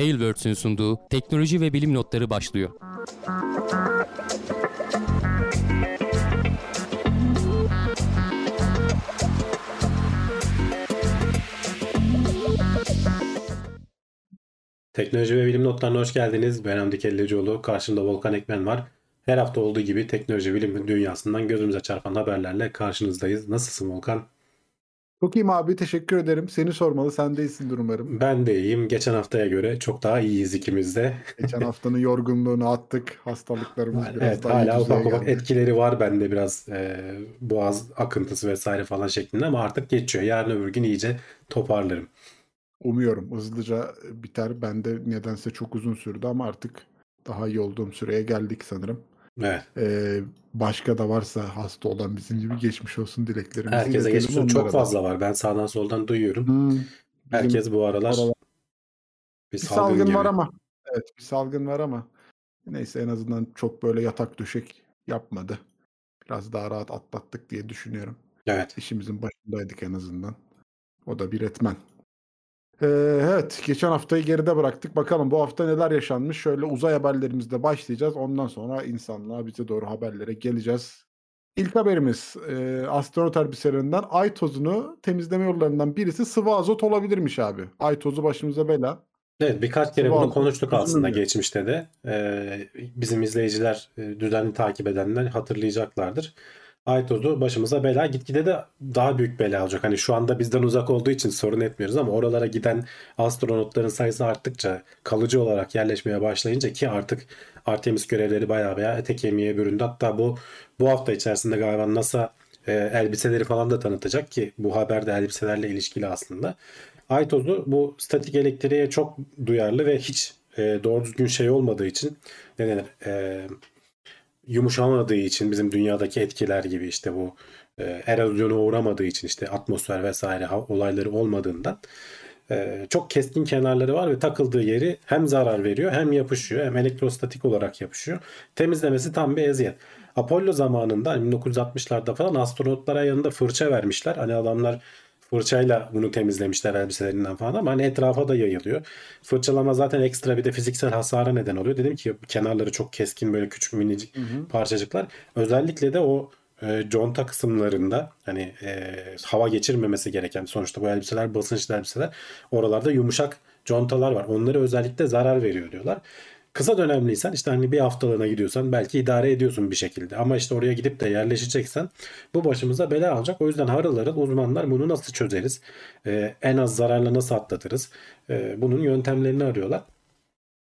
[0.00, 2.70] Tailwords'ün sunduğu teknoloji ve bilim notları başlıyor.
[14.92, 16.64] Teknoloji ve bilim notlarına hoş geldiniz.
[16.64, 17.62] Ben Hamdi Kellecioğlu.
[17.62, 18.82] Karşımda Volkan Ekmen var.
[19.22, 23.48] Her hafta olduğu gibi teknoloji bilim dünyasından gözümüze çarpan haberlerle karşınızdayız.
[23.48, 24.26] Nasılsın Volkan?
[25.20, 26.48] Çok iyiyim abi teşekkür ederim.
[26.48, 28.20] Seni sormalı sen de iyisindir umarım.
[28.20, 28.88] Ben de iyiyim.
[28.88, 31.14] Geçen haftaya göre çok daha iyiyiz ikimiz de.
[31.40, 33.20] Geçen haftanın yorgunluğunu attık.
[33.24, 37.00] Hastalıklarımız biraz evet, daha hala ufak ufak etkileri var bende biraz e,
[37.40, 40.24] boğaz akıntısı vesaire falan şeklinde ama artık geçiyor.
[40.24, 41.16] Yarın öbür gün iyice
[41.48, 42.08] toparlarım.
[42.84, 44.62] Umuyorum hızlıca biter.
[44.62, 46.70] Bende nedense çok uzun sürdü ama artık
[47.26, 49.00] daha iyi olduğum süreye geldik sanırım.
[49.42, 49.62] Evet.
[49.76, 50.20] Ee,
[50.54, 54.48] başka da varsa hasta olan bizim gibi geçmiş olsun dileklerimizi Herkese geçmiş olsun.
[54.48, 54.70] Çok da.
[54.70, 55.20] fazla var.
[55.20, 56.46] Ben sağdan soldan duyuyorum.
[56.46, 56.78] Hmm,
[57.30, 58.32] Herkes bu aralar aralar-
[59.52, 60.16] bir bir salgın, salgın gibi.
[60.16, 60.50] var ama
[60.94, 62.06] evet bir salgın var ama
[62.66, 65.58] neyse en azından çok böyle yatak döşek yapmadı.
[66.26, 68.16] Biraz daha rahat atlattık diye düşünüyorum.
[68.46, 68.78] Evet.
[68.78, 70.34] İşimizin başındaydık en azından.
[71.06, 71.76] O da bir etmen.
[72.82, 72.86] Ee,
[73.22, 74.96] evet, geçen haftayı geride bıraktık.
[74.96, 76.40] Bakalım bu hafta neler yaşanmış.
[76.40, 78.16] Şöyle uzay haberlerimizle başlayacağız.
[78.16, 81.04] Ondan sonra insanlığa bize doğru haberlere geleceğiz.
[81.56, 87.62] İlk haberimiz e, astronot elbiselerinden ay tozunu temizleme yollarından birisi sıvı azot olabilirmiş abi.
[87.78, 89.02] Ay tozu başımıza bela.
[89.40, 91.88] Evet birkaç kere Sıvı bunu azot konuştuk aslında geçmişte de.
[92.06, 96.34] Ee, bizim izleyiciler e, düzenli takip edenler hatırlayacaklardır.
[96.86, 98.06] Ay tozu başımıza bela.
[98.06, 98.56] Gitgide de
[98.94, 99.84] daha büyük bela olacak.
[99.84, 102.84] Hani şu anda bizden uzak olduğu için sorun etmiyoruz ama oralara giden
[103.18, 107.26] astronotların sayısı arttıkça kalıcı olarak yerleşmeye başlayınca ki artık
[107.66, 109.84] Artemis görevleri bayağı bayağı ete kemiğe büründü.
[109.84, 110.38] Hatta bu
[110.80, 112.34] bu hafta içerisinde galiba NASA
[112.66, 116.54] e, elbiseleri falan da tanıtacak ki bu haber de elbiselerle ilişkili aslında.
[117.08, 122.18] Ay tozu bu statik elektriğe çok duyarlı ve hiç e, doğru düzgün şey olmadığı için
[122.58, 123.46] ne denir e,
[124.50, 127.34] yumuşamadığı için bizim dünyadaki etkiler gibi işte bu
[127.78, 131.78] e, erozyona uğramadığı için işte atmosfer vesaire olayları olmadığından
[132.50, 137.44] e, çok keskin kenarları var ve takıldığı yeri hem zarar veriyor hem yapışıyor hem elektrostatik
[137.44, 138.18] olarak yapışıyor.
[138.54, 139.74] Temizlemesi tam bir eziyet.
[140.16, 144.16] Apollo zamanında hani 1960'larda falan astronotlara yanında fırça vermişler.
[144.16, 144.82] Hani adamlar
[145.30, 148.86] fırçayla bunu temizlemişler elbiselerinden falan ama hani etrafa da yayılıyor.
[149.22, 151.76] Fırçalama zaten ekstra bir de fiziksel hasara neden oluyor.
[151.76, 154.14] Dedim ki kenarları çok keskin böyle küçük minicik
[154.48, 155.06] parçacıklar.
[155.36, 156.30] Özellikle de o
[156.62, 162.10] e, conta kısımlarında hani e, hava geçirmemesi gereken sonuçta bu elbiseler basınçlı elbiseler
[162.50, 164.24] oralarda yumuşak contalar var.
[164.24, 165.98] Onları özellikle zarar veriyor diyorlar.
[166.52, 170.16] Kısa dönemliysen işte hani bir haftalığına gidiyorsan belki idare ediyorsun bir şekilde.
[170.16, 171.88] Ama işte oraya gidip de yerleşeceksen
[172.34, 173.40] bu başımıza bela alacak.
[173.40, 175.60] O yüzden harıl harıl uzmanlar bunu nasıl çözeriz?
[176.06, 177.90] E, en az zararla nasıl atlatırız?
[178.30, 179.84] E, bunun yöntemlerini arıyorlar.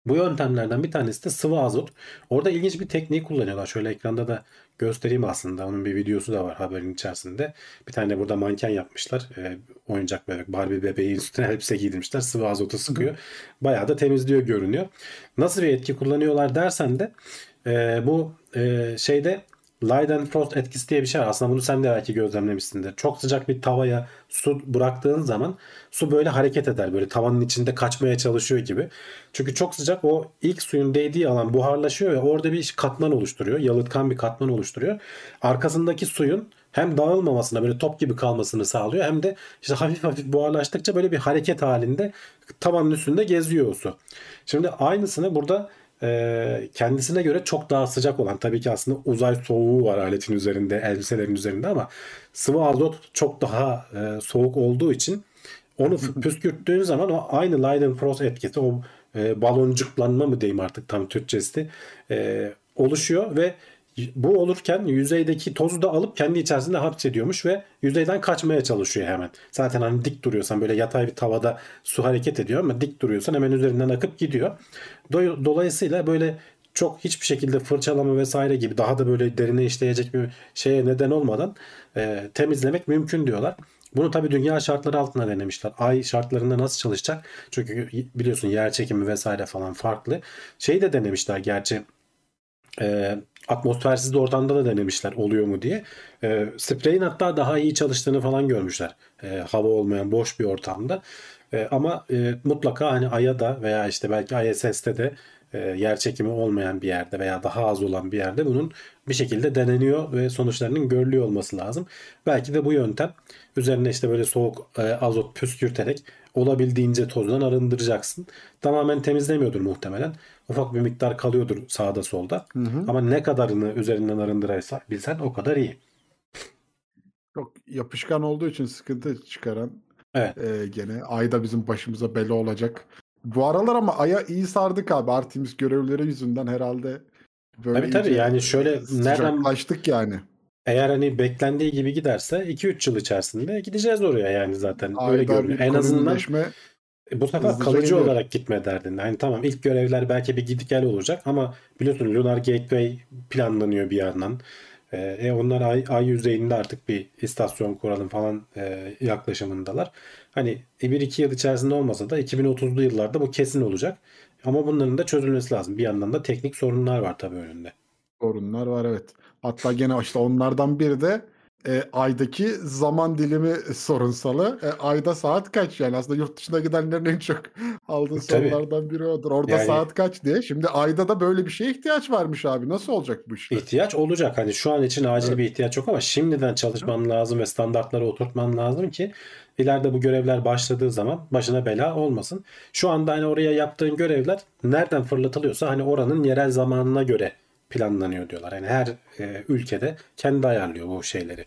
[0.05, 1.89] Bu yöntemlerden bir tanesi de sıvı azot.
[2.29, 3.67] Orada ilginç bir tekniği kullanıyorlar.
[3.67, 4.43] Şöyle ekranda da
[4.77, 5.67] göstereyim aslında.
[5.67, 7.53] Onun bir videosu da var haberin içerisinde.
[7.87, 9.29] Bir tane burada manken yapmışlar.
[9.37, 9.57] Ee,
[9.87, 12.19] oyuncak bebek, Barbie bebeği üstüne elbise giydirmişler.
[12.21, 13.17] Sıvı azotu sıkıyor.
[13.61, 14.87] Bayağı da temizliyor görünüyor.
[15.37, 17.11] Nasıl bir etki kullanıyorlar dersen de
[17.67, 19.41] e, bu e, şeyde
[19.83, 21.27] Leidenfrost etkisi diye bir şey var.
[21.27, 22.95] Aslında bunu sen de belki gözlemlemişsindir.
[22.95, 25.55] Çok sıcak bir tavaya su bıraktığın zaman
[25.91, 26.93] su böyle hareket eder.
[26.93, 28.89] Böyle tavanın içinde kaçmaya çalışıyor gibi.
[29.33, 33.59] Çünkü çok sıcak o ilk suyun değdiği alan buharlaşıyor ve orada bir katman oluşturuyor.
[33.59, 34.99] Yalıtkan bir katman oluşturuyor.
[35.41, 40.95] Arkasındaki suyun hem dağılmamasına böyle top gibi kalmasını sağlıyor hem de işte hafif hafif buharlaştıkça
[40.95, 42.11] böyle bir hareket halinde
[42.59, 43.97] tavanın üstünde geziyor su.
[44.45, 45.69] Şimdi aynısını burada
[46.03, 50.81] e, kendisine göre çok daha sıcak olan tabii ki aslında uzay soğuğu var aletin üzerinde
[50.85, 51.89] elbiselerin üzerinde ama
[52.33, 55.23] sıvı azot çok daha e, soğuk olduğu için
[55.77, 58.81] onu püskürttüğün zaman o aynı Leidenfrost etkisi o
[59.15, 61.69] e, baloncuklanma mı diyeyim artık tam Türkçesi
[62.11, 63.53] e, oluşuyor ve
[64.15, 69.29] bu olurken yüzeydeki tozu da alıp kendi içerisinde hapsediyormuş ve yüzeyden kaçmaya çalışıyor hemen.
[69.51, 73.51] Zaten hani dik duruyorsan böyle yatay bir tavada su hareket ediyor ama dik duruyorsan hemen
[73.51, 74.57] üzerinden akıp gidiyor.
[75.11, 76.37] Do- Dolayısıyla böyle
[76.73, 81.55] çok hiçbir şekilde fırçalama vesaire gibi daha da böyle derine işleyecek bir şeye neden olmadan
[81.97, 83.55] e, temizlemek mümkün diyorlar.
[83.95, 85.71] Bunu tabii dünya şartları altında denemişler.
[85.77, 87.25] Ay şartlarında nasıl çalışacak?
[87.51, 90.21] Çünkü biliyorsun yer çekimi vesaire falan farklı.
[90.59, 91.81] Şeyi de denemişler gerçi
[92.81, 93.17] e,
[93.51, 95.83] atmosfersiz ortamda da denemişler oluyor mu diye.
[96.23, 98.95] E, spreyin hatta daha iyi çalıştığını falan görmüşler.
[99.23, 101.01] E, hava olmayan boş bir ortamda.
[101.53, 105.13] E, ama e, mutlaka hani Ay'a da veya işte belki ISS'te de
[105.53, 108.71] e, yer çekimi olmayan bir yerde veya daha az olan bir yerde bunun
[109.07, 111.85] bir şekilde deneniyor ve sonuçlarının görülüyor olması lazım.
[112.25, 113.13] Belki de bu yöntem
[113.57, 116.03] üzerine işte böyle soğuk e, azot püskürterek
[116.33, 118.27] olabildiğince tozdan arındıracaksın.
[118.61, 120.13] Tamamen temizlemiyordur muhtemelen.
[120.51, 122.45] Ufak bir miktar kalıyordur sağda solda.
[122.53, 122.85] Hı hı.
[122.87, 125.77] Ama ne kadarını üzerinden arındırabilsen o kadar iyi.
[127.33, 129.71] Çok yapışkan olduğu için sıkıntı çıkaran
[130.15, 130.37] Evet.
[130.37, 132.85] e, gene ayda bizim başımıza bela olacak.
[133.25, 137.01] Bu aralar ama aya iyi sardık abi Artemis görevleri yüzünden herhalde.
[137.65, 138.83] Böyle Tabii tabii, yani şöyle nereden-
[139.15, 140.15] sıcaklaştık yani.
[140.65, 144.89] Eğer hani beklendiği gibi giderse 2-3 yıl içerisinde gideceğiz oraya yani zaten.
[144.89, 145.59] Öyle Ayda görünüyor.
[145.59, 146.17] bir En azından
[147.11, 148.01] E, Bu sefer Hızlıca kalıcı geliyor.
[148.05, 149.01] olarak gitme derdinde.
[149.01, 152.99] Hani tamam ilk görevler belki bir gidip gel olacak ama biliyorsun Lunar Gateway
[153.29, 154.39] planlanıyor bir yandan.
[154.91, 159.91] E, e, onlar ay, ay yüzeyinde artık bir istasyon kuralım falan e, yaklaşımındalar.
[160.31, 163.97] Hani 1-2 yıl içerisinde olmasa da 2030'lu yıllarda bu kesin olacak.
[164.45, 165.77] Ama bunların da çözülmesi lazım.
[165.77, 167.73] Bir yandan da teknik sorunlar var tabii önünde.
[168.21, 169.13] sorunlar var evet.
[169.41, 171.21] Hatta gene işte onlardan biri de
[171.67, 174.59] e, aydaki zaman dilimi sorunsalı.
[174.63, 177.41] E, ayda saat kaç yani aslında yurt dışına gidenlerin en çok
[177.87, 178.49] aldığı Tabii.
[178.49, 179.31] sorulardan biri odur.
[179.31, 180.41] Orada Yani- saat kaç diye.
[180.41, 182.69] Şimdi ayda da böyle bir şeye ihtiyaç varmış abi.
[182.69, 183.57] Nasıl olacak bu işler?
[183.57, 184.37] İhtiyaç olacak.
[184.37, 188.57] Hani şu an için acil bir ihtiyaç yok ama şimdiden çalışman lazım ve standartları oturtman
[188.57, 189.11] lazım ki
[189.57, 192.45] ileride bu görevler başladığı zaman başına bela olmasın.
[192.73, 197.31] Şu anda hani oraya yaptığın görevler nereden fırlatılıyorsa hani oranın yerel zamanına göre
[197.71, 198.51] planlanıyor diyorlar.
[198.51, 198.87] Yani her
[199.19, 201.45] e, ülkede kendi ayarlıyor bu şeyleri.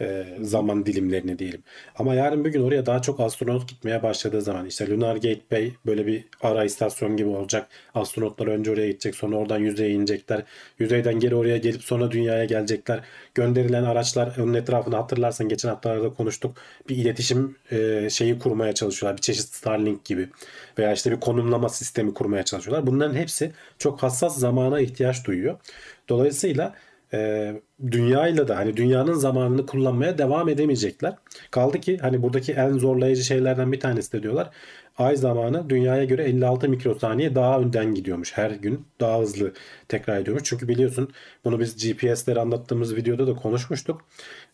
[0.00, 1.62] E, zaman dilimlerini diyelim.
[1.98, 6.06] Ama yarın bir gün oraya daha çok astronot gitmeye başladığı zaman işte Lunar Gateway böyle
[6.06, 7.68] bir ara istasyon gibi olacak.
[7.94, 10.42] Astronotlar önce oraya gidecek sonra oradan yüzeye inecekler.
[10.78, 13.00] Yüzeyden geri oraya gelip sonra dünyaya gelecekler.
[13.34, 16.56] Gönderilen araçlar onun etrafını hatırlarsan geçen haftalarda konuştuk.
[16.88, 19.16] Bir iletişim e, şeyi kurmaya çalışıyorlar.
[19.16, 20.28] Bir çeşit Starlink gibi
[20.78, 22.86] veya işte bir konumlama sistemi kurmaya çalışıyorlar.
[22.86, 25.58] Bunların hepsi çok hassas zamana ihtiyaç duyuyor.
[26.08, 26.74] Dolayısıyla
[27.12, 27.52] e,
[27.90, 31.14] dünyayla da hani dünyanın zamanını kullanmaya devam edemeyecekler.
[31.50, 34.50] Kaldı ki hani buradaki en zorlayıcı şeylerden bir tanesi de diyorlar.
[34.98, 38.36] Ay zamanı dünyaya göre 56 mikrosaniye daha önden gidiyormuş.
[38.36, 39.52] Her gün daha hızlı
[39.88, 40.44] tekrar ediyormuş.
[40.44, 41.10] Çünkü biliyorsun
[41.44, 44.04] bunu biz GPS'leri anlattığımız videoda da konuşmuştuk.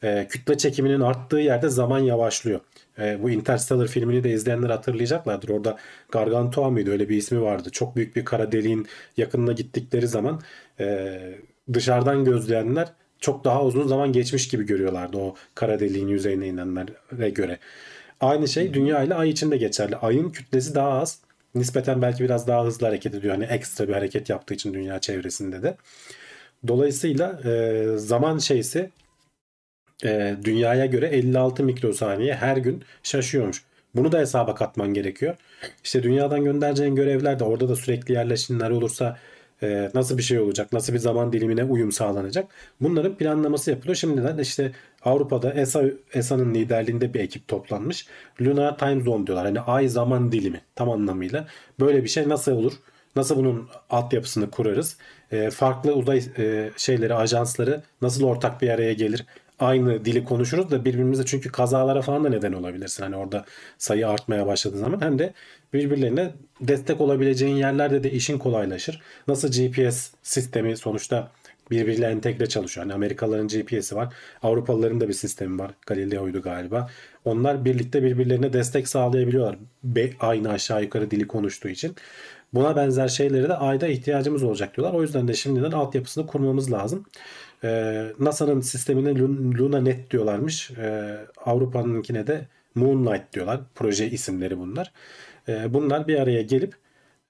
[0.02, 2.60] E, kütle çekiminin arttığı yerde zaman yavaşlıyor.
[2.98, 5.48] E, bu Interstellar filmini de izleyenler hatırlayacaklardır.
[5.48, 5.76] Orada
[6.12, 7.70] Gargantua mıydı öyle bir ismi vardı.
[7.70, 10.40] Çok büyük bir kara deliğin yakınına gittikleri zaman
[10.80, 11.18] e,
[11.72, 17.58] dışarıdan gözleyenler çok daha uzun zaman geçmiş gibi görüyorlardı o kara deliğin yüzeyine inenlere göre.
[18.20, 19.96] Aynı şey dünya ile ay için de geçerli.
[19.96, 21.18] Ayın kütlesi daha az.
[21.54, 23.34] Nispeten belki biraz daha hızlı hareket ediyor.
[23.34, 25.76] Hani ekstra bir hareket yaptığı için dünya çevresinde de.
[26.68, 28.90] Dolayısıyla e, zaman şeysi
[30.04, 33.64] e, dünyaya göre 56 mikrosaniye her gün şaşıyormuş.
[33.94, 35.36] Bunu da hesaba katman gerekiyor.
[35.84, 39.18] İşte dünyadan göndereceğin görevler de orada da sürekli yerleşimler olursa
[39.62, 40.72] e, nasıl bir şey olacak?
[40.72, 42.46] Nasıl bir zaman dilimine uyum sağlanacak?
[42.80, 43.96] Bunların planlaması yapılıyor.
[43.96, 44.72] Şimdiden işte
[45.04, 45.82] Avrupa'da ESA
[46.14, 48.06] ESA'nın liderliğinde bir ekip toplanmış.
[48.40, 49.46] Lunar Time Zone diyorlar.
[49.46, 51.46] Hani ay zaman dilimi tam anlamıyla.
[51.80, 52.72] Böyle bir şey nasıl olur?
[53.16, 54.96] Nasıl bunun altyapısını kurarız?
[55.32, 59.26] E, farklı uzay e, şeyleri, ajansları nasıl ortak bir araya gelir?
[59.58, 63.02] Aynı dili konuşuruz da birbirimize çünkü kazalara falan da neden olabilirsin.
[63.02, 63.44] Hani orada
[63.78, 65.32] sayı artmaya başladığı zaman hem de
[65.72, 69.00] birbirlerine destek olabileceğin yerlerde de işin kolaylaşır.
[69.28, 71.30] Nasıl GPS sistemi sonuçta
[71.70, 72.86] birbiriyle entegre çalışıyor.
[72.86, 74.14] Hani Amerikalıların GPS'i var.
[74.42, 75.70] Avrupalıların da bir sistemi var.
[75.86, 76.90] Galileo'ydu galiba.
[77.24, 79.58] Onlar birlikte birbirlerine destek sağlayabiliyorlar.
[79.84, 81.96] Be, aynı aşağı yukarı dili konuştuğu için.
[82.54, 84.98] Buna benzer şeylere de ayda ihtiyacımız olacak diyorlar.
[84.98, 87.04] O yüzden de şimdiden altyapısını kurmamız lazım.
[87.64, 90.70] Ee, NASA'nın sistemine Lun- LunaNet diyorlarmış.
[90.70, 93.60] Ee, Avrupa'nınkine de Moonlight diyorlar.
[93.74, 94.92] Proje isimleri bunlar.
[95.48, 96.74] Ee, bunlar bir araya gelip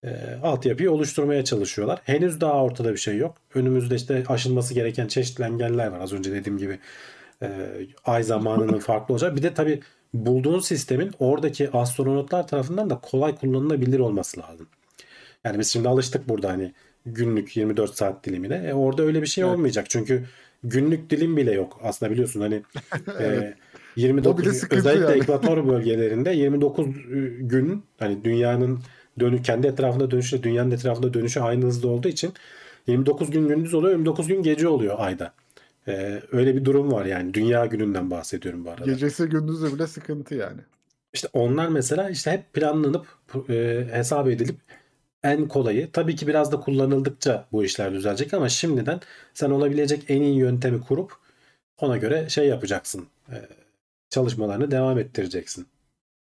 [0.05, 0.11] e,
[0.43, 2.01] altyapıyı oluşturmaya çalışıyorlar.
[2.05, 3.37] Henüz daha ortada bir şey yok.
[3.55, 6.01] Önümüzde işte aşılması gereken çeşitli engeller var.
[6.01, 6.79] Az önce dediğim gibi
[7.43, 7.49] e,
[8.05, 9.37] ay zamanının farklı olacak.
[9.37, 9.81] Bir de tabii
[10.15, 14.67] bulduğun sistemin oradaki astronotlar tarafından da kolay kullanılabilir olması lazım.
[15.45, 16.73] Yani biz şimdi alıştık burada hani
[17.07, 18.55] günlük 24 saat dilimine.
[18.55, 19.55] E orada öyle bir şey Evet.
[19.55, 19.91] olmayacak.
[19.91, 20.25] Çünkü
[20.65, 21.81] günlük dilim bile yok.
[21.83, 22.55] Aslında biliyorsun hani
[22.95, 23.55] e, Evet.
[23.72, 25.17] O 29 bile sıkıntı özellikle yani.
[25.17, 26.87] ekvator bölgelerinde 29
[27.41, 28.81] gün hani dünyanın
[29.21, 32.33] dönü kendi etrafında dönüşü dünyanın etrafında dönüşü aynı hızda olduğu için
[32.87, 35.33] 29 gün gündüz oluyor 29 gün gece oluyor ayda.
[35.89, 38.85] E, öyle bir durum var yani dünya gününden bahsediyorum bu arada.
[38.85, 40.61] Gecesi gündüzü bile sıkıntı yani.
[41.13, 43.07] İşte onlar mesela işte hep planlanıp
[43.51, 44.57] e, hesap edilip
[45.23, 49.01] en kolayı tabii ki biraz da kullanıldıkça bu işler düzelecek ama şimdiden
[49.35, 51.13] sen olabilecek en iyi yöntemi kurup
[51.79, 53.07] ona göre şey yapacaksın.
[53.31, 53.37] E,
[54.13, 55.67] çalışmalarını devam ettireceksin.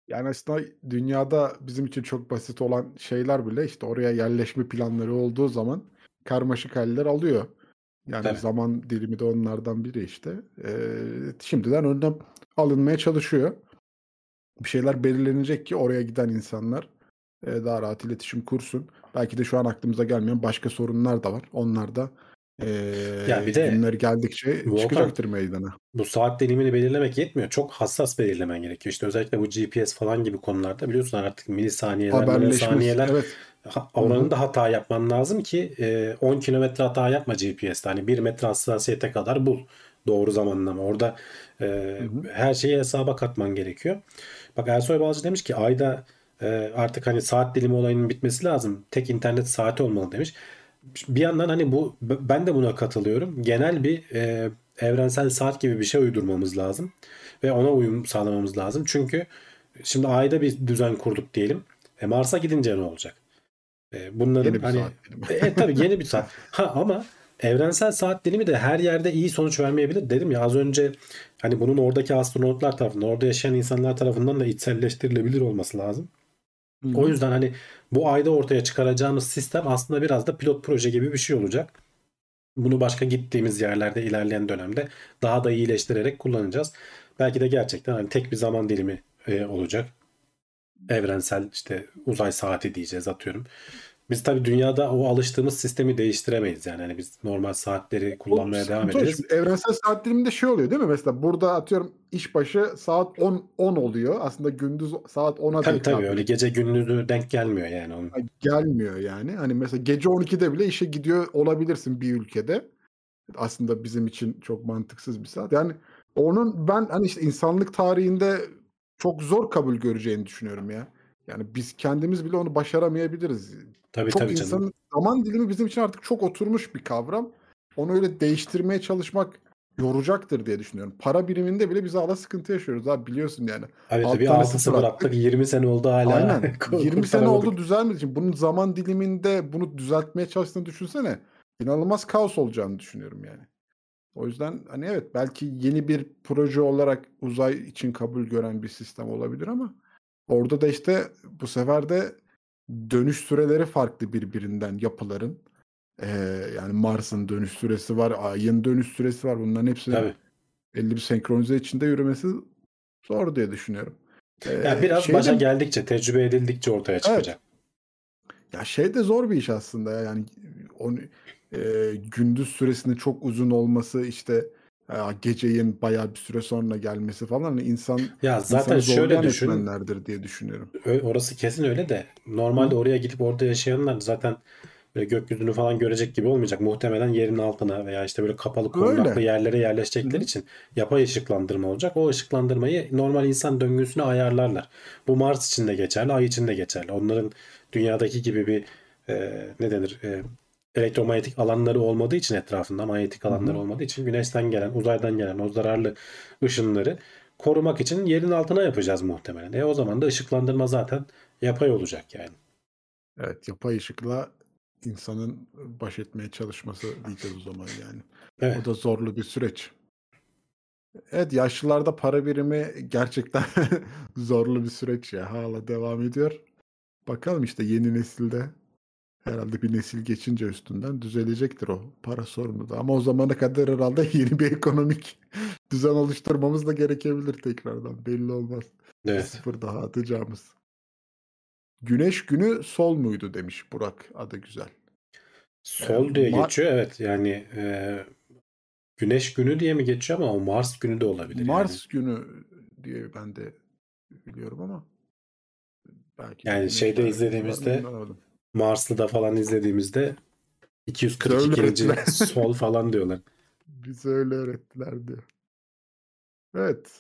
[0.07, 5.47] Yani aslında dünyada bizim için çok basit olan şeyler bile işte oraya yerleşme planları olduğu
[5.47, 5.83] zaman
[6.23, 7.45] karmaşık haller alıyor.
[8.07, 8.39] Yani Tabii.
[8.39, 10.33] zaman dilimi de onlardan biri işte.
[10.63, 10.89] Ee,
[11.41, 12.17] şimdiden önlem
[12.57, 13.55] alınmaya çalışıyor.
[14.63, 16.89] Bir şeyler belirlenecek ki oraya giden insanlar
[17.47, 18.87] e, daha rahat iletişim kursun.
[19.15, 21.43] Belki de şu an aklımıza gelmeyen başka sorunlar da var.
[21.53, 22.09] Onlar da
[22.61, 22.67] e,
[23.25, 25.79] Ya bir de günler geldikçe Volkan, çıkacaktır meydana.
[25.93, 27.49] bu saat dilimini belirlemek yetmiyor.
[27.49, 28.93] Çok hassas belirlemen gerekiyor.
[28.93, 33.39] İşte özellikle bu GPS falan gibi konularda biliyorsun artık milisaniyeler, milisaniyeler Evet.
[33.95, 34.01] hı.
[34.03, 37.89] oranında hata yapman lazım ki e, 10 kilometre hata yapma GPS'te.
[37.89, 39.59] Hani 1 metre hassasiyete kadar bul.
[40.07, 40.83] Doğru zamanlama.
[40.83, 41.15] Orada
[41.61, 41.99] e,
[42.33, 44.01] her şeyi hesaba katman gerekiyor.
[44.57, 46.05] Bak Ersoy Balcı demiş ki ayda
[46.41, 48.85] e, artık hani saat dilimi olayının bitmesi lazım.
[48.91, 50.33] Tek internet saati olmalı demiş.
[51.07, 53.43] Bir yandan hani bu ben de buna katılıyorum.
[53.43, 54.49] Genel bir e,
[54.79, 56.93] evrensel saat gibi bir şey uydurmamız lazım
[57.43, 58.83] ve ona uyum sağlamamız lazım.
[58.87, 59.25] Çünkü
[59.83, 61.63] şimdi ayda bir düzen kurduk diyelim.
[62.01, 63.15] E, Mars'a gidince ne olacak?
[63.93, 66.29] E, bunların Yeni bir hani saat e, e, tabii yeni bir saat.
[66.51, 67.05] Ha ama
[67.39, 70.09] evrensel saat dilimi de her yerde iyi sonuç vermeyebilir.
[70.09, 70.91] Dedim ya az önce
[71.41, 76.09] hani bunun oradaki astronotlar tarafından, orada yaşayan insanlar tarafından da içselleştirilebilir olması lazım.
[76.83, 77.53] Hı O yüzden hani
[77.91, 81.83] bu ayda ortaya çıkaracağımız sistem aslında biraz da pilot proje gibi bir şey olacak.
[82.57, 84.87] Bunu başka gittiğimiz yerlerde ilerleyen dönemde
[85.23, 86.73] daha da iyileştirerek kullanacağız.
[87.19, 89.89] Belki de gerçekten hani tek bir zaman dilimi e, olacak.
[90.89, 93.45] Evrensel işte uzay saati diyeceğiz atıyorum.
[94.13, 96.81] Biz tabii dünyada o alıştığımız sistemi değiştiremeyiz yani.
[96.81, 98.89] Hani biz normal saatleri O kullanmaya devam o.
[98.89, 99.15] ederiz.
[99.17, 100.87] Şimdi evrensel saat diliminde şey oluyor değil mi?
[100.87, 104.15] Mesela burada atıyorum işbaşı saat 10 10 oluyor.
[104.19, 106.11] Aslında gündüz saat 10'a Tabii denk tabii geliyor.
[106.11, 108.11] öyle gece gündüzü denk gelmiyor yani onun.
[108.39, 109.31] Gelmiyor yani.
[109.31, 112.65] Hani mesela gece 12'de bile işe gidiyor olabilirsin bir ülkede.
[113.35, 115.51] Aslında bizim için çok mantıksız bir saat.
[115.51, 115.73] Yani
[116.15, 118.41] onun ben hani işte insanlık tarihinde
[118.97, 120.87] çok zor kabul göreceğini düşünüyorum ya.
[121.27, 123.53] Yani biz kendimiz bile onu başaramayabiliriz.
[123.91, 124.45] Tabii Çok tabii canım.
[124.47, 127.29] insanın zaman dilimi bizim için artık çok oturmuş bir kavram.
[127.75, 129.39] Onu öyle değiştirmeye çalışmak
[129.77, 130.93] yoracaktır diye düşünüyorum.
[130.99, 133.65] Para biriminde bile biz hala sıkıntı yaşıyoruz abi biliyorsun yani.
[133.89, 135.05] Evet Alt tabii tanesi 6-0 bıraktık.
[135.05, 136.57] attık 20 sene oldu hala Aynen.
[136.59, 141.19] kur- 20 sene oldu düzelmediği için bunun zaman diliminde bunu düzeltmeye çalıştığını düşünsene.
[141.61, 143.41] İnanılmaz kaos olacağını düşünüyorum yani.
[144.15, 149.09] O yüzden hani evet belki yeni bir proje olarak uzay için kabul gören bir sistem
[149.09, 149.75] olabilir ama
[150.33, 151.03] orada da işte
[151.41, 152.15] bu sefer de
[152.89, 155.39] dönüş süreleri farklı birbirinden yapıların.
[156.01, 156.07] Ee,
[156.55, 159.39] yani Mars'ın dönüş süresi var, Ay'ın dönüş süresi var.
[159.39, 160.13] Bunların hepsi Tabii.
[160.75, 162.27] belli bir senkronize içinde yürümesi
[163.07, 163.95] zor diye düşünüyorum.
[164.47, 167.39] Ee, biraz şey de- başa geldikçe, tecrübe edildikçe ortaya çıkacak.
[168.53, 170.01] Ya şey de zor bir iş aslında ya.
[170.01, 170.25] Yani
[170.79, 170.99] onu
[171.51, 174.45] e, gündüz süresinin çok uzun olması işte
[175.21, 179.49] geceyin bayağı bir süre sonra gelmesi falan insan Ya zaten şöyle zorlayan düşün.
[179.49, 180.69] etmenlerdir diye düşünüyorum.
[181.03, 184.37] Orası kesin öyle de normalde oraya gidip orada yaşayanlar zaten
[184.95, 186.61] böyle gökyüzünü falan görecek gibi olmayacak.
[186.61, 190.23] Muhtemelen yerin altına veya işte böyle kapalı korunaklı yerlere yerleşecekleri Hı.
[190.23, 190.45] için
[190.75, 191.97] yapay ışıklandırma olacak.
[191.97, 194.69] O ışıklandırmayı normal insan döngüsüne ayarlarlar.
[195.07, 196.91] Bu Mars için de geçerli, Ay için de geçerli.
[196.91, 197.31] Onların
[197.73, 198.65] dünyadaki gibi bir
[199.09, 200.23] e, ne denir e,
[200.75, 205.95] elektromanyetik alanları olmadığı için etrafında manyetik alanları olmadığı için güneşten gelen, uzaydan gelen o zararlı
[206.43, 206.99] ışınları
[207.37, 209.53] korumak için yerin altına yapacağız muhtemelen.
[209.53, 211.05] E o zaman da ışıklandırma zaten
[211.41, 212.35] yapay olacak yani.
[213.19, 214.31] Evet yapay ışıkla
[214.85, 218.01] insanın baş etmeye çalışması diyeceğiz o zaman yani.
[218.41, 218.57] Evet.
[218.61, 219.71] O da zorlu bir süreç.
[221.11, 223.43] Evet yaşlılarda para birimi gerçekten
[224.17, 225.31] zorlu bir süreç ya.
[225.31, 226.39] Hala devam ediyor.
[227.07, 228.49] Bakalım işte yeni nesilde
[229.23, 232.77] herhalde bir nesil geçince üstünden düzelecektir o para sorunu da.
[232.79, 235.19] Ama o zamana kadar herhalde yeni bir ekonomik
[235.71, 238.05] düzen oluşturmamız da gerekebilir tekrardan.
[238.05, 238.63] Belli olmaz.
[239.05, 239.25] Bir Evet.
[239.25, 240.53] sıfır daha atacağımız.
[241.81, 244.11] Güneş günü sol muydu demiş Burak.
[244.15, 244.69] Adı güzel.
[245.63, 248.05] Sol diye Mar- geçiyor evet yani e,
[248.97, 252.25] Güneş günü diye mi geçiyor ama o Mars günü de olabilir Mars günü
[252.83, 253.53] diye ben de
[254.27, 254.85] biliyorum ama
[256.17, 258.17] belki Yani şeyde izlediğimizde- anlamadım.
[258.53, 260.15] Marslı'da falan izlediğimizde
[260.87, 261.61] 242.
[261.61, 262.05] öğrettiler.
[262.05, 263.19] sol falan diyorlar.
[263.67, 265.23] Bize öyle öğrettiler diyor.
[266.55, 266.91] Evet.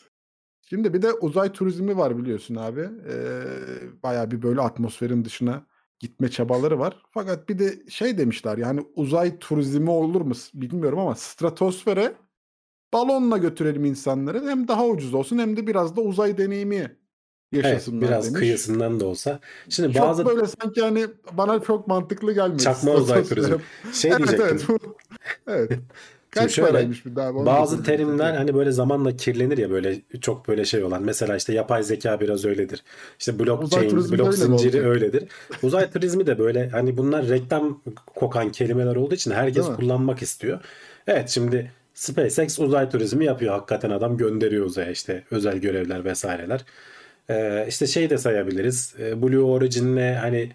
[0.61, 2.89] Şimdi bir de uzay turizmi var biliyorsun abi.
[3.09, 3.43] Ee,
[4.03, 5.65] bayağı bir böyle atmosferin dışına
[5.99, 7.03] gitme çabaları var.
[7.09, 12.13] Fakat bir de şey demişler yani uzay turizmi olur mu bilmiyorum ama stratosfere
[12.93, 14.49] balonla götürelim insanları.
[14.49, 16.97] Hem daha ucuz olsun hem de biraz da uzay deneyimi
[17.53, 18.39] Evet, yaşasınlar biraz demiş.
[18.39, 19.39] kıyısından da olsa.
[19.69, 22.63] Şimdi Çok bazı böyle sanki hani bana çok mantıklı gelmedi.
[22.63, 23.57] Çakma uzay turizmi.
[23.93, 24.77] şey evet, diyecektim.
[25.47, 25.67] evet.
[25.71, 25.79] evet.
[26.33, 27.45] Kaç şöyle, paraymış bir daha?
[27.45, 31.03] Bazı terimler hani böyle zamanla kirlenir ya böyle çok böyle şey olan.
[31.03, 32.83] Mesela işte yapay zeka biraz öyledir.
[33.19, 35.23] İşte blockchain, blok zinciri öyledir.
[35.63, 40.59] Uzay turizmi de böyle hani bunlar reklam kokan kelimeler olduğu için herkes kullanmak istiyor.
[41.07, 43.53] Evet şimdi SpaceX uzay turizmi yapıyor.
[43.53, 46.65] Hakikaten adam gönderiyor uzaya işte özel görevler vesaireler.
[47.29, 48.95] Ee, işte şey de sayabiliriz.
[48.99, 50.51] Ee, Blue Origin'le hani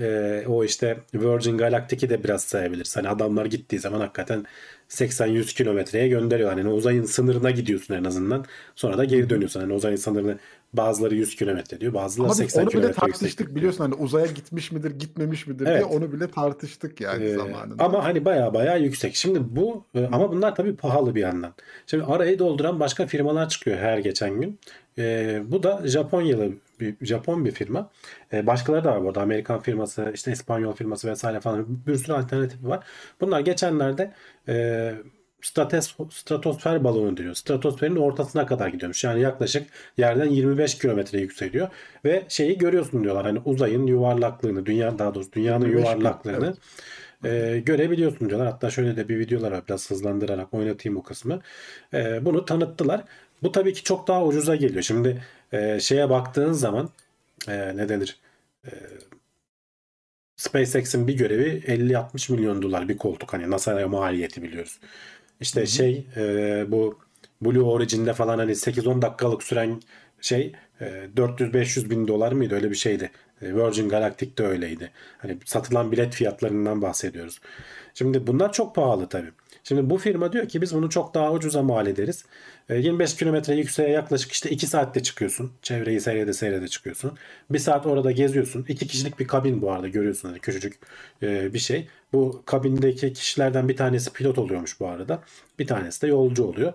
[0.00, 2.96] e, o işte Virgin Galactic'i de biraz sayabiliriz.
[2.96, 4.44] Hani adamlar gittiği zaman hakikaten
[4.88, 6.50] 80-100 kilometreye gönderiyor.
[6.50, 8.44] Hani uzayın sınırına gidiyorsun en azından.
[8.74, 9.60] Sonra da geri dönüyorsun.
[9.60, 10.38] Hani uzayın sınırını
[10.74, 11.94] bazıları 100 kilometre diyor.
[11.94, 13.56] Bazıları Ama biz 80 onu bile kilometre tartıştık diyor.
[13.56, 15.86] biliyorsun hani uzaya gitmiş midir gitmemiş midir diye Evet.
[15.90, 17.84] onu bile tartıştık yani Ee, zamanında.
[17.84, 19.14] ama hani baya baya yüksek.
[19.16, 21.54] Şimdi bu e, ama bunlar tabii pahalı bir yandan.
[21.86, 24.58] Şimdi arayı dolduran başka firmalar çıkıyor her geçen gün.
[24.98, 27.90] Ee, bu da Japonyalı bir Japon bir firma.
[28.32, 29.20] Ee, başkaları da var burada.
[29.22, 32.84] Amerikan firması, işte İspanyol firması vesaire falan bir sürü alternatifi var.
[33.20, 34.12] Bunlar geçenlerde
[34.48, 34.94] e,
[35.42, 37.34] strates, stratosfer balonu diyor.
[37.34, 39.04] Stratosferin ortasına kadar gidiyormuş.
[39.04, 41.68] Yani yaklaşık yerden 25 kilometre yükseliyor
[42.04, 43.26] ve şeyi görüyorsun diyorlar.
[43.26, 46.54] Hani uzayın yuvarlaklığını, dünya daha doğrusu dünyanın 25 bin, yuvarlaklığını
[47.24, 48.48] e, görebiliyorsun diyorlar.
[48.48, 51.40] Hatta şöyle de bir videolar var biraz hızlandırarak oynatayım o kısmı.
[51.94, 53.04] E, bunu tanıttılar.
[53.42, 54.82] Bu tabii ki çok daha ucuza geliyor.
[54.82, 55.22] Şimdi
[55.52, 56.90] e, şeye baktığın zaman
[57.48, 58.20] e, ne denir?
[58.66, 58.70] E,
[60.36, 63.32] SpaceX'in bir görevi 50-60 milyon dolar bir koltuk.
[63.32, 64.80] Hani NASA'ya maliyeti biliyoruz.
[65.42, 66.98] İşte şey e, bu
[67.42, 69.82] Blue Origin'de falan hani 8-10 dakikalık süren
[70.20, 70.84] şey e,
[71.16, 73.10] 400-500 bin dolar mıydı öyle bir şeydi.
[73.42, 74.90] E, Virgin Galactic'te öyleydi.
[75.18, 77.40] Hani satılan bilet fiyatlarından bahsediyoruz.
[77.94, 79.30] Şimdi bunlar çok pahalı tabii.
[79.64, 82.24] Şimdi bu firma diyor ki biz bunu çok daha ucuza mal ederiz.
[82.68, 85.52] E, 25 kilometre yükseğe yaklaşık işte 2 saatte çıkıyorsun.
[85.62, 87.18] Çevreyi seyrede seyrede çıkıyorsun.
[87.50, 88.64] Bir saat orada geziyorsun.
[88.68, 90.78] 2 kişilik bir kabin bu arada görüyorsun hani küçücük
[91.22, 91.88] e, bir şey.
[92.12, 95.22] Bu kabindeki kişilerden bir tanesi pilot oluyormuş bu arada.
[95.58, 96.72] Bir tanesi de yolcu oluyor.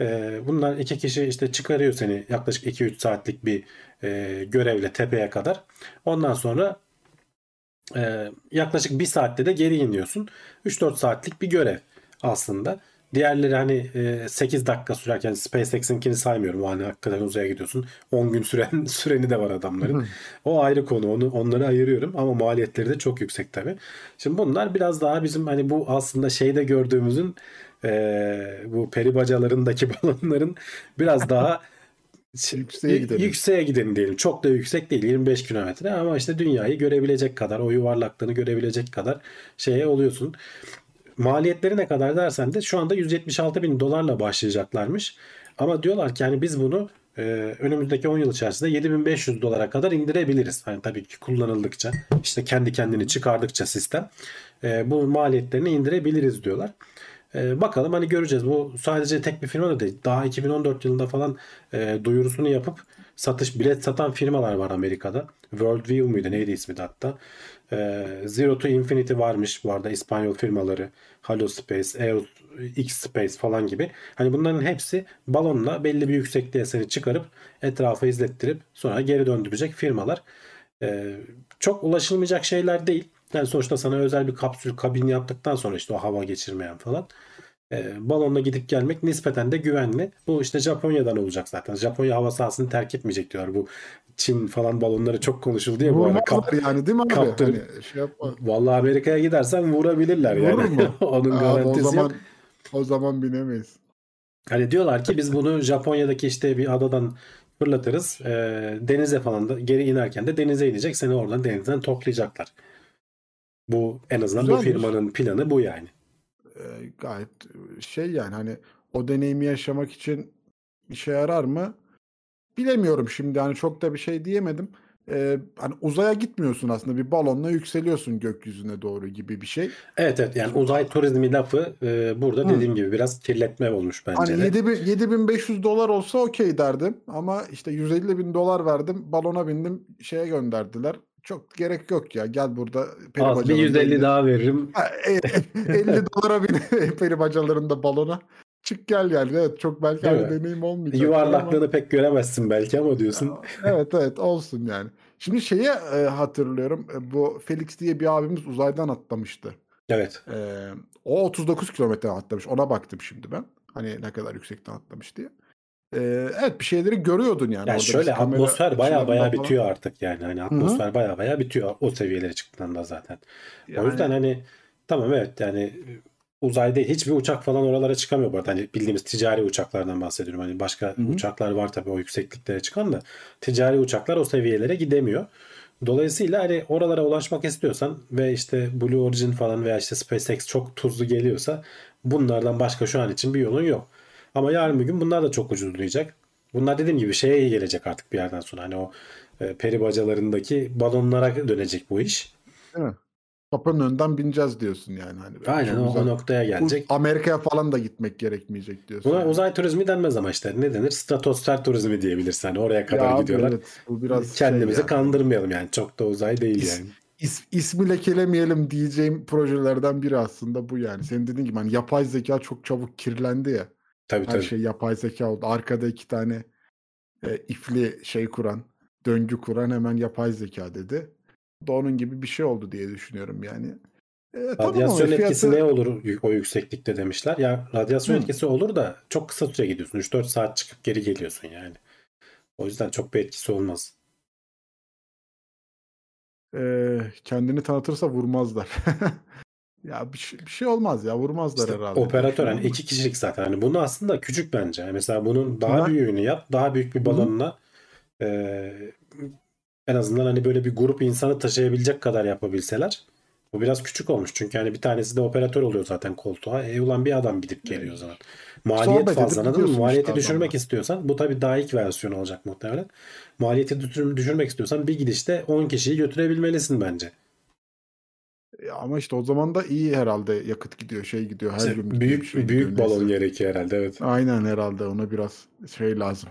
[0.00, 3.64] E, bunlar iki kişi işte çıkarıyor seni yaklaşık 2-3 saatlik bir
[4.02, 5.64] e, görevle tepeye kadar.
[6.04, 6.76] Ondan sonra
[7.96, 10.28] e, yaklaşık bir saatte de geri iniyorsun.
[10.66, 11.78] 3-4 saatlik bir görev
[12.22, 12.80] aslında.
[13.14, 16.62] Diğerleri hani e, 8 dakika sürerken SpaceX'inkini saymıyorum.
[16.62, 17.86] Hani hakikaten uzaya gidiyorsun.
[18.12, 20.06] 10 gün süren süreni de var adamların.
[20.44, 21.12] O ayrı konu.
[21.12, 23.76] Onu onları ayırıyorum ama maliyetleri de çok yüksek tabii.
[24.18, 27.34] Şimdi bunlar biraz daha bizim hani bu aslında şeyde gördüğümüzün
[27.84, 30.56] e, bu peri bacalarındaki balonların
[30.98, 31.62] biraz daha
[32.52, 33.22] Yükseğe gidelim.
[33.22, 34.16] Yükseğe gidelim diyelim.
[34.16, 39.20] Çok da yüksek değil 25 kilometre ama işte dünyayı görebilecek kadar o yuvarlaklığını görebilecek kadar
[39.56, 40.34] şeye oluyorsun.
[41.18, 45.16] Maliyetleri ne kadar dersen de şu anda 176 bin dolarla başlayacaklarmış.
[45.58, 47.22] Ama diyorlar ki yani biz bunu e,
[47.58, 50.66] önümüzdeki 10 yıl içerisinde 7500 dolara kadar indirebiliriz.
[50.66, 51.90] Hani tabii ki kullanıldıkça
[52.22, 54.08] işte kendi kendini çıkardıkça sistem
[54.64, 56.70] e, bu maliyetlerini indirebiliriz diyorlar.
[57.34, 58.46] E, bakalım hani göreceğiz.
[58.46, 59.98] Bu sadece tek bir firma da değil.
[60.04, 61.36] Daha 2014 yılında falan
[61.72, 62.80] e, duyurusunu yapıp
[63.16, 65.26] satış bilet satan firmalar var Amerika'da.
[65.50, 67.18] Worldview muydu neydi ismi de hatta.
[67.72, 70.90] E, Zero to Infinity varmış bu arada İspanyol firmaları.
[71.20, 72.24] Halo Space, EOS,
[72.76, 73.90] X Space falan gibi.
[74.14, 77.26] Hani bunların hepsi balonla belli bir yüksekliğe seni çıkarıp
[77.62, 80.22] etrafa izlettirip sonra geri döndürecek firmalar.
[80.82, 81.16] E,
[81.60, 83.08] çok ulaşılmayacak şeyler değil.
[83.34, 87.08] Yani sonuçta sana özel bir kapsül kabin yaptıktan sonra işte o hava geçirmeyen falan.
[87.72, 90.12] E, balonla gidip gelmek nispeten de güvenli.
[90.26, 91.74] Bu işte Japonya'dan olacak zaten.
[91.74, 93.54] Japonya hava sahasını terk etmeyecek diyorlar.
[93.54, 93.66] Bu
[94.16, 96.24] Çin falan balonları çok konuşuldu ya bu arada.
[96.24, 97.14] Kap- Vurmazlar yani değil mi abi?
[97.14, 98.34] kaptırıp- Hani şey yapma.
[98.40, 100.52] Vallahi Amerika'ya gidersen vurabilirler yani.
[100.54, 100.94] Vurur mu?
[101.00, 102.12] Onun garantisi o zaman yok.
[102.72, 103.76] o zaman binemeyiz.
[104.48, 107.16] Hani diyorlar ki biz bunu Japonya'daki işte bir adadan
[107.58, 108.20] fırlatırız.
[108.20, 108.28] E,
[108.80, 110.96] denize falan da geri inerken de denize inecek.
[110.96, 112.48] Seni oradan denizden toplayacaklar.
[113.68, 114.82] Bu en azından bu Güzelmiş.
[114.82, 115.88] firmanın planı bu yani.
[116.62, 117.28] Ee, gayet
[117.80, 118.56] şey yani hani
[118.92, 120.32] o deneyimi yaşamak için
[120.90, 121.74] işe yarar mı?
[122.58, 124.68] Bilemiyorum şimdi hani çok da bir şey diyemedim.
[125.08, 129.70] Ee, hani uzaya gitmiyorsun aslında bir balonla yükseliyorsun gökyüzüne doğru gibi bir şey.
[129.96, 132.48] Evet evet yani uzay turizmi lafı e, burada Hı.
[132.54, 134.44] dediğim gibi biraz kirletme olmuş bence Hani de.
[134.44, 140.26] 7000 7500 dolar olsa okey derdim ama işte 150 bin dolar verdim balona bindim şeye
[140.26, 140.96] gönderdiler.
[141.22, 144.70] Çok gerek yok ya gel burada peri Az bir bacalarında 150 elli- daha veririm.
[144.72, 145.20] Ha, e-
[145.78, 146.58] 50 dolara bin
[146.98, 148.20] peri bacalarında balona.
[148.62, 149.30] Çık gel yani.
[149.34, 151.02] Evet çok belki aynı deneyim olmayacak.
[151.02, 153.30] Yuvarlaklığını pek göremezsin belki ama diyorsun.
[153.64, 154.90] evet evet olsun yani.
[155.18, 156.86] Şimdi şeyi e, hatırlıyorum.
[156.96, 159.54] E, bu Felix diye bir abimiz uzaydan atlamıştı.
[159.88, 160.22] Evet.
[160.34, 160.68] E,
[161.04, 162.46] o 39 kilometre atlamış.
[162.48, 163.44] Ona baktım şimdi ben.
[163.74, 165.28] Hani ne kadar yüksekten atlamış diye.
[165.96, 165.98] E,
[166.42, 167.68] evet bir şeyleri görüyordun yani.
[167.68, 170.24] Yani şöyle atmosfer baya baya bitiyor artık yani.
[170.24, 173.18] Hani atmosfer baya baya bitiyor o seviyelere çıktığında zaten.
[173.68, 174.42] O Yani- yüzden hani
[174.88, 175.72] tamam evet yani
[176.40, 176.88] uzay değil.
[176.88, 178.50] Hiçbir uçak falan oralara çıkamıyor bu arada.
[178.50, 180.40] Hani bildiğimiz ticari uçaklardan bahsediyorum.
[180.40, 181.06] Hani başka Hı hı.
[181.12, 183.00] uçaklar var tabii o yüksekliklere çıkan da
[183.40, 185.26] ticari uçaklar o seviyelere gidemiyor.
[185.86, 191.04] Dolayısıyla hani oralara ulaşmak istiyorsan ve işte Blue Origin falan veya işte SpaceX çok tuzlu
[191.04, 191.62] geliyorsa
[192.04, 193.88] bunlardan başka şu an için bir yolun yok.
[194.34, 196.14] Ama yarın bir gün bunlar da çok ucuzlayacak.
[196.54, 198.62] Bunlar dediğim gibi şeye gelecek artık bir yerden sonra.
[198.62, 198.90] Hani o
[199.40, 202.32] e, peri bacalarındaki balonlara dönecek bu iş.
[202.74, 202.94] Değil mi?
[203.50, 205.20] Kapının önünden bineceğiz diyorsun yani.
[205.20, 206.02] Hani Aynen o, o güzel.
[206.04, 206.86] noktaya gelecek.
[206.88, 209.12] Amerika'ya falan da gitmek gerekmeyecek diyorsun.
[209.12, 209.30] Buna yani.
[209.30, 210.90] uzay turizmi denmez ama işte ne denir?
[210.90, 212.48] Stratosfer turizmi diyebilirsin.
[212.48, 213.48] Hani oraya kadar Ya abi, gidiyorlar.
[213.50, 214.88] evet, bu biraz Kendimizi şey yani.
[214.88, 215.68] kandırmayalım yani.
[215.72, 216.90] Çok da uzay değil İs- yani.
[217.18, 221.04] İs, ismi lekelemeyelim diyeceğim projelerden biri aslında bu yani.
[221.04, 223.68] Senin dediğin gibi hani yapay zeka çok çabuk kirlendi ya.
[224.12, 224.42] Tabii Her tabii.
[224.42, 225.46] şey yapay zeka oldu.
[225.46, 226.44] Arkada iki tane
[227.26, 228.62] e, ifli şey kuran,
[229.06, 231.10] döngü kuran hemen yapay zeka dedi.
[231.66, 233.66] Da onun gibi bir şey oldu diye düşünüyorum yani.
[234.34, 237.38] E, tamam Radyasyon etkisi fiyatı- ne olur o yükseklikte demişler.
[237.38, 238.20] Ya radyasyon Hı.
[238.20, 239.98] etkisi olur da çok kısa süre gidiyorsun.
[239.98, 241.74] 3-4 saat çıkıp geri geliyorsun yani.
[242.58, 243.96] O yüzden çok bir etkisi olmaz.
[246.56, 248.68] e, kendini tanıtırsa vurmazlar.
[249.84, 252.00] ya bir şey, bir şey olmaz ya vurmazlar İşte herhalde.
[252.00, 253.44] operatör hani düşünüyorum iki kişilik zaten.
[253.44, 254.82] Hani bunu aslında küçük bence.
[254.82, 256.46] Yani Mesela bunun daha Ama- büyüğünü yap.
[256.52, 257.58] Daha büyük bir balonla
[258.22, 258.72] e,
[259.86, 263.02] en azından hani böyle bir grup insanı taşıyabilecek kadar yapabilseler.
[263.52, 264.30] Bu biraz küçük olmuş.
[264.34, 266.62] Çünkü hani bir tanesi de operatör oluyor zaten koltuğa.
[266.64, 268.16] E ulan bir adam gidip geliyor o zaman.
[268.64, 269.78] Maliyet Sohbet fazla anladın mı?
[269.78, 270.56] Maliyeti işte düşürmek adamla.
[270.56, 272.86] istiyorsan bu tabii daha ilk versiyon olacak muhtemelen.
[273.38, 277.12] Maliyeti düşür- düşürmek istiyorsan bir gidişte 10 kişiyi götürebilmelisin bence.
[278.80, 282.24] Ama işte o zaman da iyi herhalde yakıt gidiyor, şey gidiyor, her İşte gün büyük
[282.24, 283.18] şey büyük gidiyor, balon neyse.
[283.18, 284.02] gerekiyor herhalde evet.
[284.02, 285.44] Aynen herhalde ona biraz
[285.76, 286.30] şey lazım.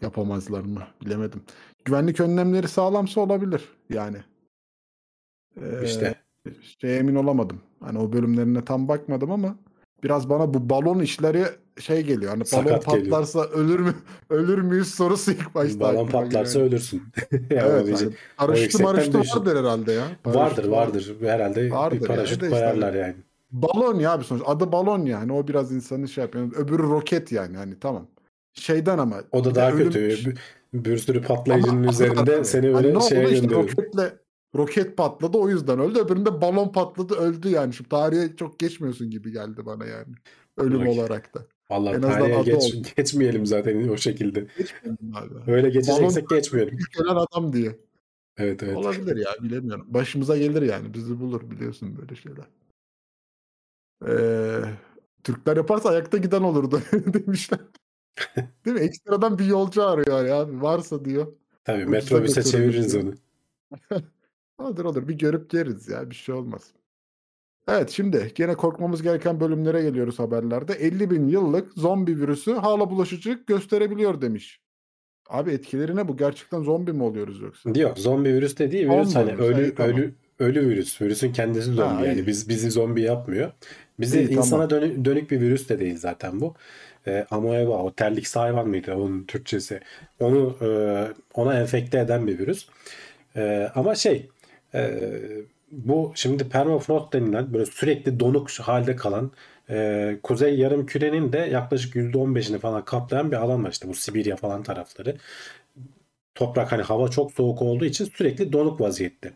[0.00, 0.82] Yapamazlar mı?
[1.04, 1.42] Bilemedim.
[1.84, 4.16] Güvenlik önlemleri sağlamsa olabilir yani.
[5.60, 6.14] Ee, İşte
[6.80, 7.60] şey emin olamadım.
[7.80, 9.56] Hani o bölümlerine tam bakmadım ama
[10.04, 11.44] biraz bana bu balon işleri
[11.80, 12.30] şey geliyor.
[12.30, 13.04] Hani balon Sakat geliyor.
[13.04, 13.94] patlarsa ölür mü
[14.30, 15.80] ölür müyüz sorusu ilk başta.
[15.80, 16.66] balon patlarsa geliyor.
[16.72, 17.02] ölürsün.
[17.50, 20.04] Evet, hani paraşütü maraşütü vardır herhalde ya.
[20.22, 21.16] Paraşüt vardır vardır.
[21.20, 23.14] Herhalde Vardır bir paraşüt yani de işte koyarlar yani.
[23.52, 24.42] Balon ya bir sonuç.
[24.46, 25.32] Adı balon yani.
[25.32, 26.52] O biraz insanı şey yapıyor.
[26.56, 27.56] Öbürü roket yani.
[27.56, 28.06] Hani tamam.
[28.54, 29.16] Şeyden ama.
[29.32, 30.00] O da daha ölüm- kötü.
[30.08, 30.36] Bir,
[30.74, 33.62] bir sürü patlayıcının Ama- üzerinde Hani seni ne böyle oldu şeye işte gönderiyor.
[33.62, 34.12] roketle
[34.56, 35.98] roket patladı o yüzden öldü.
[35.98, 37.74] Öbüründe balon patladı öldü yani.
[37.74, 40.14] Şimdi tarihe çok geçmiyorsun gibi geldi bana yani.
[40.56, 40.98] Ölüm Roket.
[40.98, 41.46] olarak da.
[41.70, 44.46] Vallahi En tarihe geç, geçmeyelim zaten o şekilde.
[44.58, 45.52] Geçmedim abi.
[45.52, 46.78] Öyle geçeceksek Balon- geçmeyelim.
[46.98, 47.78] Ölen adam diye.
[48.36, 48.76] Evet evet.
[48.76, 49.86] Olabilir ya bilemiyorum.
[49.88, 50.94] Başımıza gelir yani.
[50.94, 52.44] Bizi bulur biliyorsun böyle şeyler.
[54.06, 54.60] Ee,
[55.24, 57.60] Türkler yaparsa ayakta giden olurdu demişler.
[58.64, 58.82] Değil mi?
[58.82, 60.62] Ekstradan bir yolcu arıyor ya.
[60.62, 61.32] Varsa diyor.
[61.64, 63.14] Tabii metrobüse çeviririz onu.
[64.58, 65.08] Olur olur.
[65.08, 66.10] Bir görüp geriz ya.
[66.10, 66.62] Bir şey olmaz.
[67.68, 70.72] Evet şimdi gene korkmamız gereken bölümlere geliyoruz haberlerde.
[70.72, 74.60] 50 bin yıllık zombi virüsü hala bulaşıcılık gösterebiliyor demiş.
[75.28, 76.16] Abi etkileri ne bu?
[76.16, 77.70] Gerçekten zombi mi oluyoruz yoksa?
[77.76, 78.86] Yok zombi virüs de değil.
[78.86, 79.92] Zombi Virüs hani virüs, ölü iyi, tamam.
[79.92, 81.00] ölü ölü virüs.
[81.02, 82.18] Virüsün kendisi zombi yani.
[82.18, 82.26] iyi.
[82.26, 83.52] Biz bizi zombi yapmıyor.
[84.00, 86.54] Bizi İyi, insana dönü- dönük bir virüs de değil zaten bu.
[87.06, 89.80] E, amoeba o terliksi hayvan mıydı onun Türkçesi?
[90.20, 90.68] Onu e,
[91.34, 92.68] ona enfekte eden bir virüs.
[93.36, 94.28] E, ama şey
[94.74, 95.00] e,
[95.72, 99.30] bu şimdi permafrost denilen böyle sürekli donuk halde kalan
[99.70, 104.36] e, kuzey yarım kürenin de yaklaşık %15'ini falan kaplayan bir alan var işte bu Sibirya
[104.36, 105.16] falan tarafları
[106.38, 109.32] toprak hani hava çok soğuk olduğu için sürekli donuk vaziyette.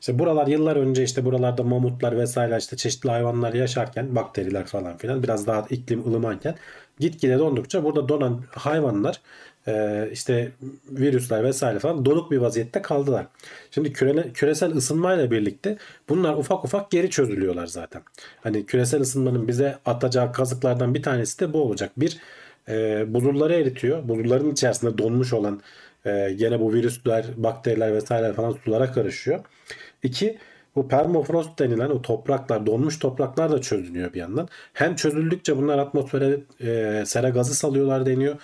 [0.00, 5.22] İşte buralar yıllar önce işte buralarda mamutlar vesaire işte çeşitli hayvanlar yaşarken bakteriler falan filan
[5.22, 6.54] biraz daha iklim ılımanken
[6.98, 9.20] gitgide dondukça burada donan hayvanlar
[9.68, 10.52] e, işte
[10.90, 13.26] virüsler vesaire falan donuk bir vaziyette kaldılar.
[13.70, 15.76] Şimdi küre, küresel ısınmayla birlikte
[16.08, 18.02] bunlar ufak ufak geri çözülüyorlar zaten.
[18.40, 21.92] Hani küresel ısınmanın bize atacağı kazıklardan bir tanesi de bu olacak.
[21.96, 22.18] Bir
[22.68, 24.08] e, buzulları eritiyor.
[24.08, 25.60] Buzulların içerisinde donmuş olan
[26.04, 29.40] e, gene bu virüsler, bakteriler vesaire falan sulara karışıyor.
[30.02, 30.38] İki,
[30.76, 34.48] bu permafrost denilen o topraklar, donmuş topraklar da çözülüyor bir yandan.
[34.72, 38.36] Hem çözüldükçe bunlar atmosfere e, sera gazı salıyorlar deniyor.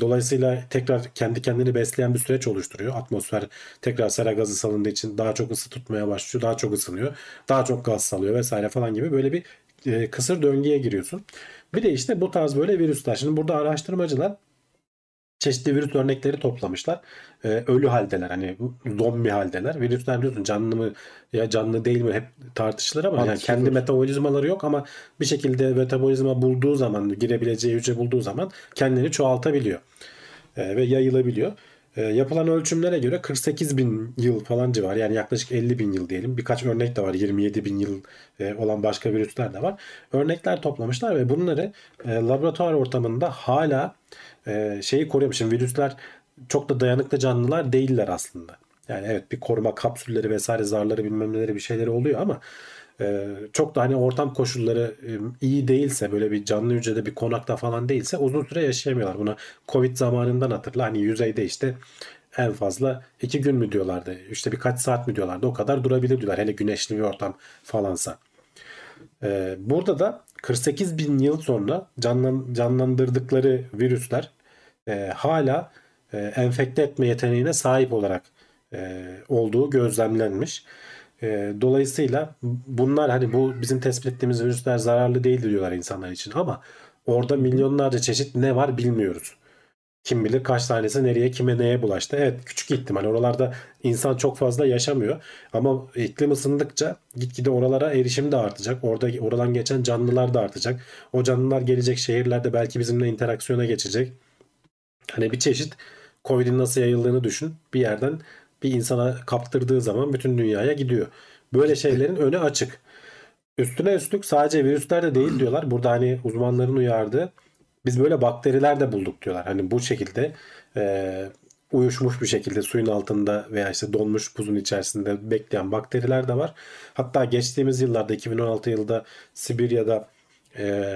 [0.00, 2.96] Dolayısıyla tekrar kendi kendini besleyen bir süreç oluşturuyor.
[2.96, 3.48] Atmosfer
[3.80, 6.42] tekrar sera gazı salındığı için daha çok ısı tutmaya başlıyor.
[6.42, 7.16] Daha çok ısınıyor.
[7.48, 9.42] Daha çok gaz salıyor vesaire falan gibi böyle bir
[9.86, 11.24] e, kısır döngüye giriyorsun.
[11.74, 13.14] Bir de işte bu tarz böyle virüsler.
[13.16, 14.36] Şimdi burada araştırmacılar
[15.42, 17.00] çeşitli virüs örnekleri toplamışlar.
[17.44, 18.56] Ee, ölü haldeler hani
[18.98, 19.80] zombi haldeler.
[19.80, 20.92] Virüsler biliyorsun canlı mı
[21.32, 22.24] ya canlı değil mi hep
[22.54, 24.84] tartışılır ama yani kendi metabolizmaları yok ama
[25.20, 29.80] bir şekilde metabolizma bulduğu zaman girebileceği hücre bulduğu zaman kendini çoğaltabiliyor.
[30.56, 31.52] Ee, ve yayılabiliyor.
[31.96, 36.36] E, yapılan ölçümlere göre 48 bin yıl falan civar yani yaklaşık 50 bin yıl diyelim.
[36.36, 38.00] Birkaç örnek de var 27 bin yıl
[38.40, 39.80] e, olan başka virüsler de var.
[40.12, 41.72] Örnekler toplamışlar ve bunları
[42.04, 43.94] e, laboratuvar ortamında hala
[44.46, 45.36] e, şeyi koruyormuş.
[45.36, 45.96] Şimdi virüsler
[46.48, 48.56] çok da dayanıklı canlılar değiller aslında.
[48.88, 52.40] Yani evet bir koruma kapsülleri vesaire zarları bilmem neleri bir şeyleri oluyor ama
[53.52, 54.94] çok da hani ortam koşulları
[55.40, 59.18] iyi değilse böyle bir canlı hücrede bir konakta falan değilse uzun süre yaşayamıyorlar.
[59.18, 59.36] Buna
[59.68, 61.74] Covid zamanından hatırla hani yüzeyde işte
[62.38, 66.38] en fazla iki gün mü diyorlardı işte birkaç saat mi diyorlardı o kadar durabilir diyorlar
[66.38, 68.18] hele güneşli bir ortam falansa.
[69.22, 74.30] E, burada da 48 bin yıl sonra canlan, canlandırdıkları virüsler
[74.88, 75.72] e, hala
[76.12, 78.22] e, enfekte etme yeteneğine sahip olarak
[78.72, 80.64] e, olduğu gözlemlenmiş.
[81.22, 82.34] E, dolayısıyla
[82.66, 86.60] bunlar hani bu bizim tespit ettiğimiz virüsler zararlı değil diyorlar insanlar için ama
[87.06, 89.36] orada milyonlarca çeşit ne var bilmiyoruz.
[90.04, 92.16] Kim bilir kaç tanesi nereye kime neye bulaştı.
[92.16, 98.36] Evet küçük ihtimal oralarda insan çok fazla yaşamıyor ama iklim ısındıkça gitgide oralara erişim de
[98.36, 98.84] artacak.
[98.84, 100.80] Orada oradan geçen canlılar da artacak.
[101.12, 104.12] O canlılar gelecek şehirlerde belki bizimle interaksiyona geçecek.
[105.12, 105.76] Hani bir çeşit
[106.24, 107.54] Covid'in nasıl yayıldığını düşün.
[107.74, 108.20] Bir yerden
[108.62, 111.06] bir insana kaptırdığı zaman bütün dünyaya gidiyor.
[111.54, 112.80] Böyle şeylerin önü açık.
[113.58, 115.70] Üstüne üstlük sadece virüsler de değil diyorlar.
[115.70, 117.32] Burada hani uzmanların uyardığı
[117.86, 119.44] biz böyle bakteriler de bulduk diyorlar.
[119.46, 120.32] Hani bu şekilde
[120.76, 121.24] e,
[121.72, 126.54] uyuşmuş bir şekilde suyun altında veya işte donmuş buzun içerisinde bekleyen bakteriler de var.
[126.94, 130.08] Hatta geçtiğimiz yıllarda 2016 yılında Sibirya'da
[130.58, 130.94] e,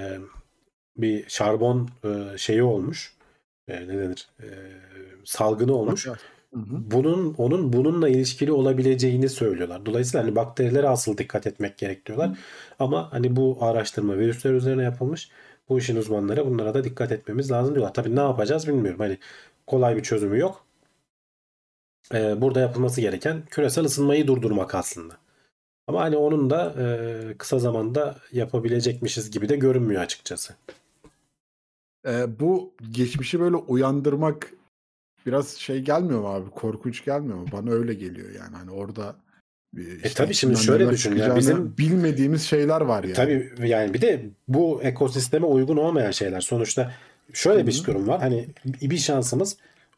[0.97, 3.13] bir şarbon e, şeyi olmuş.
[3.67, 4.29] E, ne denir?
[4.39, 4.47] E,
[5.25, 6.07] salgını olmuş.
[6.91, 9.85] Bunun onun bununla ilişkili olabileceğini söylüyorlar.
[9.85, 12.29] Dolayısıyla hani bakterilere asıl dikkat etmek gerek diyorlar.
[12.29, 12.35] Hı.
[12.79, 15.29] Ama hani bu araştırma virüsler üzerine yapılmış.
[15.69, 17.93] Bu işin uzmanları bunlara da dikkat etmemiz lazım diyorlar.
[17.93, 18.99] Tabii ne yapacağız bilmiyorum.
[18.99, 19.17] Hani
[19.67, 20.65] kolay bir çözümü yok.
[22.13, 25.13] Ee, burada yapılması gereken küresel ısınmayı durdurmak aslında.
[25.87, 30.55] Ama hani onun da e, kısa zamanda yapabilecekmişiz gibi de görünmüyor açıkçası.
[32.07, 34.53] Ee, bu geçmişi böyle uyandırmak
[35.27, 36.49] biraz şey gelmiyor mu abi?
[36.49, 37.45] Korkunç gelmiyor mu?
[37.51, 38.55] Bana öyle geliyor yani.
[38.55, 39.15] Hani orada
[39.77, 43.13] işte e tabii şimdi şöyle düşün ya bizim bilmediğimiz şeyler var yani.
[43.13, 46.41] Tabii yani bir de bu ekosisteme uygun olmayan şeyler.
[46.41, 46.93] Sonuçta
[47.33, 47.67] şöyle Hı-hı.
[47.67, 48.19] bir durum var.
[48.19, 49.57] Hani bir şansımız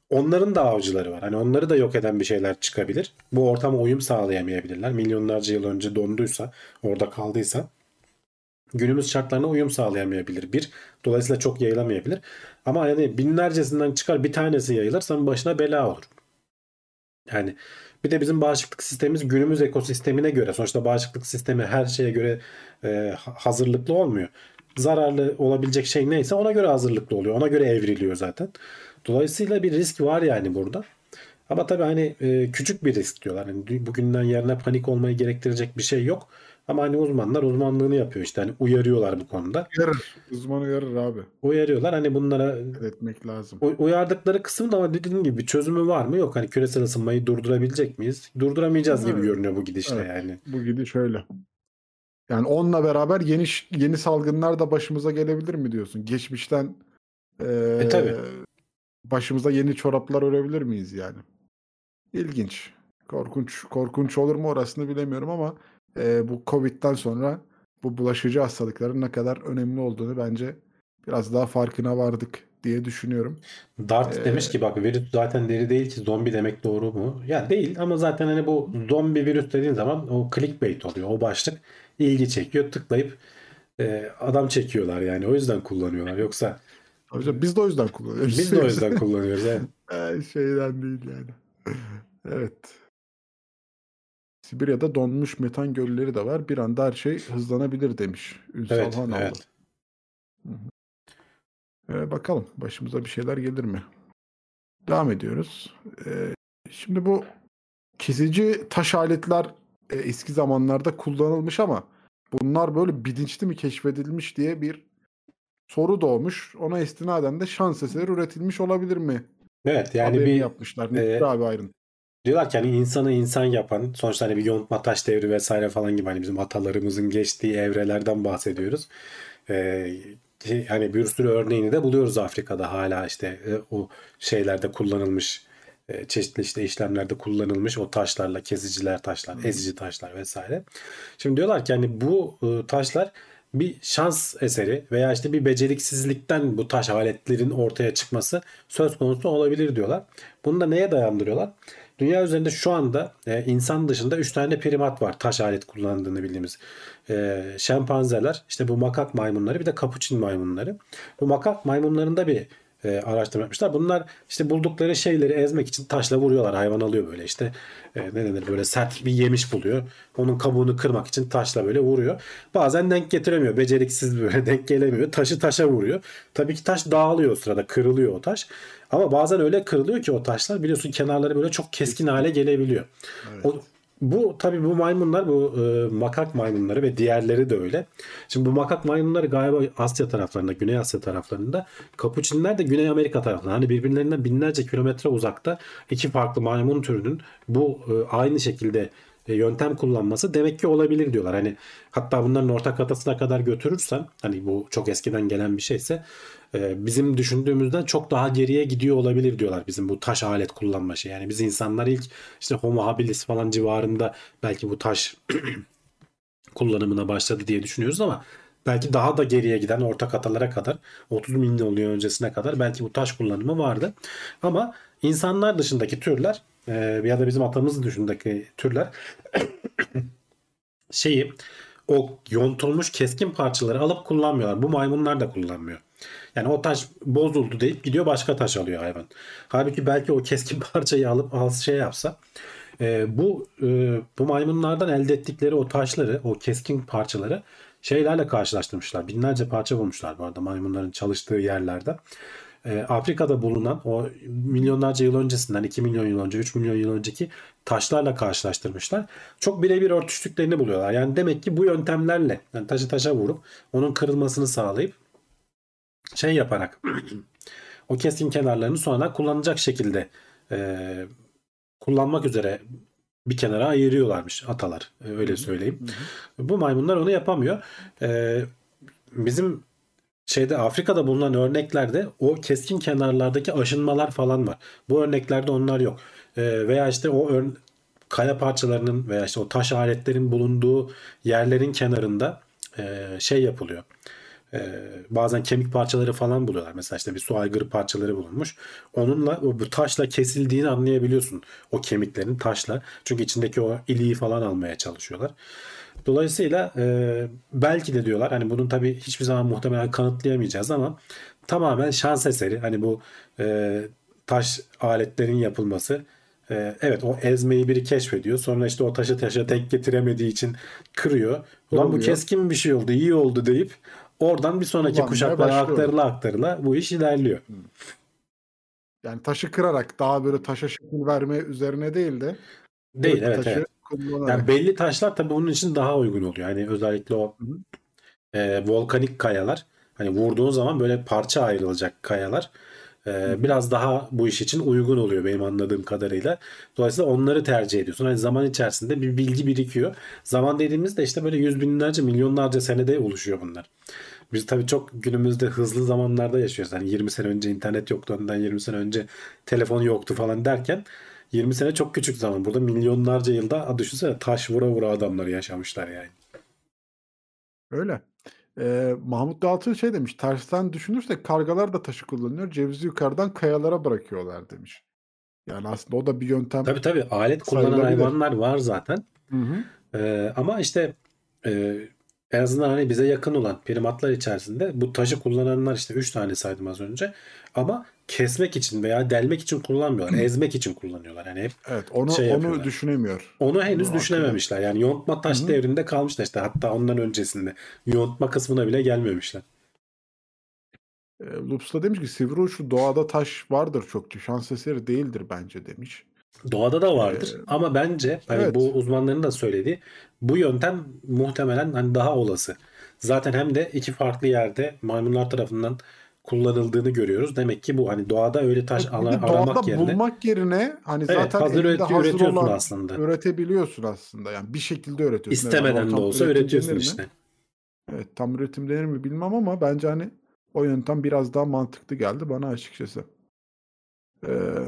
[0.09, 1.21] onların da avcıları var.
[1.21, 3.13] Hani onları da yok eden bir şeyler çıkabilir.
[3.31, 4.91] Bu ortama uyum sağlayamayabilirler.
[4.91, 6.51] Milyonlarca yıl önce donduysa,
[6.83, 7.69] orada kaldıysa
[8.73, 10.53] günümüz şartlarına uyum sağlayamayabilir.
[10.53, 10.69] Bir,
[11.05, 12.19] dolayısıyla çok yayılamayabilir.
[12.69, 16.03] Ama yani binlercesinden çıkar bir tanesi yayılırsa başına bela olur.
[17.33, 17.55] Yani
[18.03, 22.39] bir de bizim bağışıklık sistemimiz günümüz ekosistemine göre sonuçta bağışıklık sistemi her şeye göre
[22.83, 24.29] e, hazırlıklı olmuyor.
[24.77, 27.35] Zararlı olabilecek şey neyse ona göre hazırlıklı oluyor.
[27.35, 28.49] Ona göre evriliyor zaten.
[29.07, 30.83] Dolayısıyla bir risk var yani burada.
[31.49, 33.47] Ama tabii hani e, küçük bir risk diyorlar.
[33.47, 36.29] Yani bugünden yarına panik olmayı gerektirecek bir şey yok.
[36.69, 38.41] Ama hani uzmanlar uzmanlığını yapıyor işte.
[38.41, 39.67] Hani uyarıyorlar bu konuda.
[39.77, 40.15] Uyarır.
[40.31, 41.19] Uzman uyarır abi.
[41.41, 41.93] Uyarıyorlar.
[41.93, 43.59] Hani bunlara etmek lazım.
[43.77, 46.17] Uyardıkları kısım da ama dediğim gibi çözümü var mı?
[46.17, 46.35] Yok.
[46.35, 48.31] Hani küresel ısınmayı durdurabilecek miyiz?
[48.39, 49.15] Durduramayacağız evet.
[49.15, 50.07] gibi görünüyor bu gidişle evet.
[50.07, 50.39] yani.
[50.47, 51.25] Bu gidiş öyle.
[52.29, 56.05] Yani onunla beraber yeni yeni salgınlar da başımıza gelebilir mi diyorsun?
[56.05, 56.75] Geçmişten
[57.39, 58.15] e, e tabii.
[59.05, 61.17] başımıza yeni çoraplar örebilir miyiz yani?
[62.13, 62.73] İlginç.
[63.07, 65.55] Korkunç korkunç olur mu orasını bilemiyorum ama
[65.97, 67.39] e, bu Covid'den sonra
[67.83, 70.55] bu bulaşıcı hastalıkların ne kadar önemli olduğunu bence
[71.07, 73.39] biraz daha farkına vardık diye düşünüyorum.
[73.89, 77.21] Dart ee, demiş ki bak virüs zaten deri değil ki zombi demek doğru mu?
[77.27, 81.09] Ya değil ama zaten hani bu zombi virüs dediğin zaman o clickbait oluyor.
[81.09, 81.61] O başlık
[81.99, 82.71] ilgi çekiyor.
[82.71, 83.17] Tıklayıp
[83.79, 85.27] e, adam çekiyorlar yani.
[85.27, 86.17] O yüzden kullanıyorlar.
[86.17, 86.59] Yoksa
[87.09, 88.37] Hocam biz de o yüzden kullanıyoruz.
[88.37, 89.43] Biz de o yüzden kullanıyoruz.
[89.91, 90.23] Yani.
[90.23, 91.75] Şeyden değil yani.
[92.31, 92.53] evet.
[94.49, 96.49] Sibirya'da donmuş metan gölleri de var.
[96.49, 99.15] Bir anda her şey hızlanabilir demiş Ünsal evet, Hanoğlu.
[99.15, 99.47] Evet.
[101.89, 103.83] Ee, bakalım başımıza bir şeyler gelir mi?
[104.87, 105.75] Devam ediyoruz.
[106.05, 106.35] Ee,
[106.69, 107.25] şimdi bu
[107.99, 109.45] kesici taş aletler
[109.89, 111.83] e, eski zamanlarda kullanılmış ama
[112.33, 114.85] bunlar böyle bilinçli mi keşfedilmiş diye bir
[115.67, 116.55] soru doğmuş.
[116.55, 119.23] Ona istinaden de şans eseri üretilmiş olabilir mi?
[119.65, 120.93] Evet yani Haberini bir yapmışlar.
[120.93, 121.78] Ne e, abi ayrıntı.
[122.25, 126.09] Diyorlar ki hani insanı insan yapan sonuçta hani bir yontma taş devri vesaire falan gibi
[126.09, 128.87] hani bizim atalarımızın geçtiği evrelerden bahsediyoruz.
[129.49, 129.93] Ee,
[130.67, 135.45] hani bir sürü örneğini de buluyoruz Afrika'da hala işte e, o şeylerde kullanılmış
[135.89, 140.63] e, çeşitli işte işlemlerde kullanılmış o taşlarla kesiciler taşlar, ezici taşlar vesaire.
[141.17, 143.11] Şimdi diyorlar ki hani bu e, taşlar
[143.53, 149.75] bir şans eseri veya işte bir beceriksizlikten bu taş aletlerin ortaya çıkması söz konusu olabilir
[149.75, 150.03] diyorlar.
[150.45, 151.49] Bunu da neye dayandırıyorlar?
[151.99, 156.59] Dünya üzerinde şu anda e, insan dışında 3 tane primat var taş alet kullandığını bildiğimiz.
[157.09, 160.77] E, şempanzeler, işte bu makak maymunları bir de kapuçin maymunları.
[161.19, 162.47] Bu makak maymunlarında bir
[162.83, 163.73] e, araştırma yapmışlar.
[163.73, 166.55] Bunlar işte buldukları şeyleri ezmek için taşla vuruyorlar.
[166.55, 167.51] Hayvan alıyor böyle işte
[167.95, 169.83] e, ne denir böyle sert bir yemiş buluyor.
[170.17, 172.21] Onun kabuğunu kırmak için taşla böyle vuruyor.
[172.53, 173.57] Bazen denk getiremiyor.
[173.57, 175.11] Beceriksiz böyle denk gelemiyor.
[175.11, 176.03] Taşı taşa vuruyor.
[176.33, 177.65] Tabii ki taş dağılıyor o sırada.
[177.65, 178.47] Kırılıyor o taş.
[178.91, 182.85] Ama bazen öyle kırılıyor ki o taşlar biliyorsun kenarları böyle çok keskin hale gelebiliyor.
[183.43, 183.61] O,
[184.01, 187.85] bu tabii bu maymunlar bu e, makak maymunları ve diğerleri de öyle.
[188.27, 191.65] Şimdi bu makak maymunları galiba Asya taraflarında, Güney Asya taraflarında,
[191.97, 193.53] kapuçinler de Güney Amerika taraflarında.
[193.53, 195.57] Hani birbirlerinden binlerce kilometre uzakta
[195.91, 198.89] iki farklı maymun türünün bu e, aynı şekilde
[199.35, 201.35] yöntem kullanması demek ki olabilir diyorlar.
[201.35, 201.55] Hani
[201.91, 206.03] hatta bunların ortak atasına kadar götürürsen hani bu çok eskiden gelen bir şeyse
[206.55, 211.11] e, bizim düşündüğümüzden çok daha geriye gidiyor olabilir diyorlar bizim bu taş alet kullanma şey.
[211.11, 212.03] Yani biz insanlar ilk
[212.41, 215.15] işte Homo habilis falan civarında belki bu taş
[216.55, 218.25] kullanımına başladı diye düşünüyoruz ama
[218.65, 220.77] belki daha da geriye giden ortak atalara kadar
[221.09, 223.93] 30 milyon yıl öncesine kadar belki bu taş kullanımı vardı.
[224.43, 228.87] Ama insanlar dışındaki türler e, ya da bizim atamız dışındaki türler
[230.91, 231.33] şeyi
[231.87, 234.61] o yontulmuş keskin parçaları alıp kullanmıyorlar.
[234.61, 235.79] Bu maymunlar da kullanmıyor.
[236.35, 239.05] Yani o taş bozuldu deyip gidiyor başka taş alıyor hayvan.
[239.47, 242.17] Halbuki belki o keskin parçayı alıp al şey yapsa
[242.81, 247.43] e, bu e, bu maymunlardan elde ettikleri o taşları, o keskin parçaları
[247.81, 249.07] şeylerle karşılaştırmışlar.
[249.07, 251.97] Binlerce parça bulmuşlar bu arada maymunların çalıştığı yerlerde.
[252.65, 257.29] E, Afrika'da bulunan o milyonlarca yıl öncesinden 2 milyon yıl önce 3 milyon yıl önceki
[257.65, 259.05] taşlarla karşılaştırmışlar.
[259.39, 260.91] Çok birebir örtüştüklerini buluyorlar.
[260.91, 263.39] Yani demek ki bu yöntemlerle yani taşı taşa vurup
[263.73, 264.93] onun kırılmasını sağlayıp
[266.15, 266.79] şey yaparak
[267.89, 270.09] o keskin kenarlarını sonra kullanacak şekilde
[270.51, 271.07] e,
[271.79, 272.61] kullanmak üzere
[273.27, 274.91] bir kenara ayırıyorlarmış atalar.
[275.05, 275.87] E, Öyle söyleyeyim.
[276.39, 277.63] Bu maymunlar onu yapamıyor.
[278.01, 278.41] E,
[279.11, 279.63] bizim
[280.29, 284.57] şeyde Afrika'da bulunan örneklerde o keskin kenarlardaki aşınmalar falan var.
[284.89, 285.99] Bu örneklerde onlar yok.
[286.37, 287.55] E, veya işte o ör-
[288.09, 290.91] kaya parçalarının veya işte o taş aletlerin bulunduğu
[291.23, 292.41] yerlerin kenarında
[292.77, 293.83] e, şey yapılıyor.
[294.53, 294.59] E,
[295.09, 296.73] bazen kemik parçaları falan buluyorlar.
[296.75, 298.55] Mesela işte bir su aygırı parçaları bulunmuş.
[298.93, 301.41] Onunla o bu taşla kesildiğini anlayabiliyorsun.
[301.71, 302.81] O kemiklerin taşla.
[303.05, 305.31] Çünkü içindeki o iliği falan almaya çalışıyorlar.
[306.05, 310.99] Dolayısıyla e, belki de diyorlar hani bunun tabii hiçbir zaman muhtemelen kanıtlayamayacağız ama
[311.47, 312.59] tamamen şans eseri.
[312.59, 313.01] Hani bu
[313.39, 313.81] e,
[314.27, 316.05] taş aletlerin yapılması
[316.51, 318.37] e, evet o ezmeyi biri keşfediyor.
[318.37, 320.55] Sonra işte o taşı taşa denk getiremediği için
[320.95, 321.45] kırıyor.
[321.71, 323.71] Ulan bu keskin bir şey oldu, iyi oldu deyip
[324.19, 327.39] oradan bir sonraki kuşaklara aktarıla aktarıla bu iş ilerliyor.
[329.03, 332.35] Yani taşı kırarak daha böyle taşa şekil verme üzerine değil de
[332.95, 333.67] Değil evet taşı evet.
[333.89, 334.29] Kullanarak.
[334.29, 336.49] Yani belli taşlar tabii bunun için daha uygun oluyor.
[336.49, 337.37] Yani özellikle o
[338.33, 342.49] e, volkanik kayalar hani vurduğun zaman böyle parça ayrılacak kayalar
[343.07, 346.37] e, biraz daha bu iş için uygun oluyor benim anladığım kadarıyla.
[346.77, 348.05] Dolayısıyla onları tercih ediyorsun.
[348.05, 349.95] Hani zaman içerisinde bir bilgi birikiyor.
[350.23, 353.69] Zaman dediğimizde işte böyle yüz binlerce milyonlarca senede oluşuyor bunlar.
[354.33, 356.73] Biz tabii çok günümüzde hızlı zamanlarda yaşıyoruz.
[356.73, 359.05] Hani 20 sene önce internet yoktu, ondan 20 sene önce
[359.45, 360.83] telefon yoktu falan derken
[361.31, 362.45] 20 sene çok küçük zaman.
[362.45, 366.09] Burada milyonlarca yılda düşünsene taş vura vura adamlar yaşamışlar yani.
[367.71, 368.01] Öyle.
[368.59, 370.13] Ee, Mahmut Daltı şey demiş.
[370.13, 372.51] Tersten düşünürsek kargalar da taşı kullanıyor.
[372.51, 374.83] Cevizi yukarıdan kayalara bırakıyorlar demiş.
[375.47, 376.63] Yani aslında o da bir yöntem.
[376.63, 379.05] Tabii tabii alet kullanan hayvanlar var zaten.
[379.29, 379.63] Hı hı.
[379.97, 380.93] Ee, ama işte
[381.45, 381.79] e,
[382.31, 386.67] en azından hani bize yakın olan primatlar içerisinde bu taşı kullananlar işte 3 tane saydım
[386.67, 387.13] az önce.
[387.55, 390.17] Ama kesmek için veya delmek için kullanmıyorlar.
[390.19, 391.25] ezmek için kullanıyorlar.
[391.25, 392.63] Yani hep Evet onu Şey onu yapıyorlar.
[392.63, 393.35] düşünemiyor.
[393.39, 394.59] onu henüz Bunu düşünememişler.
[394.61, 395.47] Yani yontma taş Hı hı.
[395.47, 396.39] devrinde kalmışlar işte.
[396.39, 397.53] Hatta ondan öncesinde.
[397.85, 399.41] Yontma kısmına bile gelmemişler.
[401.21, 404.19] E, Lups da demiş ki sivri uçlu doğada taş vardır çokça.
[404.19, 406.03] Şans eseri değildir bence demiş.
[406.51, 408.55] Doğada da vardır Ee, ama bence hani evet.
[408.55, 409.79] bu uzmanların da söylediği
[410.21, 412.57] bu yöntem muhtemelen hani daha olası.
[412.99, 415.77] Zaten hem de iki farklı yerde maymunlar tarafından
[416.23, 417.35] kullanıldığını görüyoruz.
[417.35, 421.03] Demek ki bu hani doğada öyle taş ala- de aramak doğada yerine bulmak yerine hani
[421.07, 422.93] evet, zaten hazır elinde hazır üretiyorsun olan aslında.
[422.93, 424.31] üretebiliyorsun aslında.
[424.31, 425.31] Yani bir şekilde üretiyorsun.
[425.31, 426.81] İstemeden de olsa üretiyorsun mi?
[426.81, 427.07] işte.
[427.93, 430.09] Evet tam üretim denir mi bilmem ama bence hani
[430.53, 433.03] o yöntem biraz daha mantıklı geldi bana açıkçası.
[434.27, 434.67] Ee,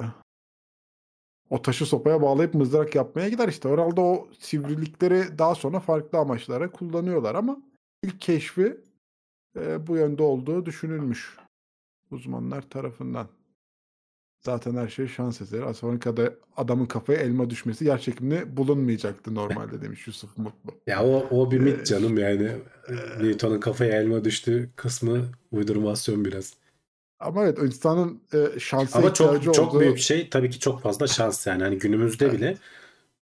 [1.51, 3.69] o taşı sopaya bağlayıp mızrak yapmaya gider işte.
[3.69, 7.57] Herhalde o sivrilikleri daha sonra farklı amaçlara kullanıyorlar ama
[8.03, 8.77] ilk keşfi
[9.59, 11.37] e, bu yönde olduğu düşünülmüş
[12.11, 13.27] uzmanlar tarafından.
[14.45, 15.65] Zaten her şey şans eseri.
[15.65, 20.71] Asanka'da adamın kafaya elma düşmesi yer çekimli bulunmayacaktı normalde demiş Yusuf Mutlu.
[20.87, 22.51] Ya o, o bir mit canım yani.
[23.21, 26.60] Newton'un kafaya elma düştü kısmı uydurmasyon biraz.
[27.21, 31.07] Ama evet insanın e, şansa Ama çok çok olduğu büyük şey tabii ki çok fazla
[31.07, 31.63] şans yani.
[31.63, 32.35] Hani günümüzde Evet.
[32.37, 32.57] bile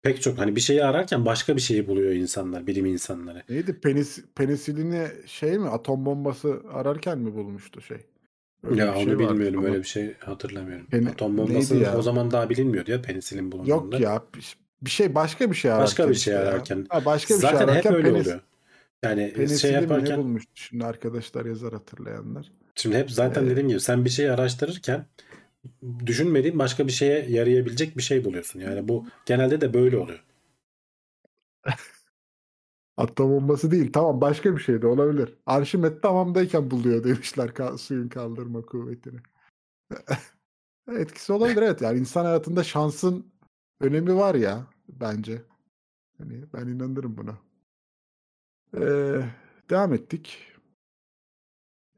[0.02, 3.44] pek çok hani bir şeyi ararken başka bir şeyi buluyor insanlar, bilim insanları.
[3.50, 3.80] neydi?
[3.80, 7.98] Penis, penisilini şey mi atom bombası ararken mi bulmuştu şey?
[8.64, 10.86] Öyle ya onu şey bilmiyorum ama- öyle bir şey hatırlamıyorum.
[10.92, 13.96] Peni- Atom bombası o zaman daha bilinmiyordu ya penisilin bulunduğunda.
[13.96, 14.24] Yok ya
[14.82, 15.84] bir- şey başka bir şey ararken.
[15.86, 16.40] Başka bir şey işte ya.
[16.40, 16.86] ararken.
[16.90, 18.40] Ha, başka bir Zaten şey hep ararken öyle penis, oluyor.
[19.04, 22.52] Yani Penisilin şey mi ne yaparken bulmuştu şimdi arkadaşlar yazar hatırlayanlar.
[22.76, 25.06] Şimdi hep zaten dediğim gibi sen bir şeyi araştırırken
[26.06, 28.60] düşünmediğin başka bir şeye yarayabilecek bir şey buluyorsun.
[28.60, 30.24] Yani bu genelde de böyle oluyor.
[32.98, 35.38] Atom bombası değil tamam başka bir şey de olabilir.
[35.46, 39.20] Arşimet tamamdayken buluyor demişler ka- suyun kaldırma kuvvetini.
[40.98, 43.32] Etkisi olabilir evet yani insan hayatında şansın
[43.82, 45.42] önemi var ya bence.
[46.18, 47.38] Hani ben inanırım buna.
[48.78, 49.22] Ee,
[49.70, 50.51] devam ettik.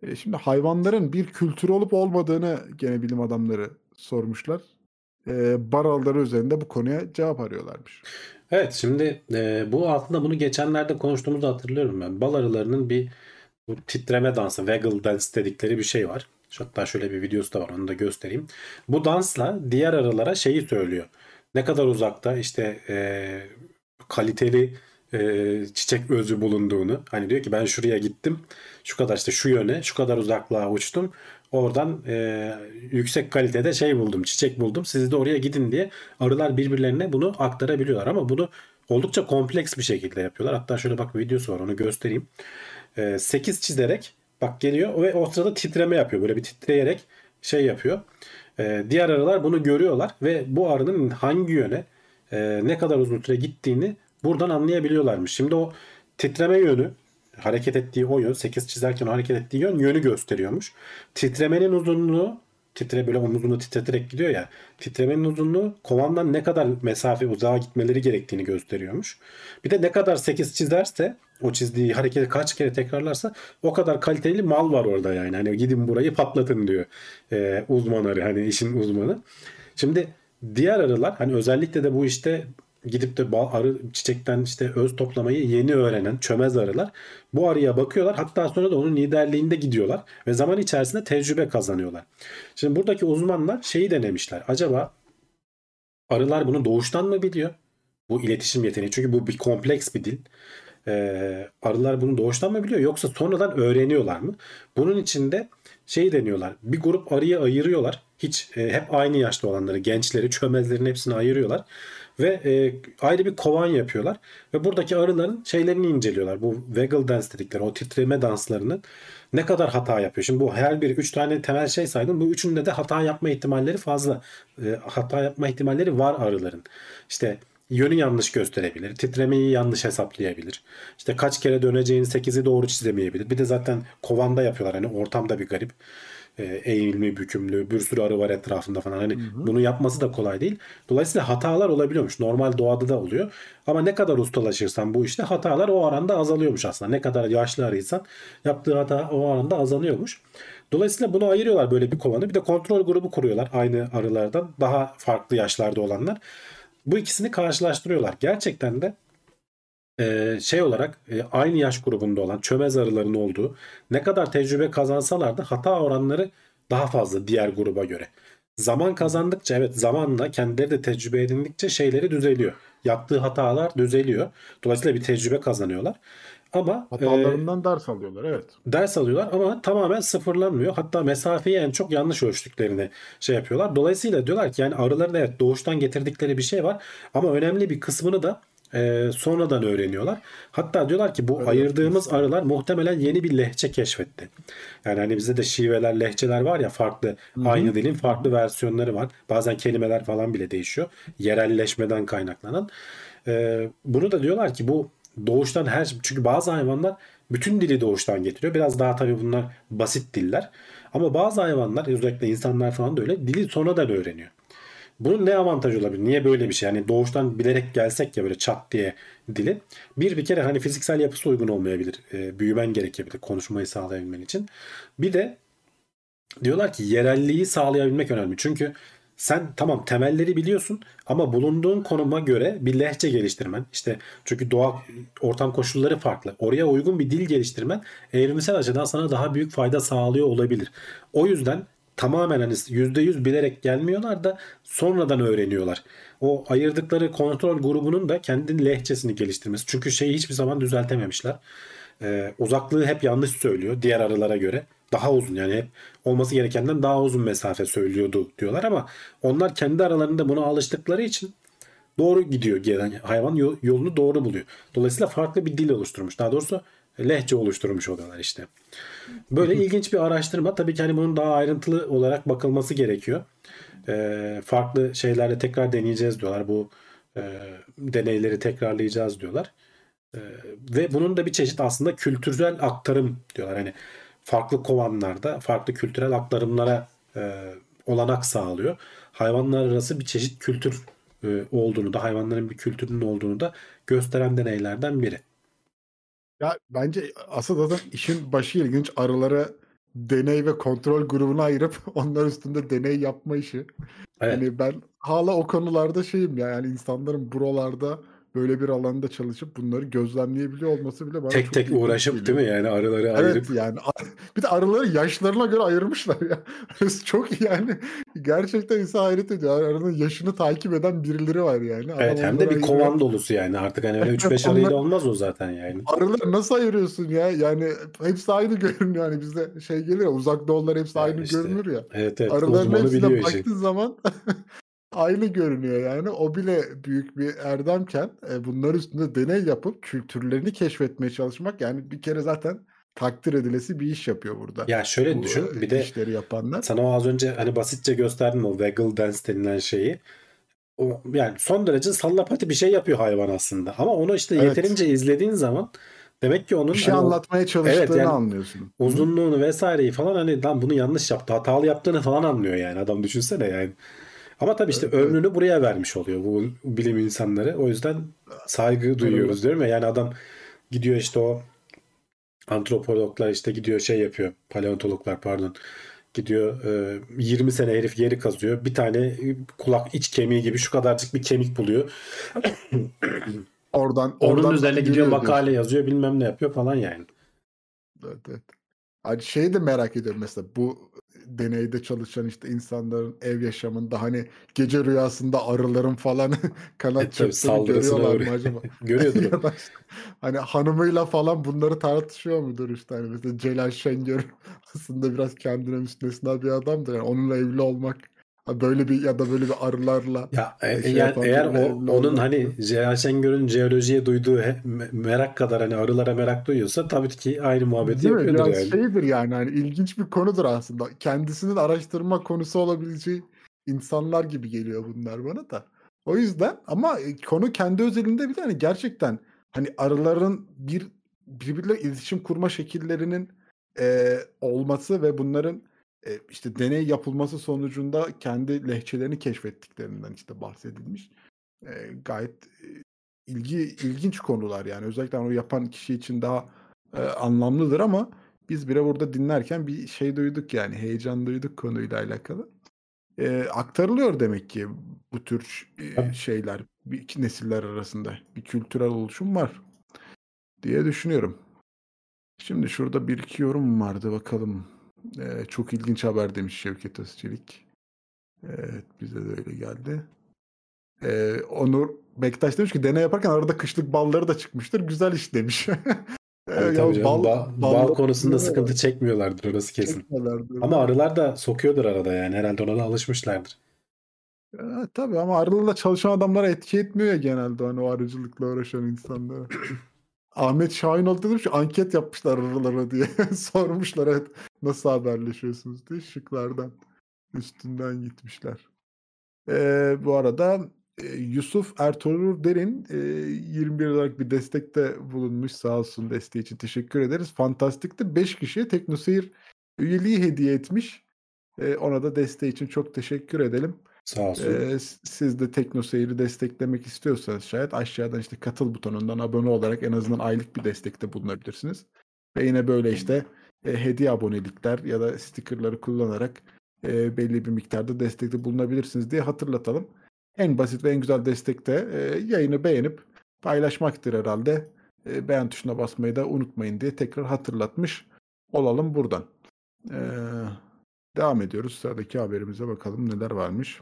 [0.03, 4.61] Ee, şimdi hayvanların bir kültürü olup olmadığını gene bilim adamları sormuşlar.
[5.27, 8.03] Ee, bar araları üzerinde bu konuya cevap arıyorlarmış.
[8.51, 12.21] Evet şimdi e, bu aslında bunu geçenlerde konuştuğumuzu hatırlıyorum ben.
[12.21, 13.09] Bal arılarının bir
[13.67, 16.27] bu titreme dansı, waggle dance dedikleri bir şey var.
[16.57, 18.47] Hatta şöyle bir videosu da var onu da göstereyim.
[18.87, 21.09] Bu dansla diğer arılara şeyi söylüyor.
[21.55, 22.95] Ne kadar uzakta işte e,
[24.09, 24.77] kaliteli
[25.13, 27.01] e, çiçek özü bulunduğunu.
[27.11, 28.39] Hani diyor ki ben şuraya gittim.
[28.83, 31.11] Şu kadar işte şu yöne, şu kadar uzaklığa uçtum.
[31.51, 32.55] Oradan e,
[32.91, 34.85] yüksek kalitede şey buldum, çiçek buldum.
[34.85, 35.89] Siz de oraya gidin diye
[36.19, 38.07] arılar birbirlerine bunu aktarabiliyorlar.
[38.07, 38.49] Ama bunu
[38.89, 40.59] oldukça kompleks bir şekilde yapıyorlar.
[40.59, 42.27] Hatta şöyle bak videosu var onu göstereyim.
[43.17, 46.21] 8 çizerek bak geliyor ve o sırada titreme yapıyor.
[46.21, 46.99] Böyle bir titreyerek
[47.41, 47.99] şey yapıyor.
[48.59, 51.83] E, diğer arılar bunu görüyorlar ve bu arının hangi yöne
[52.31, 55.31] e, ne kadar uzun süre gittiğini buradan anlayabiliyorlarmış.
[55.31, 55.73] Şimdi o
[56.17, 56.91] titreme yönü
[57.37, 60.73] hareket ettiği o yön 8 çizerken hareket ettiği yön yönü gösteriyormuş.
[61.15, 62.37] Titremenin uzunluğu
[62.75, 64.49] titre böyle omuzunu titreterek gidiyor ya.
[64.77, 69.17] Titremenin uzunluğu kovandan ne kadar mesafe uzağa gitmeleri gerektiğini gösteriyormuş.
[69.63, 74.41] Bir de ne kadar 8 çizerse o çizdiği hareketi kaç kere tekrarlarsa o kadar kaliteli
[74.41, 75.35] mal var orada yani.
[75.35, 76.85] Hani gidin burayı patlatın diyor
[77.31, 79.17] ee, uzman arı hani işin uzmanı.
[79.75, 80.07] Şimdi
[80.55, 82.47] diğer arılar hani özellikle de bu işte
[82.85, 86.91] gidip de bal, arı çiçekten işte öz toplamayı yeni öğrenen çömez arılar
[87.33, 88.15] bu arıya bakıyorlar.
[88.15, 92.03] Hatta sonra da onun liderliğinde gidiyorlar ve zaman içerisinde tecrübe kazanıyorlar.
[92.55, 94.43] Şimdi buradaki uzmanlar şeyi denemişler.
[94.47, 94.93] Acaba
[96.09, 97.53] arılar bunu doğuştan mı biliyor?
[98.09, 98.91] Bu iletişim yeteneği.
[98.91, 100.17] Çünkü bu bir kompleks bir dil.
[100.87, 104.35] Ee, arılar bunu doğuştan mı biliyor yoksa sonradan öğreniyorlar mı?
[104.77, 105.49] Bunun için de
[105.85, 106.53] şey deniyorlar.
[106.63, 108.03] Bir grup arıyı ayırıyorlar.
[108.19, 111.65] Hiç e, hep aynı yaşta olanları, gençleri, çömezlerin hepsini ayırıyorlar
[112.19, 114.17] ve e, ayrı bir kovan yapıyorlar
[114.53, 116.41] ve buradaki arıların şeylerini inceliyorlar.
[116.41, 118.83] Bu waggle dance dedikleri o titreme danslarının
[119.33, 120.25] ne kadar hata yapıyor.
[120.25, 122.21] Şimdi bu her biri 3 tane temel şey saydım.
[122.21, 124.21] Bu üçünde de hata yapma ihtimalleri fazla.
[124.65, 126.63] E, hata yapma ihtimalleri var arıların.
[127.09, 127.37] İşte
[127.69, 128.95] yönü yanlış gösterebilir.
[128.95, 130.63] Titremeyi yanlış hesaplayabilir.
[130.97, 133.29] İşte kaç kere döneceğini 8'i doğru çizemeyebilir.
[133.29, 134.83] Bir de zaten kovanda yapıyorlar.
[134.83, 135.71] Hani ortamda bir garip.
[136.39, 138.97] E, bükümlü, bir sürü arı var etrafında falan.
[138.97, 140.57] Hani bunu yapması da kolay değil.
[140.89, 142.19] Dolayısıyla hatalar olabiliyormuş.
[142.19, 143.31] Normal doğada da oluyor.
[143.67, 146.91] Ama ne kadar ustalaşırsan bu işte hatalar o oranda azalıyormuş aslında.
[146.91, 148.05] Ne kadar yaşlı arıysan
[148.45, 150.21] yaptığı hata o oranda azalıyormuş.
[150.71, 152.29] Dolayısıyla bunu ayırıyorlar böyle bir kovanı.
[152.29, 154.49] Bir de kontrol grubu kuruyorlar aynı arılardan.
[154.59, 156.17] Daha farklı yaşlarda olanlar.
[156.85, 158.13] Bu ikisini karşılaştırıyorlar.
[158.19, 158.93] Gerçekten de
[159.99, 163.55] e, şey olarak e, aynı yaş grubunda olan çömez arıların olduğu
[163.91, 166.31] ne kadar tecrübe kazansalar da hata oranları
[166.71, 168.07] daha fazla diğer gruba göre.
[168.57, 172.53] Zaman kazandıkça evet zamanla kendileri de tecrübe edindikçe şeyleri düzeliyor.
[172.83, 174.29] Yaptığı hatalar düzeliyor.
[174.63, 175.99] Dolayısıyla bir tecrübe kazanıyorlar.
[176.53, 178.45] Ama e, Hatalarından ders alıyorlar evet.
[178.65, 180.75] ders alıyorlar ama tamamen sıfırlanmıyor.
[180.75, 182.89] Hatta mesafeyi en çok yanlış ölçtüklerini
[183.19, 183.75] şey yapıyorlar.
[183.75, 186.83] Dolayısıyla diyorlar ki yani arıların evet doğuştan getirdikleri bir şey var
[187.13, 188.41] ama önemli bir kısmını da
[188.73, 190.19] e, sonradan öğreniyorlar.
[190.51, 191.47] Hatta diyorlar ki bu Evet.
[191.47, 194.29] ayırdığımız arılar muhtemelen yeni bir lehçe keşfetti.
[194.85, 197.15] Yani hani bizde de şiveler, lehçeler var ya farklı
[197.45, 199.09] aynı dilin farklı versiyonları var.
[199.29, 200.87] Bazen kelimeler falan bile değişiyor.
[201.19, 202.69] Yerelleşmeden kaynaklanan.
[203.27, 204.89] E, bunu da diyorlar ki bu
[205.27, 206.95] doğuştan her çünkü bazı hayvanlar
[207.31, 208.53] bütün dili doğuştan getiriyor.
[208.53, 210.49] Biraz daha tabii bunlar basit diller.
[210.93, 214.29] Ama bazı hayvanlar özellikle insanlar falan da öyle dili sonradan öğreniyor.
[215.05, 216.03] Bunun ne avantajı olabilir?
[216.05, 216.67] Niye böyle bir şey?
[216.67, 218.95] Yani doğuştan bilerek gelsek ya böyle çat diye
[219.35, 219.61] dili.
[219.97, 221.99] Bir bir kere hani fiziksel yapısı uygun olmayabilir.
[222.13, 224.47] E, büyümen gerekebilir konuşmayı sağlayabilmen için.
[224.99, 225.37] Bir de
[226.43, 228.35] diyorlar ki yerelliği sağlayabilmek önemli.
[228.37, 228.73] Çünkü
[229.17, 234.83] sen tamam temelleri biliyorsun ama bulunduğun konuma göre bir lehçe geliştirmen işte çünkü doğa
[235.21, 236.35] ortam koşulları farklı.
[236.39, 237.83] Oraya uygun bir dil geliştirmen
[238.13, 240.71] evrimsel açıdan sana daha büyük fayda sağlıyor olabilir.
[241.13, 241.65] O yüzden
[241.95, 245.83] tamamen hani %100 bilerek gelmiyorlar da sonradan öğreniyorlar.
[246.21, 249.65] O ayırdıkları kontrol grubunun da kendi lehçesini geliştirmesi.
[249.67, 251.35] Çünkü şeyi hiçbir zaman düzeltememişler.
[252.01, 254.65] Ee, uzaklığı hep yanlış söylüyor diğer arılara göre.
[254.91, 255.67] Daha uzun yani hep
[256.05, 258.87] olması gerekenden daha uzun mesafe söylüyordu diyorlar ama
[259.21, 261.33] onlar kendi aralarında buna alıştıkları için
[261.97, 264.45] doğru gidiyor gelen hayvan yol- yolunu doğru buluyor.
[264.75, 266.19] Dolayısıyla farklı bir dil oluşturmuş.
[266.19, 266.61] Daha doğrusu
[266.99, 268.47] lehçe oluşturmuş oluyorlar işte.
[269.31, 270.55] Böyle ilginç bir araştırma.
[270.55, 273.23] Tabii ki hani bunun daha ayrıntılı olarak bakılması gerekiyor.
[273.87, 276.47] Ee, farklı şeylerle tekrar deneyeceğiz diyorlar.
[276.47, 276.69] Bu
[277.17, 277.21] e,
[277.77, 279.51] deneyleri tekrarlayacağız diyorlar.
[280.15, 280.19] Ee,
[280.75, 283.57] ve bunun da bir çeşit aslında kültürel aktarım diyorlar.
[283.57, 283.73] Hani
[284.23, 287.53] farklı kovanlarda farklı kültürel aktarımlara e,
[287.85, 288.77] olanak sağlıyor.
[289.11, 290.81] Hayvanlar arası bir çeşit kültür
[291.23, 293.53] e, olduğunu da hayvanların bir kültürünün olduğunu da
[293.87, 295.19] gösteren deneylerden biri.
[296.43, 299.49] Ya bence asıl zaten işin başı ilginç arılara
[299.95, 303.67] deney ve kontrol grubuna ayırıp onlar üstünde deney yapma işi.
[304.21, 304.33] Evet.
[304.33, 307.99] Yani ben hala o konularda şeyim ya yani insanların buralarda
[308.35, 312.27] böyle bir alanda çalışıp bunları gözlemleyebiliyor olması bile bana tek çok tek uğraşıp geliyor.
[312.27, 313.79] değil mi yani arıları Evet ayırıp yani
[314.37, 316.39] bir de arıları yaşlarına göre ayırmışlar ya.
[317.05, 317.77] Çok yani
[318.21, 319.63] gerçekten insan hayret ediyor.
[319.63, 321.91] Arının yaşını takip eden birileri var yani.
[321.99, 325.07] Evet hem de bir kovan dolusu yani artık hani öyle Evet, 3-5 onlar- arıyla olmaz
[325.07, 325.81] o zaten yani.
[325.85, 327.31] Arıları nasıl ayırıyorsun ya?
[327.31, 327.69] Yani
[328.03, 329.11] hepsi aynı görünüyor.
[329.11, 331.83] Yani bizde şey gelir ya uzak doğular hepsi Ya aynı işte, görünür ya.
[331.93, 333.97] Evet evet Arıların uzmanı hepsine baktığın zaman
[334.95, 336.09] aynı görünüyor yani.
[336.09, 342.01] O bile büyük bir erdemken e, bunlar üstünde deney yapıp kültürlerini keşfetmeye çalışmak yani bir
[342.01, 342.59] kere zaten
[342.95, 344.65] takdir edilesi bir iş yapıyor burada.
[344.67, 346.61] Ya şöyle Bu, düşün e, bir de işleri yapanlar.
[346.61, 349.99] sana az önce hani basitçe gösterdim o waggle dance denilen şeyi.
[350.77, 353.75] O, yani son derece sallapati bir şey yapıyor hayvan aslında.
[353.77, 354.57] Ama onu işte Evet.
[354.57, 355.71] yeterince izlediğin zaman
[356.21, 358.71] demek ki onun Bir şey hani anlatmaya çalıştığını yani anlıyorsun.
[358.79, 363.47] Uzunluğunu vesaireyi falan hani lan bunu yanlış yaptı, hatalı yaptığını falan anlıyor yani adam düşünsene
[363.47, 363.71] yani.
[364.43, 365.05] Ama tabii işte Evet, evet.
[365.05, 367.57] ömrünü buraya vermiş oluyor bu bilim insanları.
[367.57, 367.95] O yüzden
[368.47, 369.67] saygı duyuyoruz diyorum ya.
[369.67, 370.13] Yani adam
[370.71, 371.41] gidiyor işte o
[372.47, 374.33] antropologlar işte gidiyor şey yapıyor.
[374.49, 375.55] Paleontologlar pardon.
[376.13, 378.65] Gidiyor e, 20 sene herif yeri kazıyor.
[378.65, 379.15] Bir tane
[379.57, 381.91] kulak iç kemiği gibi şu kadarcık bir kemik buluyor.
[383.73, 387.05] Oradan, Onun oradan üzerine gidiyor makale yazıyor bilmem ne yapıyor falan yani.
[388.05, 388.41] Evet, evet.
[389.03, 390.91] Hani şeyi de merak ediyorum mesela bu
[391.27, 396.31] deneyde çalışan işte insanların ev yaşamında hani gece rüyasında arıların falan
[397.01, 398.61] E, kanat tabii çırptığını görüyorlar mı acaba?
[398.81, 399.23] Görüyordur.
[399.23, 399.73] ya da işte
[400.21, 404.25] hani hanımıyla falan bunları tartışıyor mudur işte hani mesela Celal Şengör
[404.75, 407.97] aslında biraz kendine müstesna bir adamdır yani onunla evli olmak
[408.47, 412.55] böyle bir ya da böyle bir arılarla Ya e, şey yani eğer o onun hani?
[412.61, 417.65] Celal Şengör'ün jeolojiye duyduğu he- me- merak kadar hani arılara merak duyuyorsa tabii ki aynı
[417.65, 418.69] muhabbeti Değil yapıyordur yani.
[418.69, 420.85] şeydir yani hani ilginç bir konudur aslında.
[420.99, 423.23] Kendisinin araştırma konusu olabileceği
[423.67, 425.65] insanlar gibi geliyor bunlar bana da.
[426.05, 429.19] O yüzden ama e, konu kendi özelinde bir hani gerçekten
[429.51, 430.87] hani arıların bir
[431.27, 433.29] birbirle iletişim kurma şekillerinin
[433.79, 435.61] e, olması ve bunların
[436.07, 441.09] e, işte deney yapılması sonucunda kendi lehçelerini keşfettiklerinden işte bahsedilmiş.
[441.65, 441.71] E,
[442.05, 442.67] gayet e,
[443.27, 446.49] ilgi ilginç konular yani özellikle onu yapan kişi için daha
[446.97, 448.09] e, anlamlıdır ama
[448.49, 452.49] biz bile burada dinlerken bir şey duyduk yani heyecan duyduk konuyla alakalı.
[453.17, 454.67] E, aktarılıyor demek ki
[455.13, 459.61] bu tür e, şeyler bir iki nesiller arasında bir kültürel oluşum var
[460.63, 461.37] diye düşünüyorum.
[462.37, 464.72] Şimdi şurada bir iki yorum vardı bakalım.
[465.19, 467.65] E, çok ilginç haber demiş Şevket Özçelik.
[468.49, 470.03] Evet bize de öyle geldi.
[471.03, 474.79] Ee, Onur Bektaş demiş ki deney yaparken arada kışlık balları da çıkmıştır.
[474.79, 475.69] Güzel iş demiş.
[476.49, 479.99] Ee, Tabii ya tabii bal- Ba- balları bal konusunda sıkıntı çekmiyorlardır orası kesin.
[479.99, 480.61] çekmelerdir.
[480.61, 483.57] Ama arılar da sokuyordur arada yani herhalde ona da alışmışlardır.
[484.57, 489.47] Ha, tabii ama arılarla çalışan adamlara etki etmiyor ya genelde hani o arıcılıkla uğraşan insanlara.
[490.35, 493.05] Ahmet Şahinoğlu demiş ki anket yapmışlar arılara diye.
[493.35, 494.27] Sormuşlar evet
[494.61, 496.71] nasıl haberleşiyorsunuz diye şıklardan
[497.33, 498.67] üstünden gitmişler.
[499.49, 500.69] Ee, bu arada
[501.17, 505.51] Yusuf Ertuğrul Derin e, 21 olarak bir destekte bulunmuş.
[505.51, 507.31] Sağ olsun desteği için teşekkür ederiz.
[507.33, 509.31] Fantastik'te 5 kişiye Teknoseyir
[509.79, 511.03] üyeliği hediye etmiş.
[511.79, 513.75] Ona da desteği için çok teşekkür edelim.
[514.05, 514.53] Sağ olsun.
[514.53, 520.19] Ee, siz de TeknoSeyir'i desteklemek istiyorsanız şayet aşağıdan işte katıl butonundan abone olarak en azından
[520.19, 521.85] aylık bir destekte bulunabilirsiniz.
[522.37, 523.25] Ve yine böyle işte
[523.65, 526.41] e, hediye abonelikler ya da stickerları kullanarak
[526.83, 529.87] e, belli bir miktarda destekte bulunabilirsiniz diye hatırlatalım.
[530.37, 533.01] En basit ve en güzel destekte e, yayını beğenip
[533.41, 534.67] paylaşmaktır herhalde.
[535.09, 538.05] E, beğen tuşuna basmayı da unutmayın diye tekrar hatırlatmış
[538.51, 539.25] olalım buradan.
[539.91, 540.45] Ee,
[541.17, 541.75] devam ediyoruz.
[541.75, 543.81] Sıradaki haberimize bakalım neler varmış.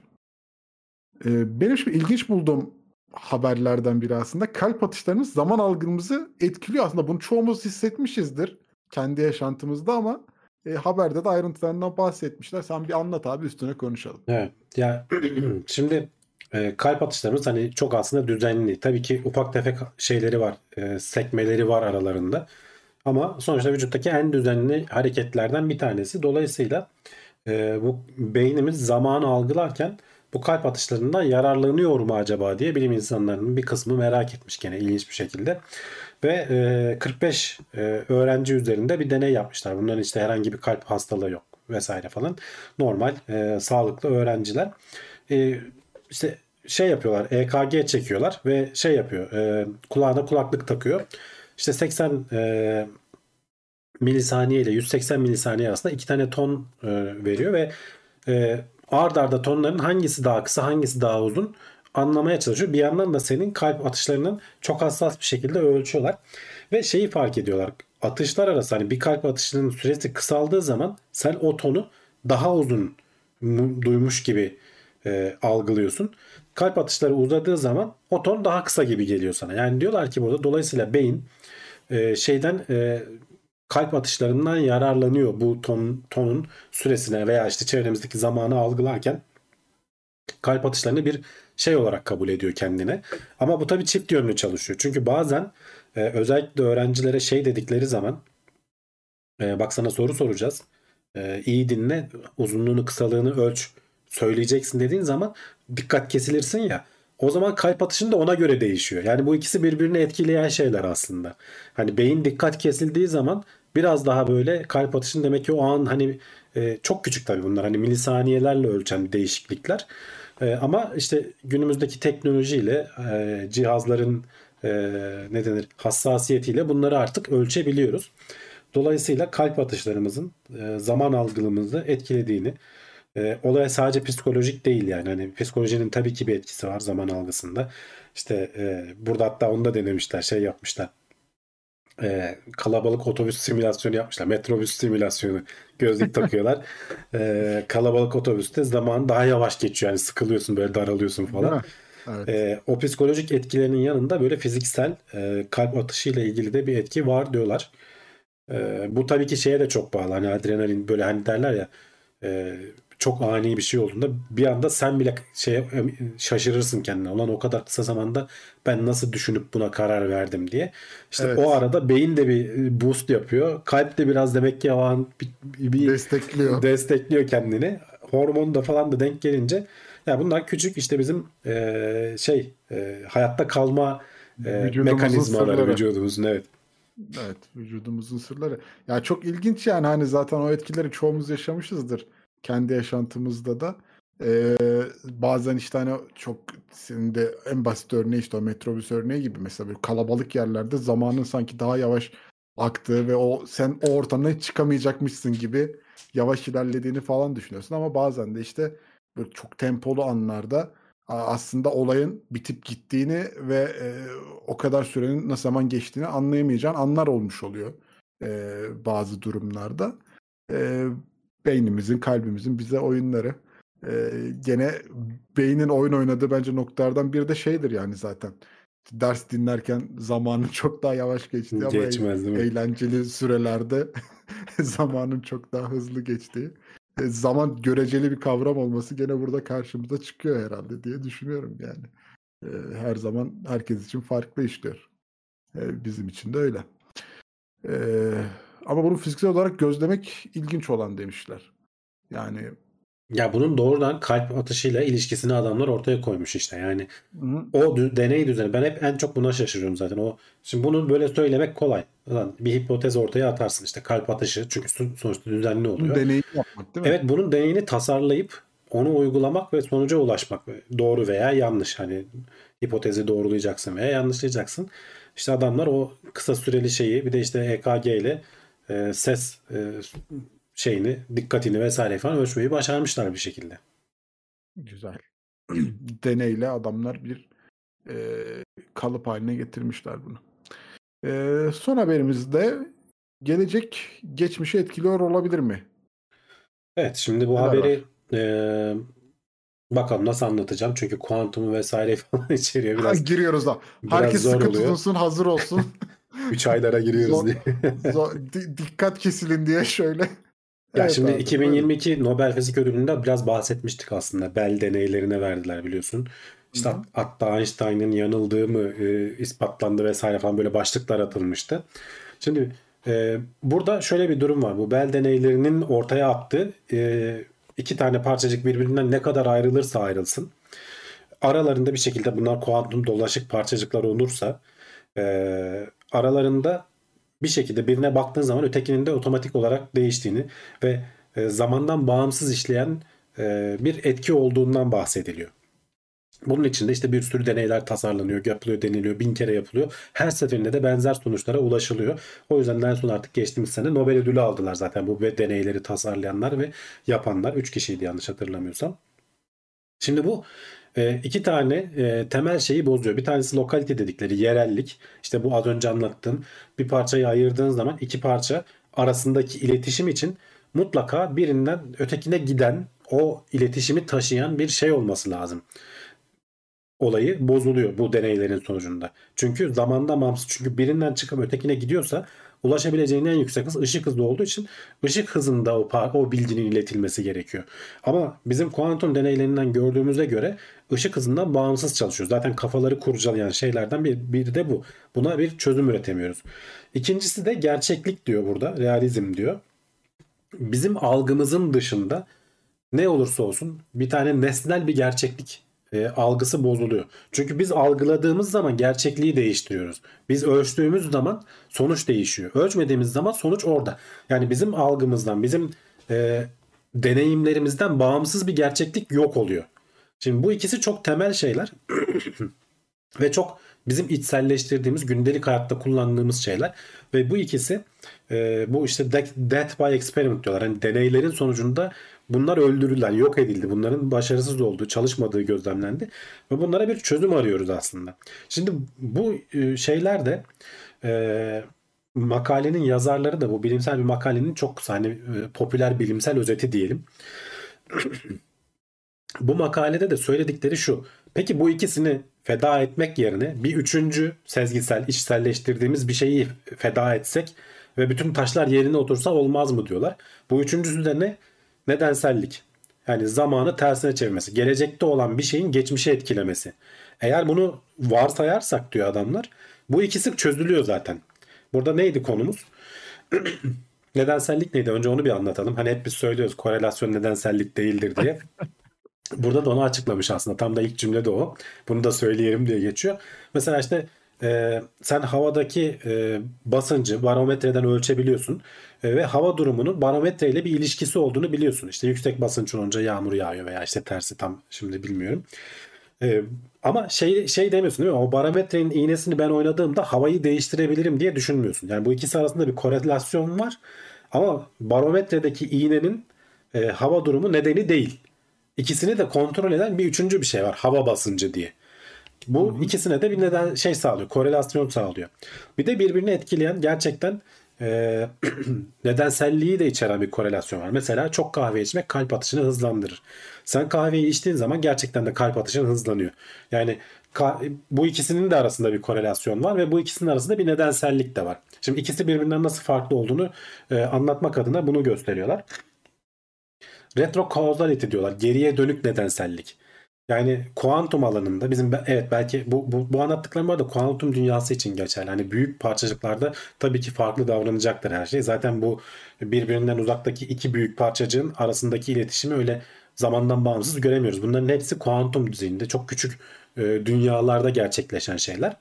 [1.26, 2.74] Ee, benim şimdi ilginç bulduğum
[3.12, 6.86] haberlerden biri aslında kalp atışlarımız zaman algımızı etkiliyor.
[6.86, 8.58] Aslında bunu çoğumuz hissetmişizdir
[8.92, 10.22] kendi yaşantımızda ama
[10.66, 12.62] e, haberde de ayrıntılarından bahsetmişler.
[12.62, 14.22] Sen bir anlat abi üstüne konuşalım.
[14.28, 14.52] Evet.
[14.78, 15.08] Ya
[15.68, 16.10] şimdi
[16.54, 18.80] e, kalp atışlarımız hani çok aslında düzenli.
[18.80, 20.58] Tabii ki ufak tefek şeyleri var.
[20.78, 22.48] e, sekmeleri var aralarında.
[23.06, 26.24] Ama sonuçta vücuttaki en düzenli hareketlerden bir tanesi.
[26.24, 26.88] Dolayısıyla
[27.48, 29.98] e, bu beynimiz zamanı algılarken
[30.34, 35.10] bu kalp atışlarından yararlanıyor mu acaba diye bilim insanlarının bir kısmı merak etmiş gene ilginç
[35.10, 35.60] bir şekilde.
[36.24, 37.80] Ve e, 45 e,
[38.10, 39.78] öğrenci üzerinde bir deney yapmışlar.
[39.78, 42.38] Bunların işte herhangi bir kalp hastalığı yok vesaire falan.
[42.80, 44.72] Normal e, sağlıklı öğrenciler.
[45.32, 45.60] E,
[46.10, 51.02] işte şey yapıyorlar EKG çekiyorlar ve şey yapıyor e, kulağına kulaklık takıyor.
[51.58, 52.88] İşte 80 e,
[54.00, 56.88] milisaniye ile 180 milisaniye arasında iki tane ton e,
[57.26, 57.72] veriyor ve
[58.28, 58.62] e,
[58.92, 61.56] ard arda tonların hangisi daha kısa hangisi daha uzun
[61.94, 62.74] anlamaya çalışıyor.
[62.74, 66.16] Bir yandan da senin kalp atışlarının çok hassas bir şekilde ölçüyorlar.
[66.72, 67.72] Ve şeyi fark ediyorlar.
[68.02, 71.88] Atışlar arası hani bir kalp atışının süresi kısaldığı zaman sen o tonu
[72.30, 72.96] daha uzun
[73.42, 74.58] mu- duymuş gibi
[75.06, 76.12] e, algılıyorsun.
[76.54, 79.54] Kalp atışları uzadığı zaman o ton daha kısa gibi geliyor sana.
[79.54, 81.24] Yani diyorlar ki burada dolayısıyla beyin
[81.90, 83.04] e, şeyden e,
[83.72, 89.22] kalp atışlarından yararlanıyor bu ton, tonun süresine veya işte çevremizdeki zamanı algılarken
[90.42, 91.22] kalp atışlarını bir
[91.58, 93.02] şey olarak kabul ediyor kendine.
[93.40, 94.80] Ama bu tabii çift yönlü çalışıyor.
[94.80, 95.52] Çünkü bazen
[95.96, 98.22] e, özellikle öğrencilere şey dedikleri zaman
[99.42, 100.64] e, bak sana soru soracağız.
[101.16, 103.70] E, iyi dinle uzunluğunu kısalığını ölç
[104.08, 105.36] söyleyeceksin dediğin zaman
[105.76, 106.86] dikkat kesilirsin ya.
[107.18, 109.04] O zaman kalp atışın da ona göre değişiyor.
[109.04, 111.36] Yani bu ikisi birbirini etkileyen şeyler aslında.
[111.74, 113.44] Hani beyin dikkat kesildiği zaman
[113.76, 116.20] biraz daha böyle kalp atışın demek ki o an hani
[116.56, 117.64] e, çok küçük tabii bunlar.
[117.66, 119.88] Hani milisaniyelerle ölçen değişiklikler.
[120.42, 124.24] E, ama işte günümüzdeki teknolojiyle e, cihazların
[124.64, 124.70] e,
[125.32, 128.12] ne denir hassasiyetiyle bunları artık ölçebiliyoruz.
[128.74, 132.54] Dolayısıyla kalp atışlarımızın e, zaman algılımızı etkilediğini
[133.18, 135.10] e, olay sadece psikolojik değil yani.
[135.10, 137.72] Hani psikolojinin tabii ki bir etkisi var zaman algısında.
[138.16, 140.90] İşte e, burada hatta onu da denemişler, şey yapmışlar.
[142.04, 144.26] E, kalabalık otobüs simülasyonu yapmışlar.
[144.26, 145.42] Metrobüs simülasyonu.
[145.80, 146.66] Gözlük takıyorlar.
[147.14, 149.90] E, kalabalık otobüste zaman daha yavaş geçiyor.
[149.90, 151.64] Yani sıkılıyorsun böyle daralıyorsun falan.
[152.08, 152.30] Evet.
[152.30, 157.34] E, o psikolojik etkilerinin yanında böyle fiziksel e, kalp atışıyla ilgili de bir etki var
[157.34, 157.72] diyorlar.
[158.52, 160.14] E, bu tabii ki şeye de çok bağlı.
[160.14, 161.68] Hani adrenalin böyle hani derler ya
[162.24, 162.58] e,
[163.02, 165.64] çok ani bir şey olduğunda bir anda sen bile şey
[166.18, 167.10] şaşırırsın kendine.
[167.10, 168.28] Ulan o kadar kısa zamanda
[168.66, 170.72] ben nasıl düşünüp buna karar verdim diye.
[171.12, 171.40] İşte Evet.
[171.40, 173.62] o arada beyin de bir boost yapıyor.
[173.66, 175.30] Kalp de biraz demek ki o an bir,
[175.72, 176.62] bir Destekliyor.
[176.62, 177.80] destekliyor kendini.
[178.02, 179.68] Hormon da falan da denk gelince
[180.08, 184.02] ya bunlar küçük işte bizim e, şey e, hayatta kalma
[184.46, 185.72] e, mekanizmaları sırları.
[185.72, 186.46] vücudumuzun evet.
[187.26, 188.60] Evet, vücudumuzun sırları.
[188.88, 192.06] Ya çok ilginç yani hani zaten o etkileri çoğumuz yaşamışızdır
[192.44, 193.76] kendi yaşantımızda da.
[194.24, 194.58] Ee,
[195.04, 196.38] bazen işte hani çok
[196.72, 201.24] senin de en basit örneği işte o metrobüs örneği gibi mesela böyle kalabalık yerlerde zamanın
[201.24, 202.12] sanki daha yavaş
[202.58, 205.76] aktığı ve o sen o ortamdan çıkamayacakmışsın gibi
[206.14, 208.76] yavaş ilerlediğini falan düşünüyorsun ama bazen de işte
[209.18, 210.72] böyle çok tempolu anlarda
[211.08, 214.08] aslında olayın bitip gittiğini ve e,
[214.48, 217.74] o kadar sürenin nasıl zaman geçtiğini anlayamayacağın anlar olmuş oluyor
[218.24, 219.96] e, bazı durumlarda.
[220.52, 220.86] E,
[221.46, 223.36] beynimizin, kalbimizin bize oyunları.
[223.88, 224.12] E,
[224.46, 224.72] gene
[225.38, 228.32] beynin oyun oynadığı bence noktalardan biri de şeydir yani zaten.
[228.92, 232.40] Ders dinlerken zamanın çok daha yavaş geçtiği ama Geçmez mi?
[232.40, 233.88] eğlenceli sürelerde
[234.60, 236.52] zamanın çok daha hızlı geçtiği.
[237.00, 241.86] E, zaman göreceli bir kavram olması gene burada karşımıza çıkıyor herhalde diye düşünüyorum yani.
[242.46, 244.90] E, her zaman herkes için farklı işliyor.
[245.56, 246.64] E, bizim için de öyle.
[247.68, 247.74] E,
[248.66, 251.52] ama bunu fiziksel olarak gözlemek ilginç olan demişler.
[252.12, 252.52] Yani
[253.14, 256.58] Ya bunun doğrudan kalp atışıyla ilişkisini adamlar ortaya koymuş işte.
[256.58, 256.88] Yani
[257.20, 259.98] hı, o dü- deney düzeni ben hep en çok buna şaşırıyorum zaten.
[259.98, 261.84] O şimdi bunu böyle söylemek kolay.
[262.08, 265.96] Ulan bir hipotez ortaya atarsın işte kalp atışı çünkü sonuçta düzenli oluyor.
[265.96, 266.90] deneyim yapmak değil mi?
[266.90, 270.42] Evet bunun deneyini tasarlayıp onu uygulamak ve sonuca ulaşmak.
[270.78, 271.80] Doğru veya yanlış.
[271.80, 272.06] Hani
[272.66, 274.70] hipotezi doğrulayacaksın veya yanlışlayacaksın.
[275.18, 278.22] İşte adamlar o kısa süreli şeyi bir de işte EKG ile
[278.70, 279.82] e, ses e,
[280.54, 283.60] şeyini, dikkatini vesaire falan ölçmeyi başarmışlar bir şekilde.
[284.56, 284.98] Güzel.
[286.04, 287.30] Deneyle adamlar bir
[287.90, 287.96] e,
[288.74, 290.18] kalıp haline getirmişler bunu.
[291.06, 292.68] E, son haberimizde
[293.24, 295.64] gelecek geçmişi etkiliyor olabilir mi?
[296.78, 297.84] Evet şimdi bu Neler haberi
[298.14, 298.22] e,
[299.72, 300.74] bakalım nasıl anlatacağım.
[300.76, 302.76] Çünkü kuantumu vesaire falan içeriyor.
[302.76, 303.60] Ha, Biraz, giriyoruz da.
[303.84, 304.54] biraz Herkes sıkı oluyor.
[304.54, 305.62] tutunsun, hazır olsun.
[306.32, 307.36] 3 aylara giriyoruz Zor- diye.
[307.84, 310.02] Zo- di- dikkat kesilin diye şöyle.
[310.04, 310.10] Ya
[310.84, 314.36] Evet şimdi abi, 2022 Nobel Fizik Ödülü'nde biraz bahsetmiştik aslında.
[314.36, 316.08] Bell deneylerine verdiler biliyorsun.
[316.54, 316.78] İşte Hı hı.
[316.78, 321.64] hat- hatta Einstein'ın yanıldığı mı e, ispatlandı vesaire falan böyle başlıklar atılmıştı.
[322.20, 322.52] Şimdi
[322.88, 324.58] e, burada şöyle bir durum var.
[324.58, 327.24] Bu Bell deneylerinin ortaya attığı e,
[327.58, 330.30] iki tane parçacık birbirinden ne kadar ayrılırsa ayrılsın.
[331.22, 334.40] Aralarında bir şekilde bunlar kuantum dolaşık parçacıklar olursa
[334.98, 335.04] e,
[335.92, 336.66] aralarında
[337.24, 340.26] bir şekilde birine baktığın zaman ötekinin de otomatik olarak değiştiğini
[340.64, 340.82] ve
[341.16, 342.82] e, zamandan bağımsız işleyen
[343.20, 345.30] e, bir etki olduğundan bahsediliyor.
[346.26, 349.74] Bunun için de işte bir sürü deneyler tasarlanıyor, yapılıyor, deniliyor, bin kere yapılıyor.
[349.94, 352.00] Her seferinde de benzer sonuçlara ulaşılıyor.
[352.30, 356.52] O yüzden en son artık geçtiğimiz sene Nobel ödülü aldılar zaten bu deneyleri tasarlayanlar ve
[356.88, 357.34] yapanlar.
[357.34, 358.78] Üç kişiydi yanlış hatırlamıyorsam.
[359.80, 360.24] Şimdi bu
[360.78, 362.98] e, iki tane e, temel şeyi bozuyor.
[362.98, 364.80] Bir tanesi lokalite dedikleri yerellik.
[365.04, 366.26] İşte bu az önce anlattığım
[366.60, 368.44] bir parçayı ayırdığın zaman iki parça
[368.74, 370.18] arasındaki iletişim için
[370.54, 375.42] mutlaka birinden ötekine giden o iletişimi taşıyan bir şey olması lazım.
[376.80, 378.92] Olayı bozuluyor bu deneylerin sonucunda.
[379.16, 380.26] Çünkü zamanda bağımsız.
[380.30, 382.08] Çünkü birinden çıkıp ötekine gidiyorsa
[382.44, 384.48] ulaşabileceğin en yüksek hız ışık hızı olduğu için
[384.86, 387.44] ışık hızında o, o bilginin iletilmesi gerekiyor.
[387.84, 390.38] Ama bizim kuantum deneylerinden gördüğümüze göre
[390.74, 392.10] ışık hızından bağımsız çalışıyor.
[392.10, 394.64] Zaten kafaları kurcalayan şeylerden bir, biri de bu.
[394.96, 396.24] Buna bir çözüm üretemiyoruz.
[396.74, 398.58] İkincisi de gerçeklik diyor burada.
[398.58, 399.40] Realizm diyor.
[400.40, 402.08] Bizim algımızın dışında
[402.74, 405.44] ne olursa olsun bir tane nesnel bir gerçeklik
[405.74, 406.86] e, algısı bozuluyor.
[407.12, 409.82] Çünkü biz algıladığımız zaman gerçekliği değiştiriyoruz.
[410.10, 412.32] Biz ölçtüğümüz zaman sonuç değişiyor.
[412.34, 413.80] Ölçmediğimiz zaman sonuç orada.
[414.10, 415.52] Yani bizim algımızdan, bizim
[415.90, 416.26] e,
[416.76, 419.44] deneyimlerimizden bağımsız bir gerçeklik yok oluyor.
[420.04, 421.52] Şimdi bu ikisi çok temel şeyler
[423.02, 426.54] ve çok bizim içselleştirdiğimiz gündelik hayatta kullandığımız şeyler
[426.94, 427.64] ve bu ikisi
[428.12, 430.48] e, bu işte death, by experiment diyorlar.
[430.48, 431.72] Hani deneylerin sonucunda
[432.10, 433.50] bunlar öldürüldüler, yok edildi.
[433.50, 435.90] Bunların başarısız olduğu, çalışmadığı gözlemlendi
[436.32, 437.98] ve bunlara bir çözüm arıyoruz aslında.
[438.30, 440.24] Şimdi bu e, şeyler de
[440.84, 441.44] e,
[441.96, 446.84] makalenin yazarları da bu bilimsel bir makalenin çok hani e, popüler bilimsel özeti diyelim.
[449.20, 450.86] bu makalede de söyledikleri şu.
[451.14, 457.36] Peki bu ikisini feda etmek yerine bir üçüncü sezgisel, içselleştirdiğimiz bir şeyi feda etsek
[457.78, 459.96] ve bütün taşlar yerine otursa olmaz mı diyorlar.
[460.30, 461.18] Bu üçüncüsü de ne?
[461.68, 462.44] Nedensellik.
[462.88, 464.34] Yani zamanı tersine çevirmesi.
[464.34, 466.54] Gelecekte olan bir şeyin geçmişe etkilemesi.
[467.02, 469.30] Eğer bunu varsayarsak diyor adamlar
[469.70, 471.02] bu ikisi çözülüyor zaten.
[471.54, 472.46] Burada neydi konumuz?
[473.96, 474.72] Nedensellik neydi?
[474.72, 475.56] Önce onu bir anlatalım.
[475.56, 478.20] Hani hep biz söylüyoruz korelasyon nedensellik değildir diye.
[479.18, 480.38] Burada da onu açıklamış aslında.
[480.38, 481.36] Tam da ilk cümle de o.
[481.70, 482.98] Bunu da söyleyelim diye geçiyor.
[483.34, 483.88] Mesela işte
[484.24, 488.42] e, sen havadaki e, basıncı barometreden ölçebiliyorsun.
[488.84, 491.68] E, ve hava durumunun barometreyle bir ilişkisi olduğunu biliyorsun.
[491.68, 495.24] İşte yüksek basınç olunca yağmur yağıyor veya işte tersi tam şimdi bilmiyorum.
[496.04, 496.22] E,
[496.64, 498.02] ama şey şey demiyorsun değil mi?
[498.02, 501.68] O barometrenin iğnesini ben oynadığımda havayı değiştirebilirim diye düşünmüyorsun.
[501.68, 503.54] Yani bu ikisi arasında bir korelasyon var.
[504.12, 506.06] Ama barometredeki iğnenin
[506.54, 508.00] e, hava durumu nedeni değil.
[508.58, 510.56] İkisini de kontrol eden bir üçüncü bir şey var.
[510.56, 511.54] Hava basıncı diye.
[512.28, 512.64] Bu Hı-hı.
[512.64, 514.10] ikisine de bir neden şey sağlıyor.
[514.10, 515.10] Korelasyon sağlıyor.
[515.58, 517.22] Bir de birbirini etkileyen gerçekten
[517.62, 518.08] e,
[518.86, 520.70] nedenselliği de içeren bir korelasyon var.
[520.70, 523.02] Mesela çok kahve içmek kalp atışını hızlandırır.
[523.46, 526.12] Sen kahveyi içtiğin zaman gerçekten de kalp atışın hızlanıyor.
[526.52, 526.78] Yani
[527.72, 531.38] bu ikisinin de arasında bir korelasyon var ve bu ikisinin arasında bir nedensellik de var.
[531.62, 533.30] Şimdi ikisi birbirinden nasıl farklı olduğunu
[533.72, 535.44] e, anlatmak adına bunu gösteriyorlar.
[536.98, 538.12] Retrocausality diyorlar.
[538.12, 539.58] Geriye dönük nedensellik.
[540.10, 544.76] Yani kuantum alanında bizim evet belki bu, bu, bu anlattıklarım var da kuantum dünyası için
[544.76, 545.10] geçerli.
[545.10, 548.22] Hani büyük parçacıklarda tabii ki farklı davranacaktır her şey.
[548.22, 548.82] Zaten bu
[549.22, 552.62] birbirinden uzaktaki iki büyük parçacığın arasındaki iletişimi öyle
[552.96, 554.24] zamandan bağımsız göremiyoruz.
[554.24, 556.20] Bunların hepsi kuantum düzeyinde çok küçük
[556.58, 558.56] e, dünyalarda gerçekleşen şeyler.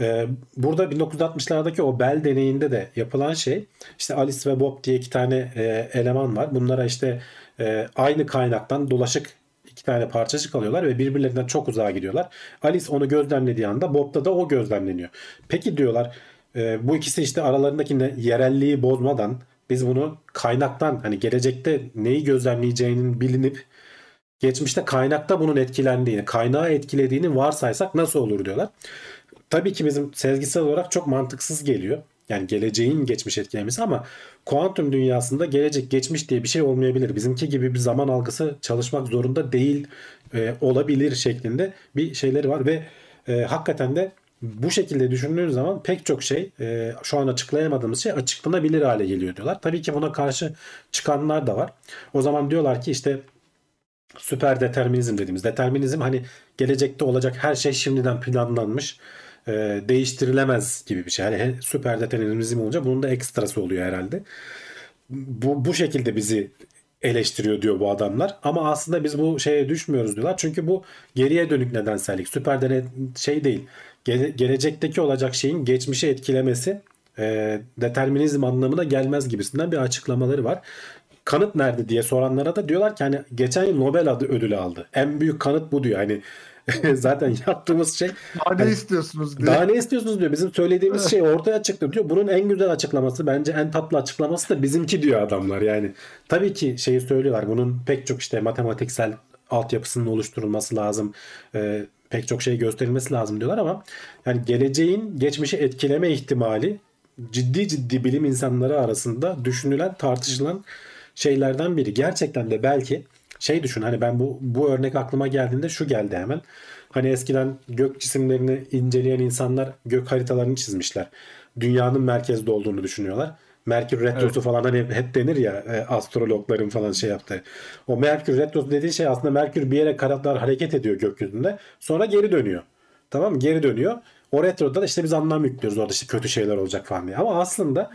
[0.00, 0.26] E,
[0.56, 3.66] burada 1960'lardaki o Bell deneyinde de yapılan şey
[3.98, 6.54] işte Alice ve Bob diye iki tane e, eleman var.
[6.54, 7.22] Bunlara işte
[7.60, 9.30] e, aynı kaynaktan dolaşık
[9.70, 12.28] iki tane parçacık alıyorlar ve birbirlerinden çok uzağa gidiyorlar.
[12.62, 15.08] Alice onu gözlemlediği anda Bob'da da o gözlemleniyor.
[15.48, 16.16] Peki diyorlar
[16.56, 19.40] e, bu ikisi işte aralarındaki ne, yerelliği bozmadan
[19.70, 23.64] biz bunu kaynaktan hani gelecekte neyi gözlemleyeceğinin bilinip
[24.38, 28.68] geçmişte kaynakta bunun etkilendiğini, kaynağı etkilediğini varsaysak nasıl olur diyorlar.
[29.50, 32.02] Tabii ki bizim sezgisel olarak çok mantıksız geliyor.
[32.28, 34.04] Yani geleceğin geçmiş etkilemesi ama
[34.44, 37.16] kuantum dünyasında gelecek geçmiş diye bir şey olmayabilir.
[37.16, 39.86] Bizimki gibi bir zaman algısı çalışmak zorunda değil
[40.34, 42.82] e, olabilir şeklinde bir şeyleri var ve
[43.28, 44.12] e, hakikaten de
[44.42, 49.36] bu şekilde düşündüğün zaman pek çok şey e, şu an açıklayamadığımız şey açıklanabilir hale geliyor
[49.36, 49.60] diyorlar.
[49.60, 50.54] Tabii ki buna karşı
[50.92, 51.72] çıkanlar da var.
[52.14, 53.20] O zaman diyorlar ki işte
[54.18, 56.22] süper determinizm dediğimiz determinizm hani
[56.58, 58.98] gelecekte olacak her şey şimdiden planlanmış
[59.48, 61.24] e, değiştirilemez gibi bir şey.
[61.24, 64.22] Yani süper determinizm olunca bunun da ekstrası oluyor herhalde.
[65.10, 66.50] Bu, bu şekilde bizi
[67.02, 68.36] eleştiriyor diyor bu adamlar.
[68.42, 70.36] Ama aslında biz bu şeye düşmüyoruz diyorlar.
[70.36, 70.84] Çünkü bu
[71.14, 72.28] geriye dönük nedensellik.
[72.28, 72.84] Süper dene
[73.16, 73.62] şey değil.
[74.04, 76.80] Gele, gelecekteki olacak şeyin geçmişi etkilemesi
[77.18, 80.60] e, determinizm anlamına gelmez gibisinden bir açıklamaları var.
[81.24, 84.88] Kanıt nerede diye soranlara da diyorlar ki hani geçen yıl Nobel adı ödülü aldı.
[84.94, 85.98] En büyük kanıt bu diyor.
[85.98, 86.20] Hani
[86.94, 88.10] zaten yaptığımız şey
[88.44, 89.46] Daha ne istiyorsunuz diye.
[89.46, 90.32] Daha ne istiyorsunuz diyor.
[90.32, 92.10] Bizim söylediğimiz şey ortaya çıktı diyor.
[92.10, 95.62] Bunun en güzel açıklaması bence en tatlı açıklaması da bizimki diyor adamlar.
[95.62, 95.92] Yani
[96.28, 97.48] tabii ki şeyi söylüyorlar.
[97.48, 99.12] Bunun pek çok işte matematiksel
[99.50, 101.12] altyapısının oluşturulması lazım.
[101.54, 103.84] Ee, pek çok şey gösterilmesi lazım diyorlar ama
[104.26, 106.80] yani geleceğin geçmişi etkileme ihtimali
[107.30, 110.64] ciddi ciddi bilim insanları arasında düşünülen, tartışılan
[111.14, 111.94] şeylerden biri.
[111.94, 113.04] Gerçekten de belki
[113.38, 116.40] şey düşün hani ben bu bu örnek aklıma geldiğinde şu geldi hemen.
[116.92, 121.08] Hani eskiden gök cisimlerini inceleyen insanlar gök haritalarını çizmişler.
[121.60, 123.30] Dünyanın merkezde olduğunu düşünüyorlar.
[123.66, 124.42] Merkür retrosu Evet.
[124.44, 127.42] falan hani hep denir ya e, astrologların falan şey yaptığı.
[127.86, 131.58] O Merkür retrosu dediği şey aslında Merkür bir yere kadar hareket ediyor gökyüzünde.
[131.80, 132.62] Sonra geri dönüyor.
[133.10, 133.38] Tamam mı?
[133.38, 133.96] Geri dönüyor.
[134.32, 137.16] O retroda da işte biz anlam yüklüyoruz orada işte kötü şeyler olacak falan diye.
[137.16, 137.90] Ama aslında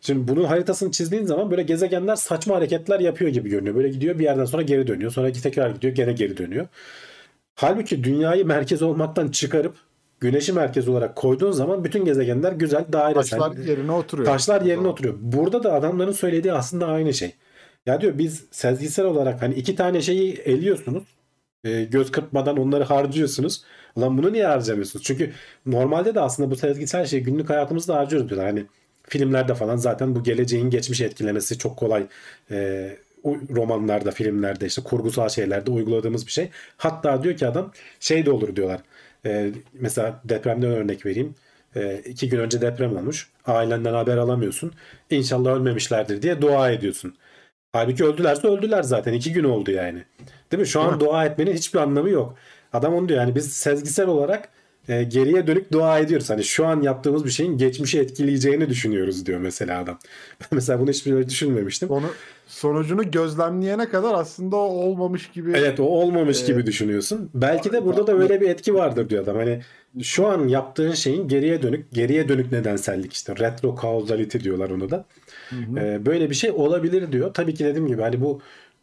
[0.00, 3.74] Şimdi bunun haritasını çizdiğin zaman böyle gezegenler saçma hareketler yapıyor gibi görünüyor.
[3.74, 5.10] Böyle gidiyor bir yerden sonra geri dönüyor.
[5.10, 6.66] Sonra tekrar gidiyor gene geri dönüyor.
[7.54, 9.74] Halbuki dünyayı merkez olmaktan çıkarıp
[10.20, 13.38] güneşi merkez olarak koyduğun zaman bütün gezegenler güzel dairesel.
[13.38, 14.26] Taşlar yerine oturuyor.
[14.28, 15.14] Taşlar yerine oturuyor.
[15.20, 17.34] Burada da adamların söylediği aslında aynı şey.
[17.86, 21.04] Ya diyor biz sezgisel olarak hani iki tane şeyi eliyorsunuz.
[21.64, 23.64] E, göz kırpmadan onları harcıyorsunuz.
[23.96, 25.04] Ulan bunu niye harcamıyorsunuz?
[25.04, 25.32] Çünkü
[25.66, 28.50] normalde de aslında bu sezgisel şeyi günlük hayatımızda harcıyoruz diyorlar.
[28.50, 28.66] Hani
[29.08, 32.06] filmlerde falan zaten bu geleceğin geçmiş etkilemesi çok kolay.
[32.50, 36.50] E, o romanlarda, filmlerde işte kurgusal şeylerde uyguladığımız bir şey.
[36.76, 38.80] Hatta diyor ki adam şey de olur diyorlar.
[39.26, 41.34] E, mesela depremden örnek vereyim.
[41.76, 43.28] E, iki gün önce deprem olmuş.
[43.46, 44.72] Ailenden haber alamıyorsun.
[45.10, 47.14] İnşallah ölmemişlerdir diye dua ediyorsun.
[47.72, 49.12] Halbuki öldülerse öldüler zaten.
[49.12, 50.04] iki gün oldu yani.
[50.52, 50.66] Değil mi?
[50.66, 52.36] Şu an dua etmenin hiçbir anlamı yok.
[52.72, 54.48] Adam onu diyor yani biz sezgisel olarak
[54.88, 56.30] e, geriye dönük dua ediyoruz.
[56.30, 59.98] Hani şu an yaptığımız bir şeyin geçmişi etkileyeceğini düşünüyoruz diyor mesela adam.
[60.40, 61.90] Ben mesela bunu hiç böyle düşünmemiştim.
[61.90, 62.06] Onu,
[62.46, 65.52] sonucunu gözlemleyene kadar aslında o olmamış gibi.
[65.56, 67.30] Evet o olmamış Ee, gibi düşünüyorsun.
[67.34, 69.36] Belki de burada da öyle bir etki vardır diyor adam.
[69.36, 69.62] Hani
[70.02, 75.04] şu an yaptığın şeyin geriye dönük, geriye dönük nedensellik işte retro causality diyorlar onu da.
[75.76, 77.34] Ee, böyle bir şey olabilir diyor.
[77.34, 78.40] Tabii ki dediğim gibi hani bu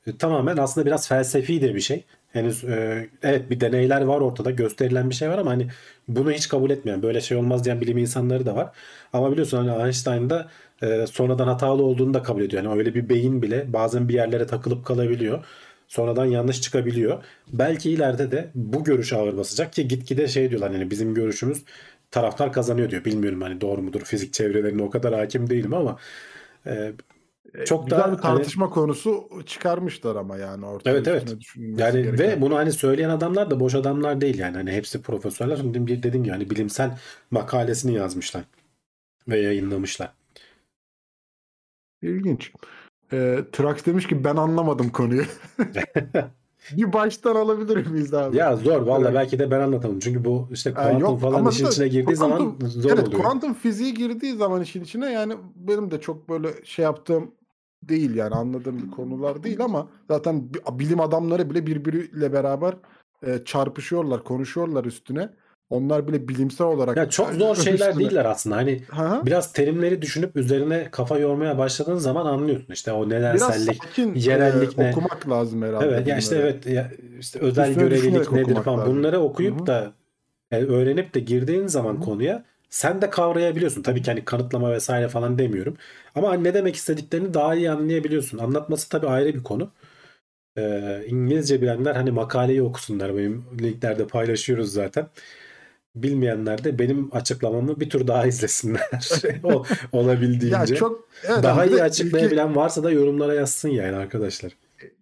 [0.08, 2.04] e, tamamen aslında biraz felsefi de bir şey.
[2.34, 5.68] Henüz e, evet bir deneyler var ortada gösterilen bir şey var ama hani
[6.08, 8.72] bunu hiç kabul etmeyen böyle şey olmaz diyen bilim insanları da var.
[9.14, 12.64] Ama biliyorsun hani Einstein da e, sonradan hatalı olduğunu da kabul ediyor.
[12.64, 15.46] Yani öyle bir beyin bile bazen bir yerlere takılıp kalabiliyor.
[15.88, 17.24] Sonradan yanlış çıkabiliyor.
[17.54, 21.64] Belki ileride de bu görüş ağır basacak ki gitgide şey diyorlar yani bizim görüşümüz
[22.12, 23.06] taraftar kazanıyor diyor.
[23.06, 25.98] Bilmiyorum hani doğru mudur fizik çevrelerine o kadar hakim değilim ama
[26.68, 26.94] E,
[27.66, 30.90] çok güzel da bir tartışma konusu çıkarmışlar ama yani ortaya.
[30.92, 31.36] Evet, evet.
[31.58, 32.20] Yani gereken.
[32.20, 34.58] ve bunu hani söyleyen adamlar da boş adamlar değil yani.
[34.58, 35.58] Hani hepsi profesörler.
[35.58, 36.98] Şimdi bir dediğim gibi hani bilimsel
[37.32, 38.44] makalesini yazmışlar
[39.28, 40.14] ve yayınlamışlar.
[42.02, 42.52] İlginç.
[43.14, 45.24] Ee, Trax demiş ki ben anlamadım konuyu.
[46.72, 48.38] bir baştan alabilir miyiz abi?
[48.38, 49.16] Ya zor valla Evet.
[49.16, 50.00] belki de ben anlatamam.
[50.00, 53.24] Çünkü bu işte kuantum yok, falan işin da- içine girdiği zaman kuantum- zor evet, oluyor.
[53.24, 57.32] kuantum fiziği girdiği zaman işin içine yani benim de çok böyle şey yaptığım
[57.90, 62.74] değil yani anladığım bir konular değil ama zaten bi- bilim adamları bile birbiriyle beraber
[63.28, 65.30] e, çarpışıyorlar, konuşuyorlar üstüne.
[65.70, 68.56] Onlar bile bilimsel olarak Ya çok zor şeyler üstüne- değiller aslında.
[68.56, 69.26] Hani hı.
[69.26, 72.74] biraz terimleri düşünüp üzerine kafa yormaya başladığın zaman anlıyorsun.
[72.74, 73.84] İşte o nedensellik.
[73.84, 74.90] sakin yerellik e, ne?
[74.92, 75.86] okumak lazım herhalde.
[75.86, 78.98] Evet ya işte evet ya işte özel Üstüne görevlilik nedir falan lazım.
[78.98, 79.68] bunları okuyup Hı hı.
[79.68, 79.94] da
[80.52, 82.02] yani öğrenip de girdiğin zaman Hı hı.
[82.02, 83.82] konuya sen de kavrayabiliyorsun.
[83.84, 85.78] Tabii ki hani kanıtlama vesaire falan demiyorum.
[86.16, 88.38] Ama hani ne demek istediklerini daha iyi anlayabiliyorsun.
[88.38, 89.72] Anlatması tabii ayrı bir konu.
[90.58, 93.18] Ee, İngilizce bilenler hani makaleyi okusunlar.
[93.18, 95.08] Benim linklerde paylaşıyoruz zaten.
[95.96, 98.90] Bilmeyenler de benim açıklamamı bir tur daha izlesinler.
[99.44, 100.74] o, olabildiğince.
[100.74, 104.58] Ya çok evet, daha iyi açıklayabilen varsa da yorumlara yazsın yani arkadaşlar.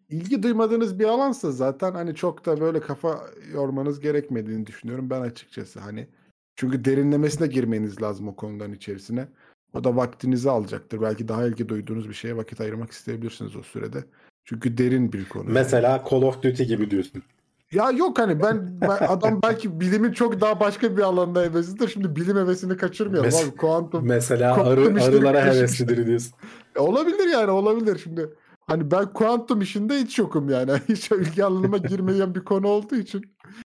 [0.10, 3.22] ilgi, ilgi duymadığınız bir alansa zaten hani çok da böyle kafa
[3.54, 6.08] yormanız gerekmediğini düşünüyorum ben açıkçası hani.
[6.56, 9.28] Çünkü derinlemesine girmeniz lazım o konuların içerisine.
[9.74, 11.02] O da vaktinizi alacaktır.
[11.02, 14.04] Belki daha ilgi duyduğunuz bir şeye vakit ayırmak isteyebilirsiniz o sürede.
[14.46, 15.44] Çünkü derin bir konu.
[15.48, 17.24] Mesela Call of Duty gibi diyorsun.
[17.72, 21.88] Ya yok hani ben, ben adam belki bilimin çok daha başka bir alanda heveslidir.
[21.88, 23.58] Şimdi bilim hevesini kaçırmayalım Mes- abi.
[23.58, 26.34] Kuantum Mesela Kuantum arı, arılara heveslidir diyorsun.
[26.76, 28.30] E, olabilir yani olabilir şimdi.
[28.68, 30.72] Hani ben kuantum işinde hiç yokum yani.
[30.90, 33.26] Hiç ilgi alanıma girmeyen bir konu olduğu için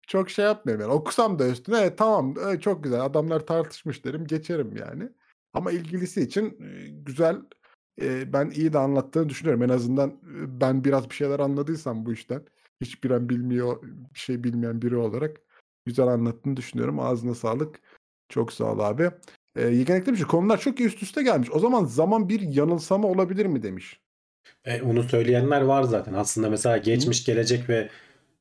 [0.07, 0.93] çok şey yapmıyorum yani.
[0.93, 5.09] Okusam da üstüne evet, tamam evet, çok güzel adamlar tartışmış derim geçerim yani.
[5.53, 7.37] Ama ilgilisi için e, güzel
[8.01, 9.63] e, ben iyi de anlattığını düşünüyorum.
[9.63, 12.41] En azından e, ben biraz bir şeyler anladıysam bu işten
[12.81, 13.81] hiçbir an bilmiyor
[14.13, 15.41] bir şey bilmeyen biri olarak
[15.85, 16.99] güzel anlattığını düşünüyorum.
[16.99, 17.79] Ağzına sağlık.
[18.29, 19.11] Çok sağ ol abi.
[19.55, 20.25] E, yegenekli bir şey.
[20.25, 21.49] Konular çok üst üste gelmiş.
[21.51, 23.99] O zaman zaman bir yanılsama olabilir mi demiş.
[24.65, 26.13] E, onu söyleyenler var zaten.
[26.13, 27.89] Aslında mesela geçmiş, gelecek ve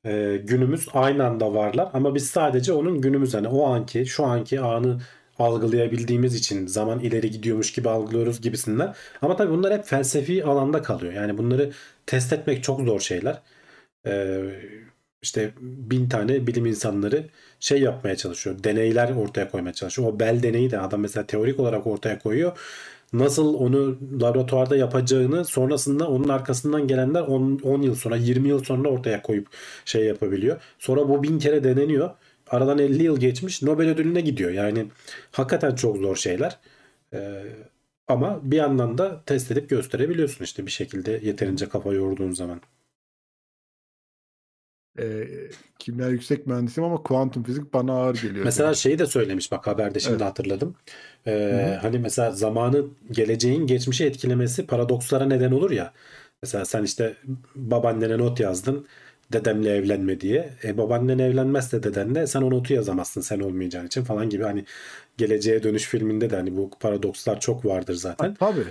[0.04, 1.90] e, günümüz aynı anda varlar.
[1.92, 5.00] Ama biz sadece onun günümüz hani o anki, şu anki anı
[5.38, 8.94] algılayabildiğimiz için zaman ileri gidiyormuş gibi algılıyoruz gibisinden.
[9.22, 11.12] Ama tabii bunlar hep felsefi alanda kalıyor.
[11.12, 11.72] Yani bunları
[12.06, 13.42] test etmek çok zor şeyler.
[14.06, 14.42] E,
[15.22, 17.28] işte bin tane bilim insanları
[17.64, 18.56] şey yapmaya çalışıyor.
[18.64, 20.08] Deneyler ortaya koymaya çalışıyor.
[20.08, 22.58] O Bell deneyi de adam mesela teorik olarak ortaya koyuyor.
[23.12, 28.88] Nasıl onu laboratuvarda yapacağını sonrasında onun arkasından gelenler 10, 10 yıl sonra 20 yıl sonra
[28.88, 29.48] ortaya koyup
[29.84, 30.60] şey yapabiliyor.
[30.78, 32.10] Sonra bu bin kere deneniyor.
[32.48, 34.50] Aradan 50 yıl geçmiş Nobel ödülüne gidiyor.
[34.50, 34.86] Yani
[35.32, 36.58] hakikaten çok zor şeyler.
[37.14, 37.42] Ee,
[38.08, 42.60] ama bir yandan da test edip gösterebiliyorsun işte bir şekilde yeterince kafa yorduğun zaman.
[44.98, 45.24] E,
[45.78, 48.44] kimya yüksek mühendisiyim ama kuantum fizik bana ağır geliyor.
[48.44, 48.78] Mesela demiş.
[48.78, 50.26] şeyi de söylemiş bak haberde şimdi Evet.
[50.26, 50.74] hatırladım.
[51.26, 55.92] Ee, hani mesela zamanı geleceğin geçmişi etkilemesi paradokslara neden olur ya.
[56.42, 57.14] Mesela sen işte
[57.54, 58.86] babaannene not yazdın
[59.32, 60.50] dedemle evlenme diye.
[60.64, 64.64] E, babaannen evlenmezse dedenle sen o notu yazamazsın sen olmayacağın için falan gibi hani
[65.18, 68.34] geleceğe dönüş filminde de hani bu paradokslar çok vardır zaten.
[68.34, 68.64] Tabii.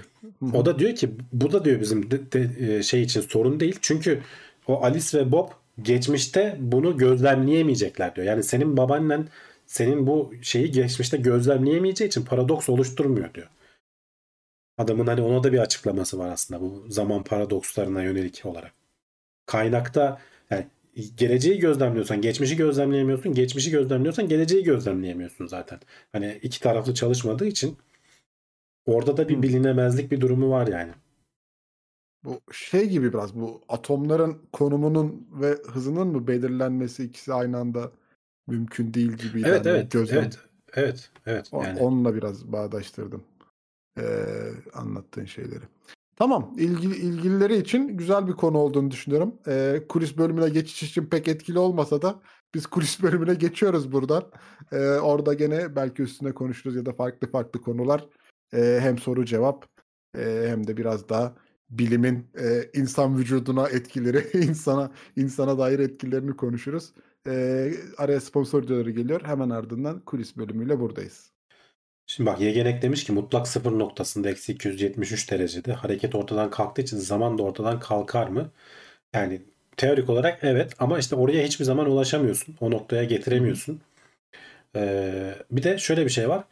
[0.53, 3.75] O da diyor ki bu da diyor bizim de, de- e, şey için sorun değil.
[3.81, 4.19] Çünkü
[4.67, 5.47] o Alice ve Bob
[5.81, 8.27] geçmişte bunu gözlemleyemeyecekler diyor.
[8.27, 9.27] Yani senin babaannen
[9.65, 13.47] senin bu şeyi geçmişte gözlemleyemeyeceği için paradoks oluşturmuyor diyor.
[14.77, 18.73] Adamın hani ona da bir açıklaması var aslında bu zaman paradokslarına yönelik olarak.
[19.45, 20.67] Kaynakta yani
[21.17, 23.33] geleceği gözlemliyorsan geçmişi gözlemleyemiyorsun.
[23.33, 25.79] Geçmişi gözlemliyorsan geleceği gözlemleyemiyorsun zaten.
[26.11, 27.77] Hani iki taraflı çalışmadığı için
[28.85, 30.91] orada da bir bilinemezlik bir durumu var yani.
[32.23, 37.91] Bu şey gibi biraz bu atomların konumunun ve hızının mı belirlenmesi ikisi aynı anda
[38.47, 39.41] mümkün değil gibi.
[39.45, 40.39] Evet yani evet gözlem- evet
[40.73, 43.23] evet evet yani Onunla biraz bağdaştırdım
[43.97, 45.63] eee, anlattığın şeyleri.
[46.15, 49.35] Tamam, ilgili ilgilileri için güzel bir konu olduğunu düşünüyorum.
[49.47, 52.21] Eee, kulis bölümüne geçiş için pek etkili olmasa da
[52.55, 54.23] biz kulis bölümüne geçiyoruz buradan.
[54.71, 58.07] Eee, orada gene belki üstüne konuşuruz ya da farklı farklı konular.
[58.53, 59.65] Eee, hem soru cevap
[60.17, 61.35] eee, hem de biraz daha
[61.79, 66.93] bilimin eee, insan vücuduna etkileri, insana insana dair etkilerini konuşuruz.
[67.27, 69.21] Eee, araya sponsor videoları geliyor.
[69.25, 71.31] Hemen ardından kulis bölümüyle buradayız.
[72.07, 76.97] Şimdi bak Yegenek demiş ki mutlak sıfır noktasında eksi 273 derecede hareket ortadan kalktığı için
[76.97, 78.51] zaman da ortadan kalkar mı?
[79.15, 79.41] Yani
[79.77, 82.55] teorik olarak evet ama işte oraya hiçbir zaman ulaşamıyorsun.
[82.61, 83.81] O noktaya getiremiyorsun.
[84.75, 86.43] Ee, bir de şöyle bir şey var.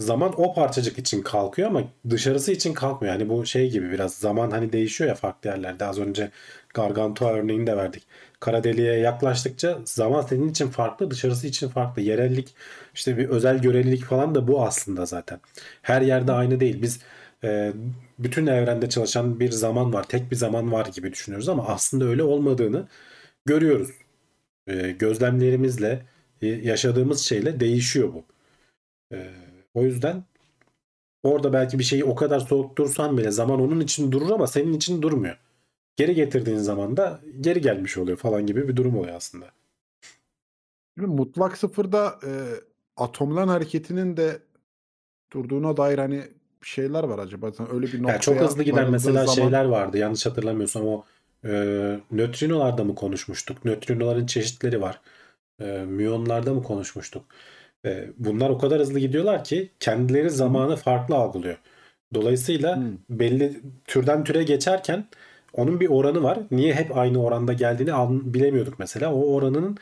[0.00, 3.14] Zaman o parçacık için kalkıyor ama dışarısı için kalkmıyor.
[3.14, 5.84] Yani bu şey gibi biraz zaman hani değişiyor ya farklı yerlerde.
[5.84, 6.30] Az önce
[6.74, 8.02] Gargantua örneğini de verdik.
[8.40, 12.02] Kara deliğe yaklaştıkça zaman senin için farklı, dışarısı için farklı.
[12.02, 12.54] Yerellik,
[12.94, 15.40] işte bir özel görelilik falan da bu aslında zaten.
[15.82, 16.82] Her yerde aynı değil.
[16.82, 17.00] Biz
[17.44, 17.72] e,
[18.18, 22.22] bütün evrende çalışan bir zaman var, tek bir zaman var gibi düşünüyoruz ama aslında öyle
[22.22, 22.88] olmadığını
[23.46, 23.90] görüyoruz.
[24.66, 26.06] E, gözlemlerimizle,
[26.42, 28.24] e, yaşadığımız şeyle değişiyor bu.
[29.12, 29.30] E,
[29.74, 30.24] o yüzden
[31.22, 35.02] orada belki bir şeyi o kadar soğuttursan bile zaman onun için durur ama senin için
[35.02, 35.36] durmuyor.
[35.96, 39.46] Geri getirdiğin zaman da geri gelmiş oluyor falan gibi bir durum oluyor aslında.
[40.96, 42.30] Mutlak sıfırda e,
[42.96, 44.38] atomların hareketinin de
[45.32, 46.22] durduğuna dair hani
[46.62, 47.52] şeyler var acaba.
[47.72, 49.98] Öyle bir Yani çok hızlı giden mesela zaman- şeyler vardı.
[49.98, 51.04] Yanlış hatırlamıyorsam o
[51.44, 51.50] e,
[52.10, 53.64] nötrinolarda mı konuşmuştuk?
[53.64, 55.00] Nötrinoların çeşitleri var.
[55.60, 57.24] E, müyonlarda mı konuşmuştuk?
[57.86, 61.56] E, bunlar o kadar hızlı gidiyorlar ki kendileri zamanı farklı algılıyor.
[62.14, 62.98] Dolayısıyla Hmm.
[63.10, 65.06] belli türden türe geçerken
[65.52, 66.38] onun bir oranı var.
[66.50, 67.92] Niye hep aynı oranda geldiğini
[68.34, 69.14] bilemiyorduk mesela.
[69.14, 69.76] O oranının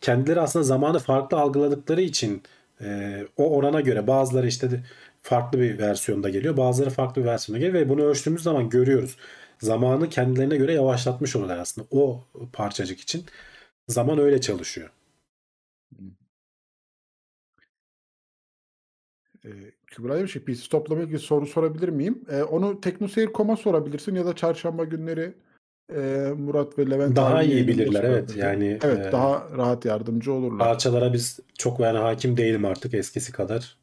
[0.00, 2.42] kendileri aslında zamanı farklı algıladıkları için
[2.80, 4.84] e, o orana göre bazıları işte
[5.22, 6.56] farklı bir versiyonda geliyor.
[6.56, 9.16] Bazıları farklı bir versiyonda geliyor ve bunu ölçtüğümüz zaman görüyoruz.
[9.60, 13.26] Zamanı kendilerine göre yavaşlatmış oluyorlar aslında o parçacık için.
[13.88, 14.90] Zaman öyle çalışıyor.
[19.44, 19.48] Ee,
[19.86, 22.24] Kübra'ya bir şey, PC toplama ilgili soru sorabilir miyim?
[22.30, 25.34] Ee, onu Teknoseyir.com'a sorabilirsin ya da çarşamba günleri
[25.94, 28.36] e, Murat ve Levent Daha iyi bilirler, evet.
[28.36, 30.66] Yani, evet e, daha rahat yardımcı olurlar.
[30.66, 33.78] Parçalara biz çok yani hakim değilim artık eskisi kadar.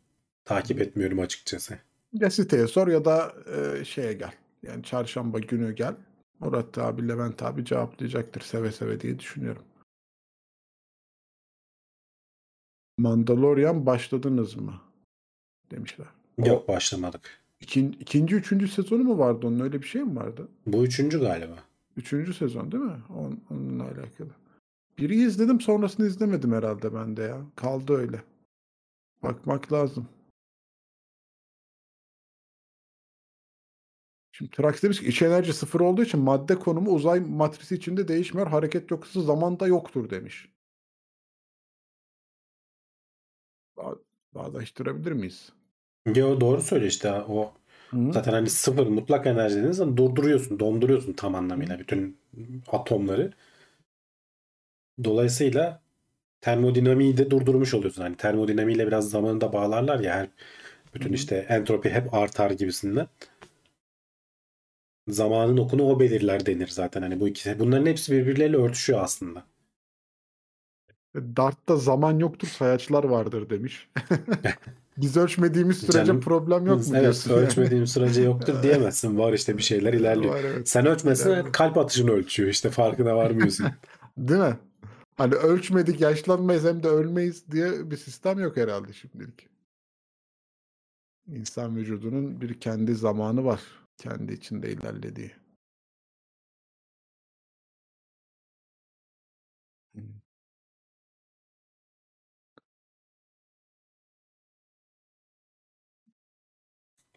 [0.45, 1.80] Takip etmiyorum açıkçası.
[2.14, 4.32] Ya siteye sor ya da e, şeye gel.
[4.64, 5.95] Yani çarşamba günü gel.
[6.39, 9.64] Murat abi, Levent abi cevaplayacaktır seve seve diye düşünüyorum.
[12.97, 14.85] Mandalorian başladınız mı?
[15.76, 16.07] Demişler.
[16.38, 17.43] O Yok başlamadık.
[17.59, 19.59] ikin, ikinci, üçüncü sezonu mu vardı onun?
[19.59, 20.47] Öyle bir şey mi vardı?
[20.65, 21.63] Bu üçüncü galiba.
[21.97, 22.97] Üçüncü sezon değil mi?
[23.15, 24.30] On, onunla alakalı.
[24.97, 27.41] Biri izledim sonrasını izlemedim herhalde ben de ya.
[27.55, 28.23] Kaldı öyle.
[29.23, 30.07] Bakmak lazım.
[34.32, 38.47] Şimdi Trax demiş ki iç enerji sıfır olduğu için madde konumu uzay matrisi içinde değişmiyor.
[38.47, 40.49] Hareket yoksa zamanda yoktur demiş.
[43.78, 43.99] Ba-
[44.34, 45.53] Bağdaştırabilir miyiz?
[46.06, 47.53] Yo doğru söylüyor işte o
[47.91, 48.14] Hı?
[48.14, 52.18] zaten hani sıfır mutlak enerji dediğiniz zaman durduruyorsun, donduruyorsun tam anlamıyla bütün
[52.68, 53.32] atomları.
[55.03, 55.82] Dolayısıyla
[56.41, 58.01] termodinamiği de durdurmuş oluyorsun.
[58.01, 60.30] Hani termodinamiğiyle biraz zamanı da bağlarlar ya her
[60.95, 63.08] bütün işte entropi hep artar gibisinden.
[65.08, 67.01] Zamanın okunu o belirler denir zaten.
[67.01, 69.45] Hani bu ikisi bunların hepsi birbirleriyle örtüşüyor aslında.
[71.16, 73.89] Dart'ta zaman yoktur, sayaçlar vardır demiş.
[74.98, 77.38] Biz ölçmediğimiz sürece Canım, problem yok mu evet, yani?
[77.39, 79.18] ölçmediğim sürece yoktur diyemezsin.
[79.18, 80.34] Var işte bir şeyler ilerliyor.
[80.34, 80.70] Var, evet.
[80.70, 81.54] Sen ölçmesin İlerliyor.
[81.54, 83.68] kalp atışını ölçüyor işte farkına varmıyorsun.
[84.18, 84.58] Değil mi?
[85.18, 89.48] Hani ölçmedik yaşlanmayız hem de ölmeyiz diye bir sistem yok herhalde şimdilik.
[91.28, 93.62] İnsan vücudunun bir kendi zamanı var.
[93.98, 95.32] Kendi içinde ilerlediği.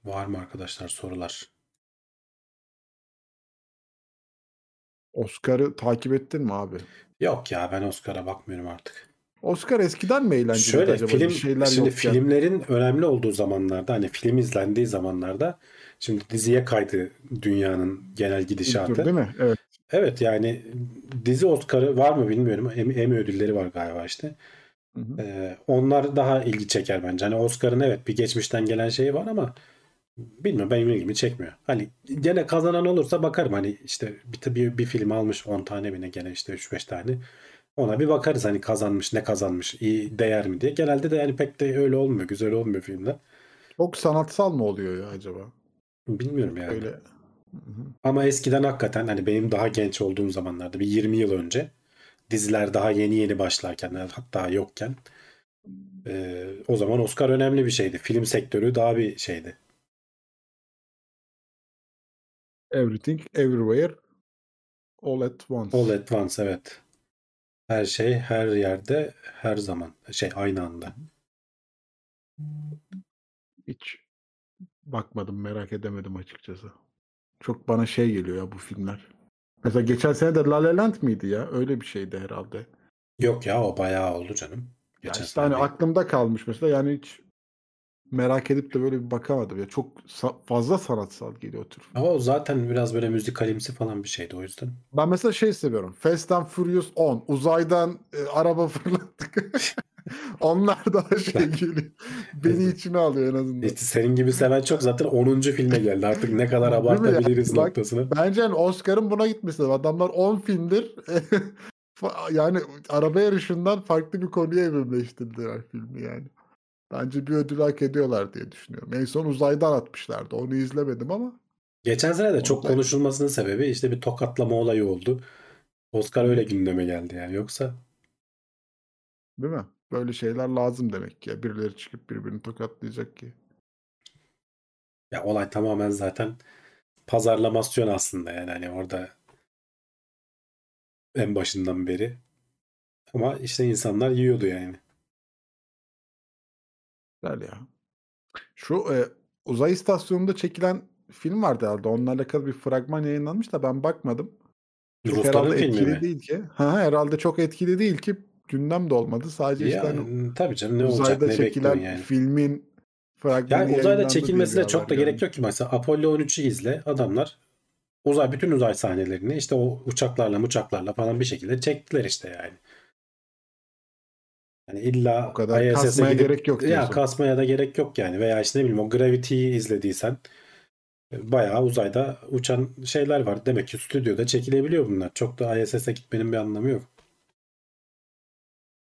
[0.09, 1.49] Var mı arkadaşlar sorular?
[5.13, 6.77] Oscar'ı takip ettin mi abi?
[7.21, 9.09] Yok ya ben Oscar'a bakmıyorum artık.
[9.43, 11.11] Oscar eskiden mi eğlenceliydi Şöyle acaba?
[11.11, 15.59] film şeyler şimdi filmlerin önemli olduğu zamanlarda hani film izlendiği zamanlarda
[16.01, 17.11] şimdi diziye kaydı
[17.43, 18.95] dünyanın genel gidişatı.
[18.95, 19.29] tur değil mi?
[19.41, 19.59] Evet.
[19.91, 20.63] Evet yani
[21.25, 22.73] dizi Oscar'ı var mı bilmiyorum.
[22.77, 24.35] Emmy ödülleri var galiba işte.
[24.97, 25.23] Hı hı.
[25.23, 27.25] Ee, onlar daha ilgi çeker bence.
[27.25, 29.55] Hani Oscar'ın evet bir geçmişten gelen şeyi var ama
[30.19, 31.53] bilmiyorum benim ilgimi çekmiyor.
[31.67, 31.89] Hani
[32.21, 36.09] gene kazanan olursa bakarım hani işte bir, bir, bir film almış 10 tane mi ne
[36.09, 37.19] gene işte 3-5 tane.
[37.77, 40.73] Ona bir bakarız hani kazanmış ne kazanmış iyi değer mi diye.
[40.73, 42.29] Genelde de yani pek de öyle olmuyor.
[42.29, 43.17] Güzel olmuyor filmler.
[43.77, 45.41] Çok sanatsal mı oluyor ya acaba?
[46.09, 46.71] Bilmiyorum yani.
[46.71, 46.95] Öyle.
[48.05, 51.71] Ama eskiden hakikaten hani benim daha genç olduğum zamanlarda bir 20 yıl önce
[52.31, 54.97] diziler daha yeni yeni başlarken hatta yokken
[56.07, 57.99] e, o zaman Oscar önemli bir şeydi.
[57.99, 59.57] Film sektörü daha bir şeydi.
[62.71, 63.95] Everything, everywhere,
[65.03, 65.79] all at once.
[65.79, 66.81] All at once evet.
[67.69, 70.95] Her şey her yerde her zaman şey aynı anda.
[73.67, 73.99] Hiç
[74.85, 76.73] bakmadım, merak edemedim açıkçası.
[77.41, 79.09] Çok bana şey geliyor ya bu filmler.
[79.65, 81.51] Mesela geçen sene de La La Land mıydı ya?
[81.51, 82.67] Öyle bir şeydi herhalde.
[83.19, 84.59] Yok ya o bayağı oldu canım.
[85.03, 87.21] Ya Geçen işte hani aklımda kalmış mesela yani hiç
[88.11, 89.59] merak edip de böyle bir bakamadım.
[89.59, 91.83] Ya çok sa- fazla sanatsal geliyor o tür.
[91.95, 94.69] Ama o zaten biraz böyle müzikalimsi falan bir şeydi o yüzden.
[94.93, 95.93] Ben mesela şey seviyorum.
[95.93, 97.25] Fast and Furious 10.
[97.29, 99.35] Uzaydan e, araba fırlattık.
[100.41, 101.91] Onlar daha şey geliyor.
[102.45, 103.63] Beni içine alıyor en azından.
[103.63, 105.41] İşte senin gibi seven çok zaten 10.
[105.41, 106.07] filme geldi.
[106.07, 108.11] Artık ne kadar abartabiliriz Bak, noktasına.
[108.17, 109.73] Bence yani Oscar'ın buna gitmesi lazım.
[109.75, 110.95] Adamlar 10 filmdir
[112.33, 112.59] yani
[112.89, 116.27] araba yarışından farklı bir konuya evrimleştirdiler filmi yani.
[116.91, 118.95] Bence bir ödül hak ediyorlar diye düşünüyorum.
[118.95, 120.37] En son uzaydan atmışlardı.
[120.37, 121.41] Onu izlemedim ama
[121.85, 125.21] Geçen sene de çok konuşulmasının sebebi işte bir tokatlama olayı oldu.
[125.93, 127.35] Oscar öyle gündeme geldi yani.
[127.35, 127.75] Yoksa
[129.39, 129.67] değil mi?
[129.93, 131.31] Böyle şeyler lazım demek ki.
[131.31, 131.43] ya.
[131.43, 133.33] Birileri çıkıp birbirini tokatlayacak ki.
[135.13, 136.37] ya olay tamamen zaten
[137.07, 139.09] pazarlamasyon aslında yani hani orada
[141.15, 142.19] en başından beri.
[143.15, 144.77] Ama işte insanlar yiyordu yani.
[147.23, 147.59] Güzel ya.
[148.55, 149.05] Şu e,
[149.45, 151.89] uzay istasyonunda çekilen film vardı herhalde.
[151.89, 154.31] Onunla alakalı bir fragman yayınlanmış da ben bakmadım.
[155.07, 156.01] Çok Rusların filmi etkili mi?
[156.01, 156.43] değil ki.
[156.55, 158.17] Ha, herhalde çok etkili değil ki
[158.49, 159.31] gündem de olmadı.
[159.31, 161.99] Sadece işte Ya, hani tabii canım ne olacak uzayda ne çekilen yani.
[161.99, 162.71] filmin
[163.17, 165.41] fragmanı Yani uzayda yayınlandı diye çekilmesine çok da gerek yok ki.
[165.41, 166.83] Mesela Apollo 13'ü izle.
[166.87, 167.39] Adamlar
[168.05, 172.55] uzay bütün uzay sahnelerini işte o uçaklarla uçaklarla falan bir şekilde çektiler işte yani.
[174.69, 176.93] Yani illa O kadar ISS'e kasmaya gidip- gerek yok Ya diyorsun.
[176.93, 178.21] kasmaya da gerek yok yani.
[178.21, 180.17] Veya işte ne bileyim o Gravity'yi izlediysen
[181.13, 183.47] e, bayağı uzayda uçan şeyler var.
[183.47, 185.11] Demek ki stüdyoda çekilebiliyor bunlar.
[185.15, 186.83] Çok da ISS'e gitmenin bir anlamı yok.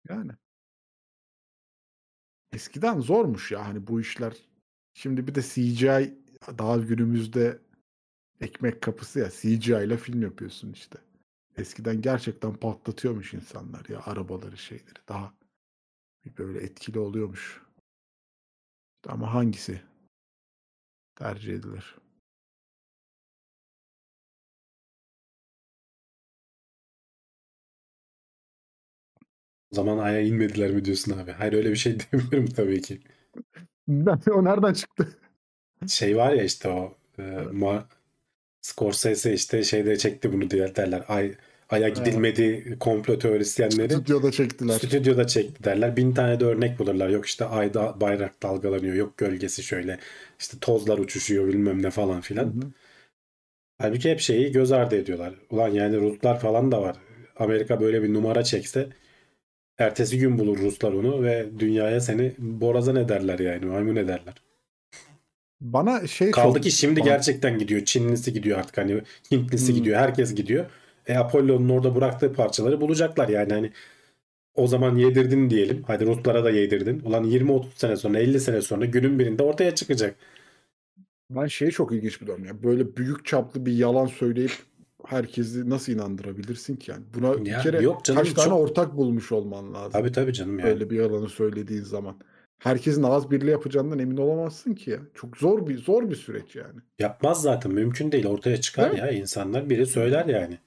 [0.09, 0.33] Yani.
[2.53, 4.33] Eskiden zormuş ya hani bu işler.
[4.95, 6.15] Şimdi bir de CGI
[6.59, 7.59] daha günümüzde
[8.41, 9.31] ekmek kapısı ya.
[9.31, 10.99] CGI ile film yapıyorsun işte.
[11.57, 14.99] Eskiden gerçekten patlatıyormuş insanlar ya arabaları şeyleri.
[15.09, 15.35] Daha
[16.39, 17.63] böyle etkili oluyormuş.
[19.09, 19.83] Ama hangisi
[21.15, 21.97] tercih edilir?
[29.73, 31.33] Zaman Ay'a inmediler mi diyorsun abi?
[31.33, 33.01] Hayır öyle bir şey demiyorum tabii ki.
[34.33, 35.19] o nereden çıktı?
[35.89, 37.85] Şey var ya işte o e, Ma-
[38.63, 41.05] Scorsese işte şeyde çekti bunu diye derler.
[41.09, 41.35] Ay
[41.71, 44.75] Ay'a gidilmedi komplo teorisyenleri Stüdyoda çektiler.
[44.79, 45.97] stüdyoda çekti derler.
[45.97, 47.09] Bin tane de örnek bulurlar.
[47.09, 48.95] Yok işte ayda bayrak dalgalanıyor.
[48.95, 49.99] Yok gölgesi şöyle.
[50.41, 52.45] işte tozlar uçuşuyor bilmem ne falan Hı filan.
[52.47, 52.51] hı.
[53.79, 55.35] Halbuki hep şeyi göz ardı ediyorlar.
[55.51, 56.97] Ulan yani Ruslar falan da var.
[57.37, 58.89] Amerika böyle bir numara çekse
[59.79, 63.65] ertesi gün bulur Ruslar onu ve dünyaya seni borazan ederler yani.
[63.67, 64.35] Maymun ederler.
[65.61, 67.85] Bana şey Kaldı çok ki şimdi ban- gerçekten gidiyor.
[67.85, 69.01] Çinlisi gidiyor artık hani
[69.33, 69.79] Hintlisi Hmm.
[69.79, 69.99] gidiyor.
[69.99, 70.67] Herkes gidiyor.
[71.07, 73.73] E Apollo'nun orada bıraktığı parçaları bulacaklar yani hani
[74.55, 75.83] o zaman yedirdin diyelim.
[75.87, 77.01] Hadi Ruslara da yedirdin.
[77.05, 80.17] Ulan 20-30 sene sonra 50 sene sonra günün birinde ortaya çıkacak.
[81.31, 82.63] Ben şeye çok ilginç buluyorum ya.
[82.63, 84.53] Böyle büyük çaplı bir yalan söyleyip
[85.07, 87.05] herkesi nasıl inandırabilirsin ki yani?
[87.15, 89.93] Buna bir Ya kere yok canım, kaç tane çok- ortak bulmuş olman lazım.
[89.93, 90.69] Tabii tabii canım yani.
[90.69, 92.17] Böyle bir yalanı söylediğin zaman.
[92.59, 94.99] Herkesin ağız birliği yapacağından emin olamazsın ki ya.
[95.15, 96.81] Çok zor bir zor bir süreç yani.
[96.99, 99.09] Yapmaz zaten mümkün değil ortaya çıkar Değil mi?
[99.09, 100.59] ya insanlar biri söyler yani.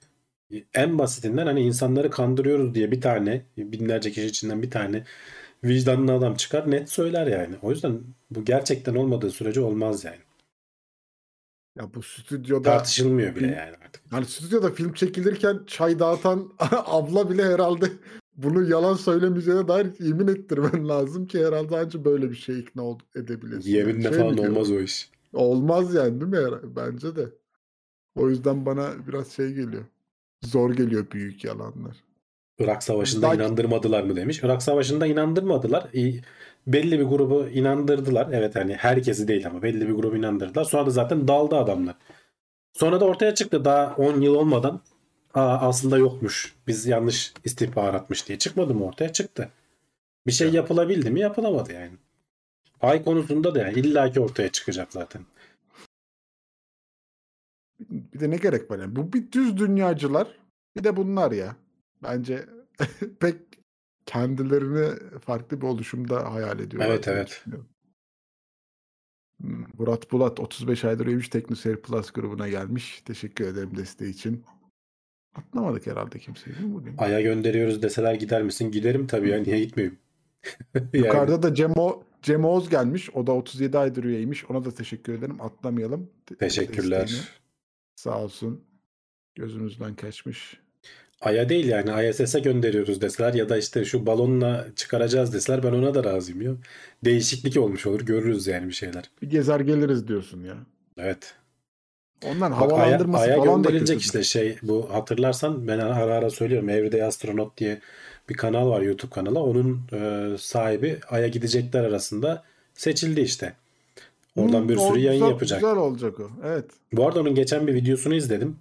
[0.74, 5.04] En basitinden hani insanları kandırıyoruz diye bir tane binlerce kişi içinden bir tane
[5.64, 7.54] vicdanlı adam çıkar net söyler yani.
[7.62, 8.00] O yüzden
[8.30, 10.20] bu gerçekten olmadığı sürece olmaz yani.
[11.76, 14.02] Ya bu stüdyoda Tartışılmıyor bile Film- yani artık.
[14.10, 17.86] hani stüdyoda film çekilirken çay dağıtan abla bile herhalde
[18.36, 22.82] bunu yalan söylemeyeceğine dair yemin ettirmen lazım ki herhalde ancak böyle bir şey ikna
[23.14, 23.70] edebilirsin.
[23.70, 25.10] Yani Yeminle şey falan olmaz o iş.
[25.32, 26.76] Olmaz yani değil mi?
[26.76, 27.28] Bence de.
[28.14, 29.84] O yüzden bana biraz şey geliyor.
[30.44, 31.96] Zor geliyor büyük yalanlar.
[32.58, 34.40] Irak Savaşı'nda Belki- inandırmadılar mı demiş.
[34.42, 35.86] Irak Savaşı'nda inandırmadılar.
[35.92, 36.22] İyi,
[36.66, 38.28] belli bir grubu inandırdılar.
[38.32, 40.64] Evet hani herkesi değil ama belli bir grubu inandırdılar.
[40.64, 41.94] Sonra da zaten daldı adamlar.
[42.72, 44.80] Sonra da ortaya çıktı daha 10 yıl olmadan
[45.34, 46.54] Aa, aslında yokmuş.
[46.66, 48.38] Biz yanlış istihbaratmış diye.
[48.38, 49.12] Çıkmadı mı ortaya?
[49.12, 49.48] Çıktı.
[50.26, 50.54] Bir şey Ya.
[50.54, 51.20] yapılabildi mi?
[51.20, 51.92] Yapılamadı yani.
[52.80, 55.22] Ay konusunda da yani illaki ortaya çıkacak zaten.
[58.20, 58.96] Bir de ne gerek var yani?
[58.96, 60.28] Bu bir düz dünyacılar.
[60.76, 61.56] Bir de bunlar ya.
[62.02, 62.46] Bence
[63.20, 63.36] pek
[64.06, 66.90] kendilerini farklı bir oluşumda hayal ediyorlar.
[66.90, 67.44] Evet, evet.
[69.40, 73.02] Hmm, Murat Bulat 35 aydır üyemiş Teknoseyir Plus grubuna gelmiş.
[73.04, 74.44] Teşekkür ederim desteği için.
[75.34, 76.94] Atlamadık herhalde kimseyi değil mi bugün?
[76.98, 78.70] Ay'a gönderiyoruz deseler gider misin?
[78.70, 79.38] Giderim tabii ya.
[79.42, 79.98] Niye gitmeyeyim?
[80.74, 83.10] Yani Yukarıda da Cemo, Cem Oğuz gelmiş.
[83.14, 84.50] O da 37 aydır üyeymiş.
[84.50, 85.40] Ona da teşekkür ederim.
[85.40, 86.10] Atlamayalım.
[86.26, 87.02] Te- teşekkürler.
[87.02, 87.39] desteğini.
[88.00, 88.64] Sağ olsun.
[89.34, 90.60] Gözümüzden kaçmış.
[91.20, 95.94] Ay'a değil yani ISS'e gönderiyoruz deseler ya da işte şu balonla çıkaracağız deseler ben ona
[95.94, 96.52] da razıyım ya.
[97.04, 99.10] Değişiklik olmuş olur görürüz yani bir şeyler.
[99.22, 100.56] Bir gezer geliriz diyorsun ya.
[100.98, 101.34] Evet.
[102.24, 106.30] Ondan Bak Ay'a, havalandırması Ay'a falan da gönderilecek işte şey bu hatırlarsan ben ara ara
[106.30, 107.80] söylüyorum Everyday Astronaut diye
[108.28, 109.38] bir kanal var YouTube kanalı.
[109.38, 112.44] Onun e, sahibi Ay'a gidecekler arasında
[112.74, 113.54] seçildi işte.
[114.36, 115.60] Oradan bir sürü yayın güzel- yapacak.
[115.60, 116.30] Güzel olacak o.
[116.44, 116.64] Evet.
[116.92, 118.56] Bu arada onun geçen bir videosunu izledim.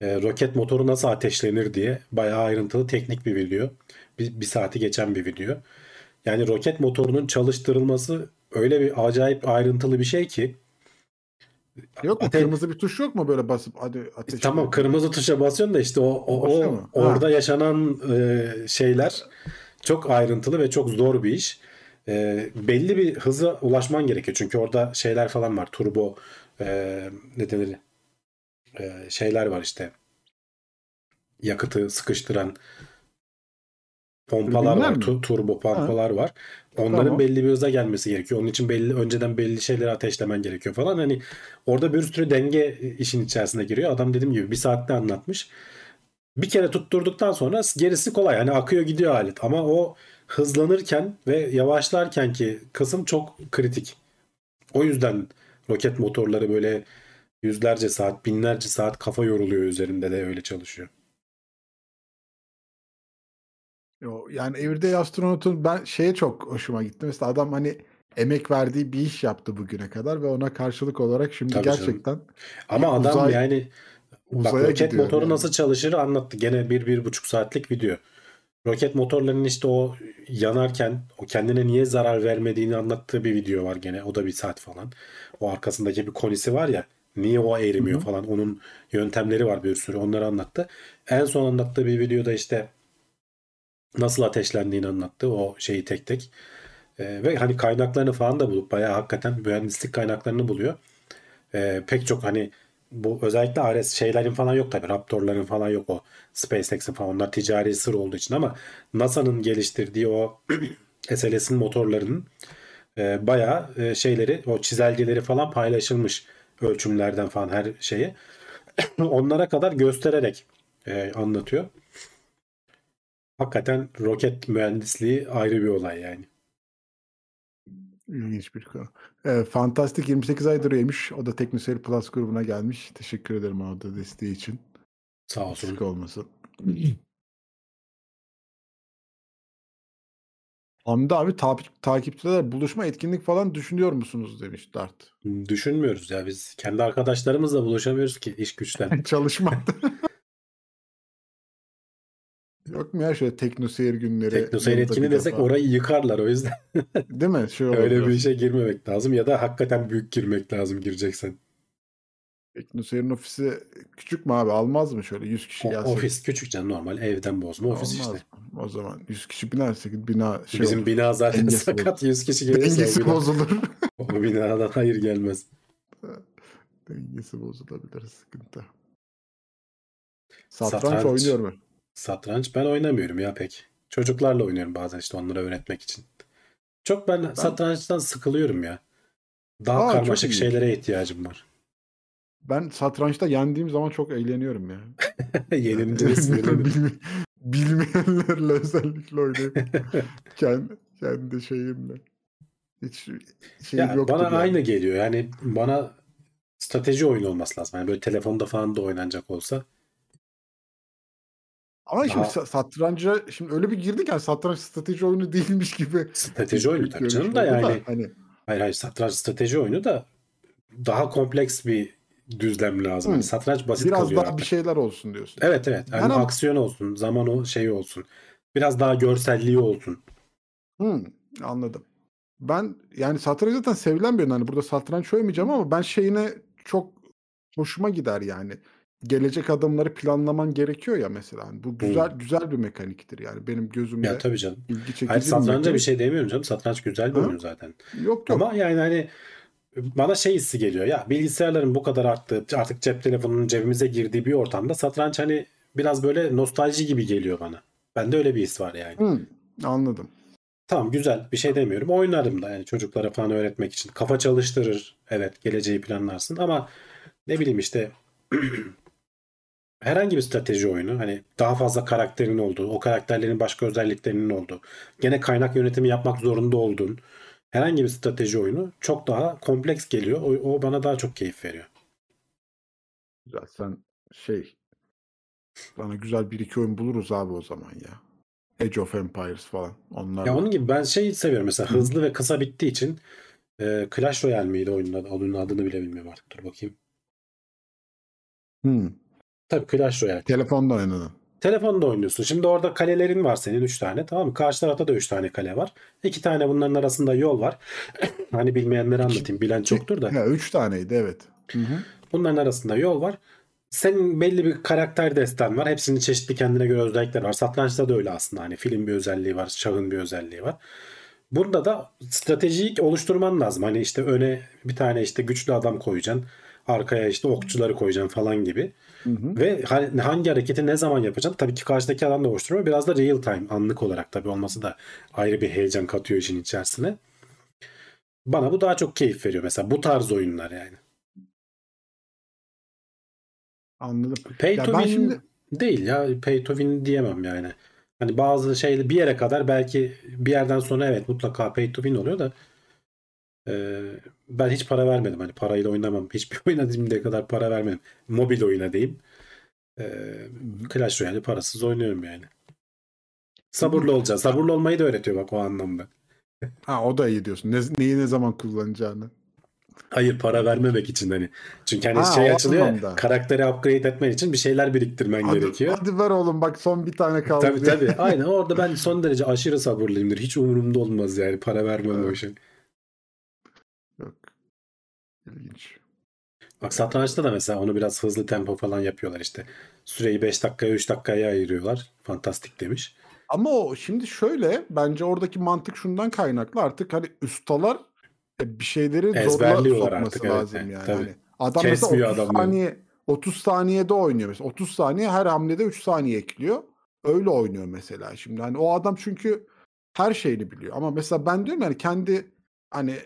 [0.00, 3.70] E, roket motoru nasıl ateşlenir diye bayağı ayrıntılı teknik bir video.
[4.18, 5.56] Bir, bir saati geçen bir video.
[6.24, 10.54] Yani roket motorunun çalıştırılması öyle bir acayip ayrıntılı bir şey ki.
[12.02, 12.26] Yok mu?
[12.28, 15.80] Ate- Kırmızı bir tuş yok mu böyle basıp hadi ateş Tamam kırmızı tuşa basıyorsun da
[15.80, 16.90] işte o, o, Basıyor o mu?
[16.92, 17.30] orada Ha.
[17.30, 19.22] yaşanan e, şeyler
[19.82, 21.60] çok ayrıntılı ve çok zor bir iş.
[22.08, 24.34] E, belli bir hıza ulaşman gerekiyor.
[24.34, 25.68] Çünkü orada şeyler falan var.
[25.72, 26.16] Turbo
[26.60, 27.76] e, ne denir?
[28.80, 29.90] E, şeyler var işte.
[31.42, 32.56] Yakıtı sıkıştıran
[34.28, 36.32] Pompalar Türbinler var, tu- turbo pompalar var.
[36.76, 37.18] Onların Tamam.
[37.18, 38.40] belli bir hıza gelmesi gerekiyor.
[38.40, 40.98] Onun için belli önceden belli şeyleri ateşlemen gerekiyor falan.
[40.98, 41.22] Hani
[41.66, 43.90] orada bir sürü denge işin içerisine giriyor.
[43.90, 45.48] Adam dediğim gibi bir saatte anlatmış.
[46.36, 48.36] Bir kere tutturduktan sonra gerisi kolay.
[48.36, 49.44] Hani akıyor gidiyor alet.
[49.44, 49.96] Ama o
[50.26, 53.96] hızlanırken ve yavaşlarken ki kısım çok kritik.
[54.74, 55.28] O yüzden
[55.70, 56.84] roket motorları böyle
[57.42, 60.88] yüzlerce saat, binlerce saat kafa yoruluyor üzerinde de öyle çalışıyor.
[64.00, 67.06] Yo, yani Everyday Astronaut'un ben şeye çok hoşuma gitti.
[67.06, 67.78] Mesela adam hani
[68.16, 71.78] emek verdiği bir iş yaptı bugüne kadar ve ona karşılık olarak şimdi Tabii canım.
[71.78, 72.18] gerçekten
[72.68, 73.68] Ama Bir adam uzay- yani
[74.32, 75.32] bak roket motoru yani.
[75.32, 76.36] nasıl çalışır anlattı.
[76.36, 77.96] Gene bir, bir buçuk saatlik video.
[78.66, 79.96] Roket motorlarının işte o
[80.28, 84.02] yanarken o kendine niye zarar vermediğini anlattığı bir video var gene.
[84.02, 84.92] O da bir saat falan.
[85.40, 86.86] O arkasındaki bir konisi var ya.
[87.16, 88.04] Niye o erimiyor Hı hı.
[88.04, 88.26] falan.
[88.26, 88.60] Onun
[88.92, 89.96] yöntemleri var bir sürü.
[89.96, 90.68] Onları anlattı.
[91.08, 92.68] En son anlattığı bir videoda işte
[93.98, 95.28] nasıl ateşlendiğini anlattı.
[95.28, 96.30] O şeyi tek tek.
[96.98, 100.74] Ee, ve hani kaynaklarını falan da bulup bayağı hakikaten mühendislik kaynaklarını buluyor.
[101.54, 102.50] Ee, pek çok hani
[103.04, 104.88] bu özellikle Ares şeylerin falan yok tabii.
[104.88, 106.00] Raptor'ların falan yok o.
[106.32, 108.56] SpaceX'in falan onlar ticari sır olduğu için ama
[108.94, 110.40] NASA'nın geliştirdiği o
[111.14, 112.26] SLS'in motorlarının
[112.98, 116.26] e, bayağı e, şeyleri o çizelgeleri falan paylaşılmış
[116.62, 118.14] ölçümlerden falan her şeyi.
[119.00, 120.46] Onlara kadar göstererek
[120.86, 121.66] e, anlatıyor.
[123.38, 126.24] Hakikaten roket mühendisliği ayrı bir olay yani.
[128.08, 128.88] İlginç bir konu.
[129.24, 131.12] Ee, Fantastic 28 aydır yemiş.
[131.12, 132.90] O da Teknoseyir Plus grubuna gelmiş.
[132.94, 134.58] Teşekkür ederim orada desteği için.
[135.26, 135.68] Sağ olsun.
[135.68, 136.26] Eksik olmasın.
[140.84, 145.12] Hamdi abi ta- takipçiler buluşma etkinlik falan düşünüyor musunuz demiş Dart.
[145.48, 149.02] Düşünmüyoruz ya biz kendi arkadaşlarımızla buluşamıyoruz ki iş güçten.
[149.02, 149.72] Çalışmakta.
[152.68, 154.30] Yok mu ya şöyle teknoseyir günleri?
[154.30, 155.42] Teknoseyir yılda etkini bir desek defa?
[155.42, 156.52] orayı yıkarlar o yüzden
[157.10, 157.50] Değil mi?
[157.50, 161.38] Şey olur öyle bir işe girmemek lazım ya da hakikaten büyük girmek lazım gireceksen.
[162.54, 163.52] Teknoseyir'in ofisi
[163.96, 164.52] küçük mü abi?
[164.52, 165.88] Almaz mı şöyle 100 kişi gelse?
[165.88, 168.26] ofis küçük canım normal evden bozma ofis Olmaz işte.
[168.52, 168.60] mı?
[168.62, 170.86] O zaman 100 kişi binersek bina şey Bizim olur.
[170.86, 173.48] bina zaten Dengesi sakat 100 kişi gelirse Dengesi o, bina, bozulur.
[173.98, 175.46] o binadan hayır gelmez.
[176.88, 178.64] Dengesi bozulabilir sıkıntı.
[180.48, 181.04] Satranç, Satranç.
[181.04, 181.52] oynuyor mu?
[181.96, 183.66] Satranç ben oynamıyorum ya pek.
[183.88, 186.04] Çocuklarla oynuyorum bazen işte onlara öğretmek için.
[186.84, 188.78] Çok ben, satrançtan sıkılıyorum ya.
[189.66, 191.44] Daha Aa, karmaşık şeylere ihtiyacım var.
[192.42, 194.80] Ben satrançta yendiğim zaman çok eğleniyorum ya.
[195.58, 197.00] Yenilince sinirlenirim.
[197.40, 199.56] Bilmeyenlerle özellikle oynayıp
[200.36, 201.94] kendi, kendi şeyimle.
[202.82, 203.08] Hiç
[203.62, 204.36] şeyim Ya bana yani.
[204.36, 204.96] aynı geliyor.
[204.96, 205.94] Yani bana
[206.58, 207.78] strateji oyunu olması lazım.
[207.78, 209.64] Yani böyle telefonda falan da oynanacak olsa.
[211.86, 216.08] Ama şimdi Daha- sa- satranca şimdi öyle bir girdik yani satranç strateji oyunu değilmiş gibi.
[216.12, 217.82] Strateji oyunu tabii canım da yani.
[217.86, 218.10] hani
[218.46, 220.06] Hayır hayır satranç strateji oyunu da
[220.86, 221.96] daha kompleks bir
[222.38, 223.10] düzlem lazım.
[223.12, 223.14] Hı.
[223.14, 224.38] Yani satranç basit biraz kalıyor daha artık.
[224.38, 225.38] bir şeyler olsun diyorsun.
[225.42, 225.86] Evet evet.
[225.92, 228.04] Yani ama- aksiyon olsun, zaman o şey olsun.
[228.54, 229.98] Biraz daha görselliği olsun.
[230.80, 231.02] Hı,
[231.42, 231.84] anladım.
[232.40, 234.30] Ben yani satranç zaten sevilen bir oyun.
[234.30, 236.28] Hani burada satranç oynamayacağım ama ben şeyine
[236.64, 236.92] çok
[237.56, 238.52] hoşuma gider yani.
[239.04, 241.46] Gelecek adımları planlaman gerekiyor ya mesela.
[241.46, 244.58] Hani bu güzel güzel bir mekaniktir yani benim gözümde Ya tabii canım.
[244.68, 246.44] ilgi çekici Hayır bir satranca bir şey demiyorum canım.
[246.44, 247.26] Satranç güzel bir Hı?
[247.26, 247.74] oyun zaten.
[248.02, 248.42] Yok yok.
[248.42, 249.08] Ama yani hani
[249.76, 250.86] bana şey hissi geliyor.
[250.86, 255.46] Ya bilgisayarların bu kadar arttığı, artık cep telefonunun cebimize girdiği bir ortamda satranç hani
[255.76, 257.62] biraz böyle nostalji gibi geliyor bana.
[257.96, 258.96] Bende öyle bir his var yani.
[258.98, 259.20] Hı,
[259.66, 260.08] anladım.
[260.68, 261.90] Tamam güzel bir şey demiyorum.
[261.90, 263.90] Oynarım da yani çocuklara falan öğretmek için.
[263.90, 264.96] Kafa çalıştırır.
[265.10, 266.68] Evet geleceği planlarsın ama
[267.26, 267.90] ne bileyim işte
[269.80, 274.60] herhangi bir strateji oyunu hani daha fazla karakterin olduğu, o karakterlerin başka özelliklerinin olduğu,
[275.00, 276.98] gene kaynak yönetimi yapmak zorunda olduğun
[277.50, 280.20] herhangi bir strateji oyunu çok daha kompleks geliyor.
[280.22, 281.70] O, o bana daha çok keyif veriyor.
[283.26, 283.46] Güzel.
[283.46, 283.78] Sen
[284.12, 284.56] şey
[285.78, 288.00] bana güzel bir iki oyun buluruz abi o zaman ya.
[288.66, 289.72] Age of Empires falan.
[289.90, 291.74] Onlar Ya onun gibi ben şey seviyorum mesela Hı.
[291.74, 292.98] hızlı ve kısa bittiği için
[293.60, 296.30] e, Clash Royale miydi oyunun, adı, oyunun adını bile bilmiyorum artık.
[296.30, 296.76] Dur bakayım.
[298.64, 298.92] Hı,
[299.48, 300.22] Tabii Clash Royale.
[300.22, 301.10] telefonda oynadın.
[301.40, 302.24] Telefonda oynuyorsun.
[302.24, 304.34] Şimdi orada kalelerin var senin 3 tane tamam mı?
[304.34, 305.72] Karşı tarafta da 3 tane kale var.
[306.02, 307.58] 2 tane bunların arasında yol var.
[308.32, 309.40] hani bilmeyenlere anlatayım.
[309.40, 310.10] Bilen çoktur da.
[310.10, 311.20] Ya, üç taneydi evet.
[311.52, 311.82] Hı hı.
[312.12, 313.18] Bunların arasında yol var.
[313.70, 315.68] Senin belli bir karakter desten var.
[315.68, 317.32] Hepsinin çeşitli kendine göre özellikleri var.
[317.32, 318.42] Satrançta da öyle aslında.
[318.42, 319.46] Hani film bir özelliği var.
[319.46, 320.54] Şahın bir özelliği var.
[321.32, 323.62] Bunda da stratejiyi oluşturman lazım.
[323.62, 326.24] Hani işte öne bir tane işte güçlü adam koyacaksın.
[326.66, 328.72] Arkaya işte okçuları koyacağım falan gibi.
[329.06, 329.36] Hı hı.
[329.36, 331.36] Ve ha- hangi hareketi ne zaman yapacağım?
[331.38, 332.66] Tabii ki karşıdaki adam da oluşturuyor.
[332.66, 334.76] Biraz da real time anlık olarak tabii olması da
[335.14, 336.96] ayrı bir heyecan katıyor işin içerisine.
[338.26, 340.76] Bana bu daha çok keyif veriyor mesela bu tarz oyunlar yani.
[343.80, 344.22] Anladım.
[344.38, 345.20] Pay Ya to win şimdi-
[345.52, 346.06] değil ya.
[346.22, 347.52] Pay to win diyemem yani.
[347.98, 351.94] Hani bazı şey bir yere kadar belki bir yerden sonra evet mutlaka pay to win
[351.94, 352.32] oluyor da
[353.48, 353.82] e,
[354.28, 355.20] ben hiç para vermedim.
[355.20, 356.08] Hani parayla oynamam.
[356.14, 357.80] Hiçbir oyuna şimdiye kadar para vermedim.
[358.08, 358.98] Mobil oyuna diyeyim.
[359.80, 359.84] E,
[360.72, 362.24] Clash Royale'i parasız oynuyorum yani.
[363.50, 364.20] Sabırlı olacağız.
[364.20, 365.86] Sabırlı olmayı da öğretiyor bak o anlamda.
[366.66, 367.52] Ha o da iyi diyorsun.
[367.52, 369.10] Ne, neyi ne zaman kullanacağını.
[369.90, 371.30] Hayır para vermemek için hani.
[371.66, 372.66] Çünkü hani Ha, şey o açılıyor.
[372.66, 372.94] anlamda.
[372.94, 375.76] Karakteri upgrade etmen için bir şeyler biriktirmen Hadi, gerekiyor.
[375.78, 377.46] hadi ver oğlum bak son bir tane kaldı.
[377.46, 377.92] Tabii tabii.
[377.98, 380.18] Aynen orada ben son derece aşırı sabırlıyımdır.
[380.18, 382.16] Hiç umurumda olmaz yani para vermem o Evet.
[382.16, 382.28] işin.
[382.28, 382.36] Yok.
[385.26, 385.76] İlginç.
[386.62, 389.46] Bak satrançta da mesela onu biraz hızlı tempo falan yapıyorlar işte.
[389.84, 391.90] Süreyi 5 dakikaya 3 dakikaya ayırıyorlar.
[392.02, 392.96] Fantastik demiş.
[393.28, 397.78] Ama o şimdi şöyle bence oradaki mantık şundan kaynaklı artık hani ustalar
[398.42, 400.86] e, bir şeyleri zorla sokması artık, lazım evet, yani.
[400.86, 400.96] tabii.
[400.96, 402.44] Hani adam Kesmiyor mesela 30 adamları.
[402.46, 402.76] saniye
[403.06, 404.48] 30 saniyede oynuyor mesela.
[404.48, 406.62] 30 saniye her hamlede 3 saniye ekliyor.
[407.04, 408.42] Öyle oynuyor mesela şimdi.
[408.42, 409.46] Hani o adam çünkü
[409.92, 410.76] her şeyini biliyor.
[410.76, 412.30] Ama mesela ben diyorum yani kendi
[412.70, 412.96] hani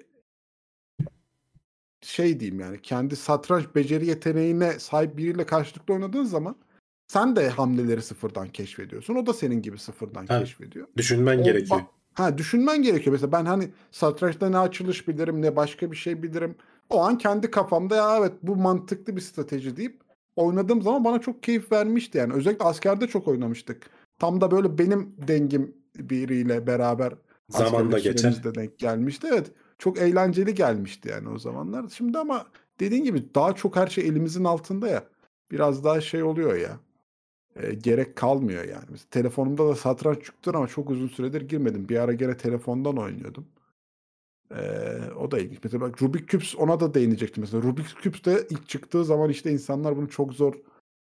[2.03, 6.57] şey diyeyim yani kendi satranç beceri yeteneğine sahip biriyle karşılıklı oynadığın zaman
[7.09, 9.15] sen de hamleleri sıfırdan keşfediyorsun.
[9.15, 10.41] O da senin gibi sıfırdan Evet.
[10.41, 10.87] keşfediyor.
[10.97, 11.81] Düşünmen O gerekiyor.
[12.15, 13.13] Ha düşünmen gerekiyor.
[13.13, 16.55] Mesela ben hani satrançta ne açılış bilirim ne başka bir şey bilirim.
[16.91, 20.01] O an kendi kafamda ya evet bu mantıklı bir strateji deyip
[20.37, 22.33] oynadığım zaman bana çok keyif vermişti yani.
[22.33, 23.91] Özellikle askerde çok oynamıştık.
[24.19, 27.13] Tam da böyle benim dengim biriyle beraber
[27.49, 28.55] Zamanda geçer.
[28.55, 29.29] denk gelmişti.
[29.33, 29.53] Evet.
[29.81, 31.89] Çok eğlenceli gelmişti yani o zamanlar.
[31.89, 32.47] Şimdi ama
[32.81, 35.05] dediğin gibi daha çok her şey elimizin altında ya.
[35.51, 36.81] Biraz daha şey oluyor ya.
[37.57, 38.85] E, gerek kalmıyor yani.
[38.89, 41.89] Mesela telefonumda da satranç çıktı ama çok uzun süredir girmedim.
[41.89, 43.47] Bir ara gene telefondan oynuyordum.
[44.51, 44.61] E,
[45.19, 45.59] o da ilginç.
[45.65, 47.41] Mesela bak Rubik Küps ona da değinecektim.
[47.41, 50.55] Mesela Rubik Küps de ilk çıktığı zaman işte insanlar bunu çok zor,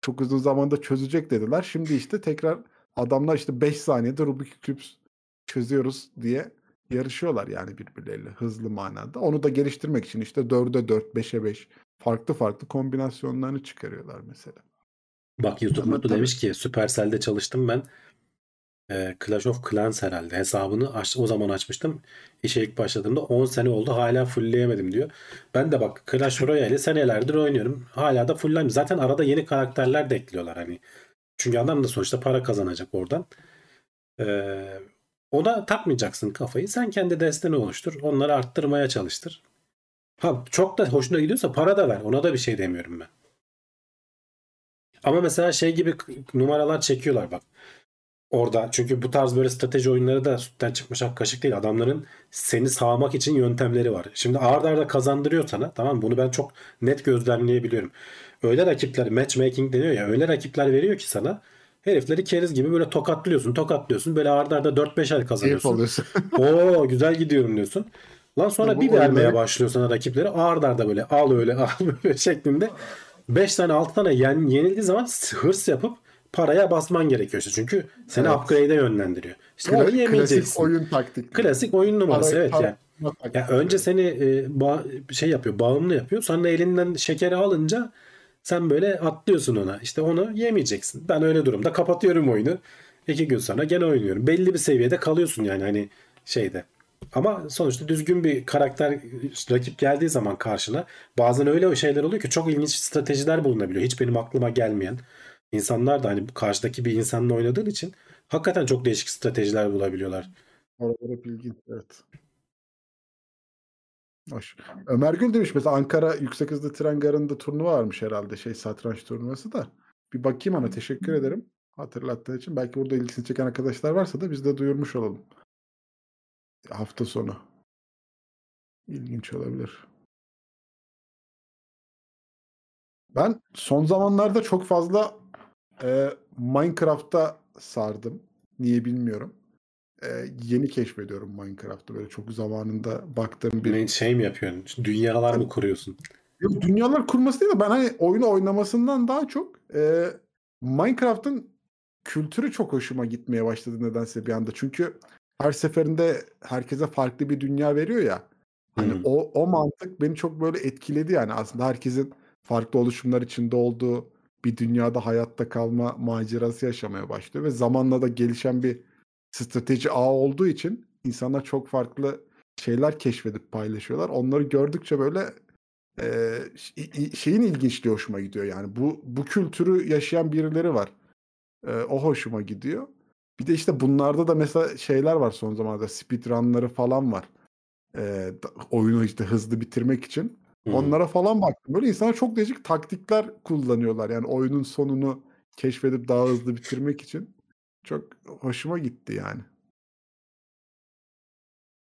[0.01, 1.61] çok uzun zamanda çözecek dediler.
[1.61, 2.59] Şimdi işte tekrar
[2.95, 4.91] adamlar işte 5 saniyede Rubik Küps
[5.47, 6.51] çözüyoruz diye
[6.89, 9.19] yarışıyorlar yani birbirleriyle hızlı manada.
[9.19, 11.67] Onu da geliştirmek için işte 4'e 4, 5'e 5
[11.99, 14.57] farklı farklı kombinasyonlarını çıkarıyorlar mesela.
[15.39, 17.83] Bak YouTube Mutlu demiş ki Supercell'de çalıştım ben.
[18.91, 22.01] Ee, Clash of Clans herhalde hesabını aç, o zaman açmıştım.
[22.43, 25.11] İşe ilk başladığımda 10 sene oldu hala fullleyemedim diyor.
[25.53, 27.85] Ben de bak Clash Royale'i senelerdir oynuyorum.
[27.91, 28.69] Hala da fulllemiyorum.
[28.69, 30.79] Zaten arada yeni karakterler de ekliyorlar hani.
[31.37, 33.25] Çünkü adam da sonuçta para kazanacak oradan.
[34.19, 34.79] Ee,
[35.31, 36.67] ona takmayacaksın kafayı.
[36.67, 37.93] Sen kendi desteni oluştur.
[38.01, 39.43] Onları arttırmaya çalıştır.
[40.21, 42.01] Ha çok da hoşuna gidiyorsa para da ver.
[42.01, 43.07] Ona da bir şey demiyorum ben.
[45.03, 45.95] Ama mesela şey gibi
[46.33, 47.41] numaralar çekiyorlar bak.
[48.29, 51.57] Orada çünkü bu tarz böyle strateji oyunları da sütten çıkmış ak kaşık değil.
[51.57, 54.07] Adamların seni sağmak için yöntemleri var.
[54.13, 56.01] Şimdi ağır arda kazandırıyor sana tamam?
[56.01, 56.51] Bunu ben çok
[56.81, 57.91] net gözlemleyebiliyorum.
[58.43, 61.41] Öyle rakipler matchmaking deniyor ya öyle rakipler veriyor ki sana
[61.87, 65.89] herifleri keriz gibi böyle tokatlıyorsun tokatlıyorsun böyle ağır arda 4-5 el kazanıyorsun.
[66.37, 67.85] Oo güzel gidiyorum diyorsun.
[68.39, 70.29] Lan sonra Ya bir vermeye oyunları- başlıyor sana rakipleri.
[70.29, 71.67] Ağır darda böyle al öyle al
[72.03, 72.69] böyle şeklinde.
[73.29, 75.97] 5 tane 6 tane yen, yenildiği zaman hırs yapıp
[76.33, 77.51] paraya basman gerekiyor işte.
[77.51, 78.37] Çünkü seni Evet.
[78.37, 79.35] upgrade'e yönlendiriyor.
[79.57, 81.33] İşte onu Klasik oyun taktik.
[81.33, 82.75] Klasik oyun numarası Para- evet yani.
[83.33, 86.21] Ya önce seni e, ba- şey yapıyor, bağımlı yapıyor.
[86.23, 87.91] Sonra elinden şekeri alınca
[88.47, 89.77] sen böyle atlıyorsun ona.
[89.77, 91.09] İşte onu yemeyeceksin.
[91.09, 92.57] Ben öyle durumda kapatıyorum oyunu.
[93.07, 94.27] İki gün sonra gene oynuyorum.
[94.27, 95.89] Belli bir seviyede kalıyorsun yani hani
[96.25, 96.65] şeyde.
[97.13, 98.99] Ama sonuçta düzgün bir karakter
[99.51, 100.85] rakip geldiği zaman karşına
[101.17, 103.85] bazen öyle şeyler oluyor ki çok ilginç stratejiler bulunabiliyor.
[103.85, 104.99] Hiç benim aklıma gelmeyen.
[105.51, 107.93] İnsanlar da hani karşıdaki bir insanla oynadığın için
[108.27, 110.29] hakikaten çok değişik stratejiler bulabiliyorlar.
[110.79, 111.55] Oralar hep ilginç.
[111.69, 112.03] Evet.
[114.31, 114.55] Hoş.
[114.87, 119.51] Ömer Gül demiş mesela Ankara Yüksek Hızlı Tren Garı'nda turnuva varmış herhalde şey satranç turnuvası
[119.51, 119.67] da.
[120.13, 122.55] Bir bakayım ona teşekkür ederim hatırlattığın için.
[122.55, 125.25] Belki burada ilgisini çeken arkadaşlar varsa da biz de duyurmuş olalım.
[126.69, 127.35] Hafta sonu.
[128.87, 129.87] İlginç olabilir.
[133.15, 135.15] Ben son zamanlarda çok fazla
[135.83, 138.23] e, Minecraft'ta sardım.
[138.59, 139.35] Niye bilmiyorum.
[140.03, 140.07] E,
[140.43, 141.95] yeni keşfediyorum Minecraft'ı.
[141.95, 143.73] Böyle çok zamanında baktığım bir...
[143.73, 144.85] Ne şey mi yapıyorsun?
[144.85, 145.97] Dünyalar mı kuruyorsun?
[146.39, 150.05] Yok, dünyalar kurması değil de ben hani oyunu oynamasından daha çok e,
[150.61, 151.47] Minecraft'ın
[152.03, 154.51] kültürü çok hoşuma gitmeye başladı nedense bir anda.
[154.53, 154.93] Çünkü
[155.41, 158.23] her seferinde herkese farklı bir dünya veriyor ya.
[158.75, 159.01] Hani Hmm.
[159.03, 162.13] o o mantık beni çok böyle etkiledi yani aslında herkesin
[162.43, 164.09] farklı oluşumlar içinde olduğu
[164.45, 168.79] bir dünyada hayatta kalma macerası yaşamaya başlıyor ve zamanla da gelişen bir
[169.31, 172.21] strateji ağı olduğu için insanlar çok farklı
[172.59, 174.09] şeyler keşfedip paylaşıyorlar.
[174.09, 175.33] Onları gördükçe böyle
[176.01, 176.39] e,
[177.15, 180.91] şeyin ilginçliği hoşuma gidiyor yani bu bu kültürü yaşayan birileri var.
[181.67, 182.87] E, o hoşuma gidiyor.
[183.39, 187.29] Bir de işte bunlarda da mesela şeyler var son zamanlarda speedrunları falan var.
[187.97, 188.31] E,
[188.71, 190.39] oyunu işte hızlı bitirmek için.
[190.67, 190.73] Hı.
[190.73, 191.75] Onlara falan baktım.
[191.75, 194.09] Böyle insanlar çok değişik taktikler kullanıyorlar.
[194.09, 195.23] Yani oyunun sonunu
[195.57, 197.36] keşfedip daha hızlı bitirmek için.
[197.87, 199.41] Çok hoşuma gitti yani.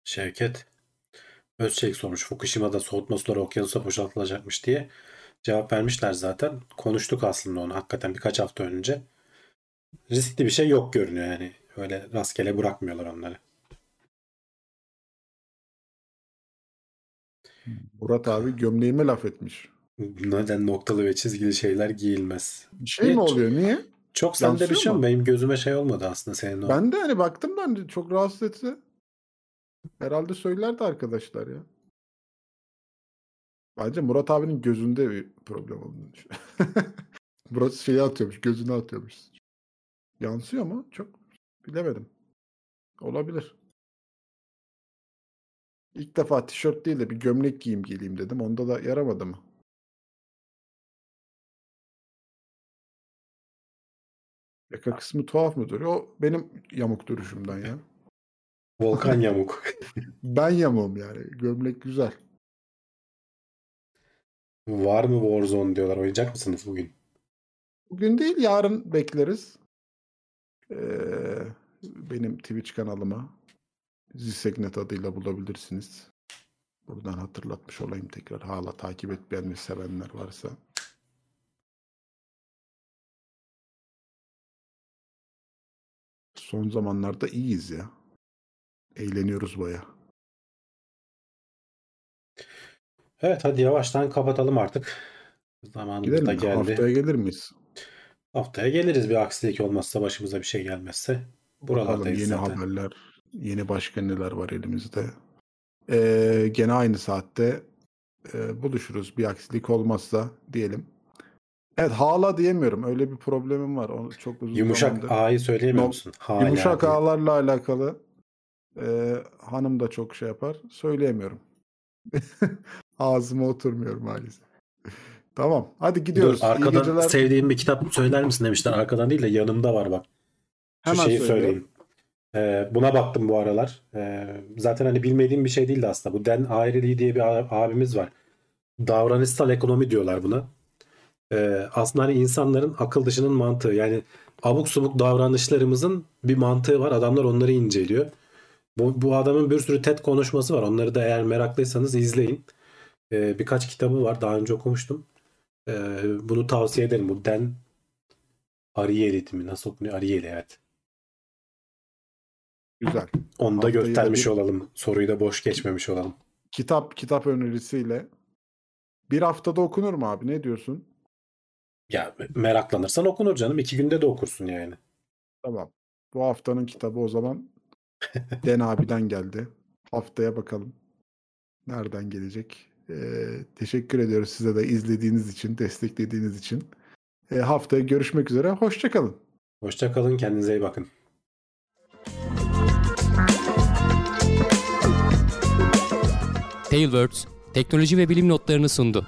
[0.03, 0.65] Şevket
[1.59, 2.25] Özçelik sormuş.
[2.25, 4.89] Fukushima'da soğutma suları okyanusa boşaltılacakmış diye
[5.43, 6.61] cevap vermişler zaten.
[6.77, 9.01] Konuştuk aslında onu hakikaten birkaç hafta önce.
[10.11, 11.53] Riskli bir şey yok görünüyor yani.
[11.77, 13.37] Öyle rastgele bırakmıyorlar onları.
[18.01, 19.69] Murat abi gömleğime laf etmiş.
[20.19, 22.67] Neden noktalı ve çizgili şeyler giyilmez?
[22.71, 23.15] Bir şey Niye?
[23.15, 23.51] mi oluyor?
[23.51, 23.79] Niye?
[24.19, 25.03] Çok sende bir şey mi?
[25.03, 26.69] Benim gözüme şey olmadı aslında senin o.
[26.69, 28.75] Ben de hani baktım da hani çok rahatsız etti.
[29.99, 31.63] Herhalde söylerdi arkadaşlar ya.
[33.77, 36.93] Bence Murat abinin gözünde bir problem olduğunu düşünüyorum.
[37.49, 39.15] Murat şeyi atıyormuş, gözüne atıyormuş.
[40.19, 40.87] Yansıyor mu?
[40.91, 41.07] Çok
[41.67, 42.09] bilemedim.
[43.01, 43.55] Olabilir.
[45.95, 48.41] İlk defa tişört değil de bir gömlek giyeyim geleyim dedim.
[48.41, 49.37] Onda da yaramadı mı?
[54.71, 55.95] Yaka kısmı tuhaf mı duruyor?
[55.95, 57.79] O benim yamuk duruşumdan ya.
[58.81, 59.63] Volkan Yamuk.
[60.23, 61.23] Ben yamuğum yani.
[61.31, 62.13] Gömlek güzel.
[64.67, 65.97] Var mı Warzone diyorlar.
[65.97, 66.93] Oynayacak mısınız bugün?
[67.89, 69.57] Bugün değil yarın bekleriz.
[70.71, 71.39] Ee,
[71.83, 73.29] benim Twitch kanalıma
[74.15, 76.07] Zisegnet adıyla bulabilirsiniz.
[76.87, 78.41] Buradan hatırlatmış olayım tekrar.
[78.41, 80.49] Hala takip etmeyen ve sevenler varsa.
[86.49, 87.89] Son zamanlarda iyiyiz ya.
[88.95, 89.83] Eğleniyoruz baya.
[93.21, 94.97] Evet hadi yavaştan kapatalım artık.
[95.73, 96.55] Zamanımız Gidelim da geldi.
[96.55, 97.51] Haftaya gelir miyiz?
[98.33, 101.21] Haftaya geliriz bir aksilik olmazsa başımıza bir şey gelmezse.
[101.61, 102.55] Buralardayız yeni zaten.
[102.55, 102.91] haberler,
[103.33, 105.05] yeni başka neler var elimizde.
[105.89, 107.63] Ee, gene aynı saatte
[108.33, 109.17] e, buluşuruz.
[109.17, 110.85] Bir aksilik olmazsa diyelim.
[111.79, 112.83] Evet hala diyemiyorum.
[112.83, 113.89] Öyle bir problemim var.
[113.89, 115.23] Onu çok uzun Yumuşak zamandır.
[115.23, 116.13] A'yı söyleyemiyor musun?
[116.17, 116.91] Hala Yumuşak diye.
[116.91, 117.95] ağlarla alakalı
[118.81, 120.57] e, hanım da çok şey yapar.
[120.69, 121.39] Söyleyemiyorum.
[122.99, 124.43] Ağzıma oturmuyor maalesef.
[125.35, 125.67] Tamam.
[125.79, 126.41] Hadi gidiyoruz.
[126.41, 127.01] Dur İyi arkadan geceler.
[127.01, 128.71] sevdiğim bir kitap söyler misin demişler.
[128.73, 130.05] Arkadan değil de yanımda var bak.
[130.85, 131.67] Şu Hemen şeyi söyleyeyim.
[132.35, 133.81] Ee, buna baktım bu aralar.
[133.95, 134.27] Ee,
[134.57, 136.15] zaten hani bilmediğim bir şey değildi aslında.
[136.19, 137.21] Bu Dan Ariely diye bir
[137.63, 138.09] abimiz var.
[138.79, 140.43] Davranışsal ekonomi diyorlar buna.
[141.31, 143.73] Ee, aslında hani insanların akıl dışının mantığı.
[143.73, 144.01] Yani
[144.43, 146.91] abuk subuk davranışlarımızın bir mantığı var.
[146.91, 148.05] Adamlar onları inceliyor.
[148.77, 150.61] Bu, bu adamın bir sürü TED konuşması var.
[150.63, 152.45] Onları da eğer meraklıysanız izleyin.
[153.11, 154.21] Ee, birkaç kitabı var.
[154.21, 155.05] Daha önce okumuştum.
[155.67, 157.09] Ee, bunu tavsiye ederim.
[157.09, 157.53] Bu Dan
[158.75, 159.45] Ariely mi?
[159.45, 159.95] Nasıl okunuyor?
[159.95, 160.59] Ariely evet.
[162.79, 163.07] Güzel.
[163.39, 164.69] Onu da Haftayı da göstermiş bir- olalım.
[164.73, 166.13] Soruyu da boş geçmemiş olalım.
[166.51, 168.07] Kitap kitap önerisiyle
[169.11, 170.27] bir haftada okunur mu abi?
[170.27, 170.85] Ne diyorsun?
[171.89, 173.59] Ya meraklanırsan okunur canım.
[173.59, 174.73] İki günde de okursun yani.
[175.43, 175.71] Tamam.
[176.13, 177.49] Bu haftanın kitabı o zaman
[178.45, 179.47] Den abiden geldi.
[179.91, 180.73] Haftaya bakalım.
[181.67, 182.65] Nereden gelecek?
[182.89, 182.95] Ee,
[183.55, 186.63] teşekkür ediyoruz size de izlediğiniz için, desteklediğiniz için.
[187.31, 188.49] Ee, haftaya görüşmek üzere.
[188.49, 189.17] Hoşçakalın.
[189.63, 190.17] Hoşça kalın.
[190.17, 190.87] Kendinize iyi bakın.
[196.69, 199.07] Tailwords teknoloji ve bilim notlarını sundu.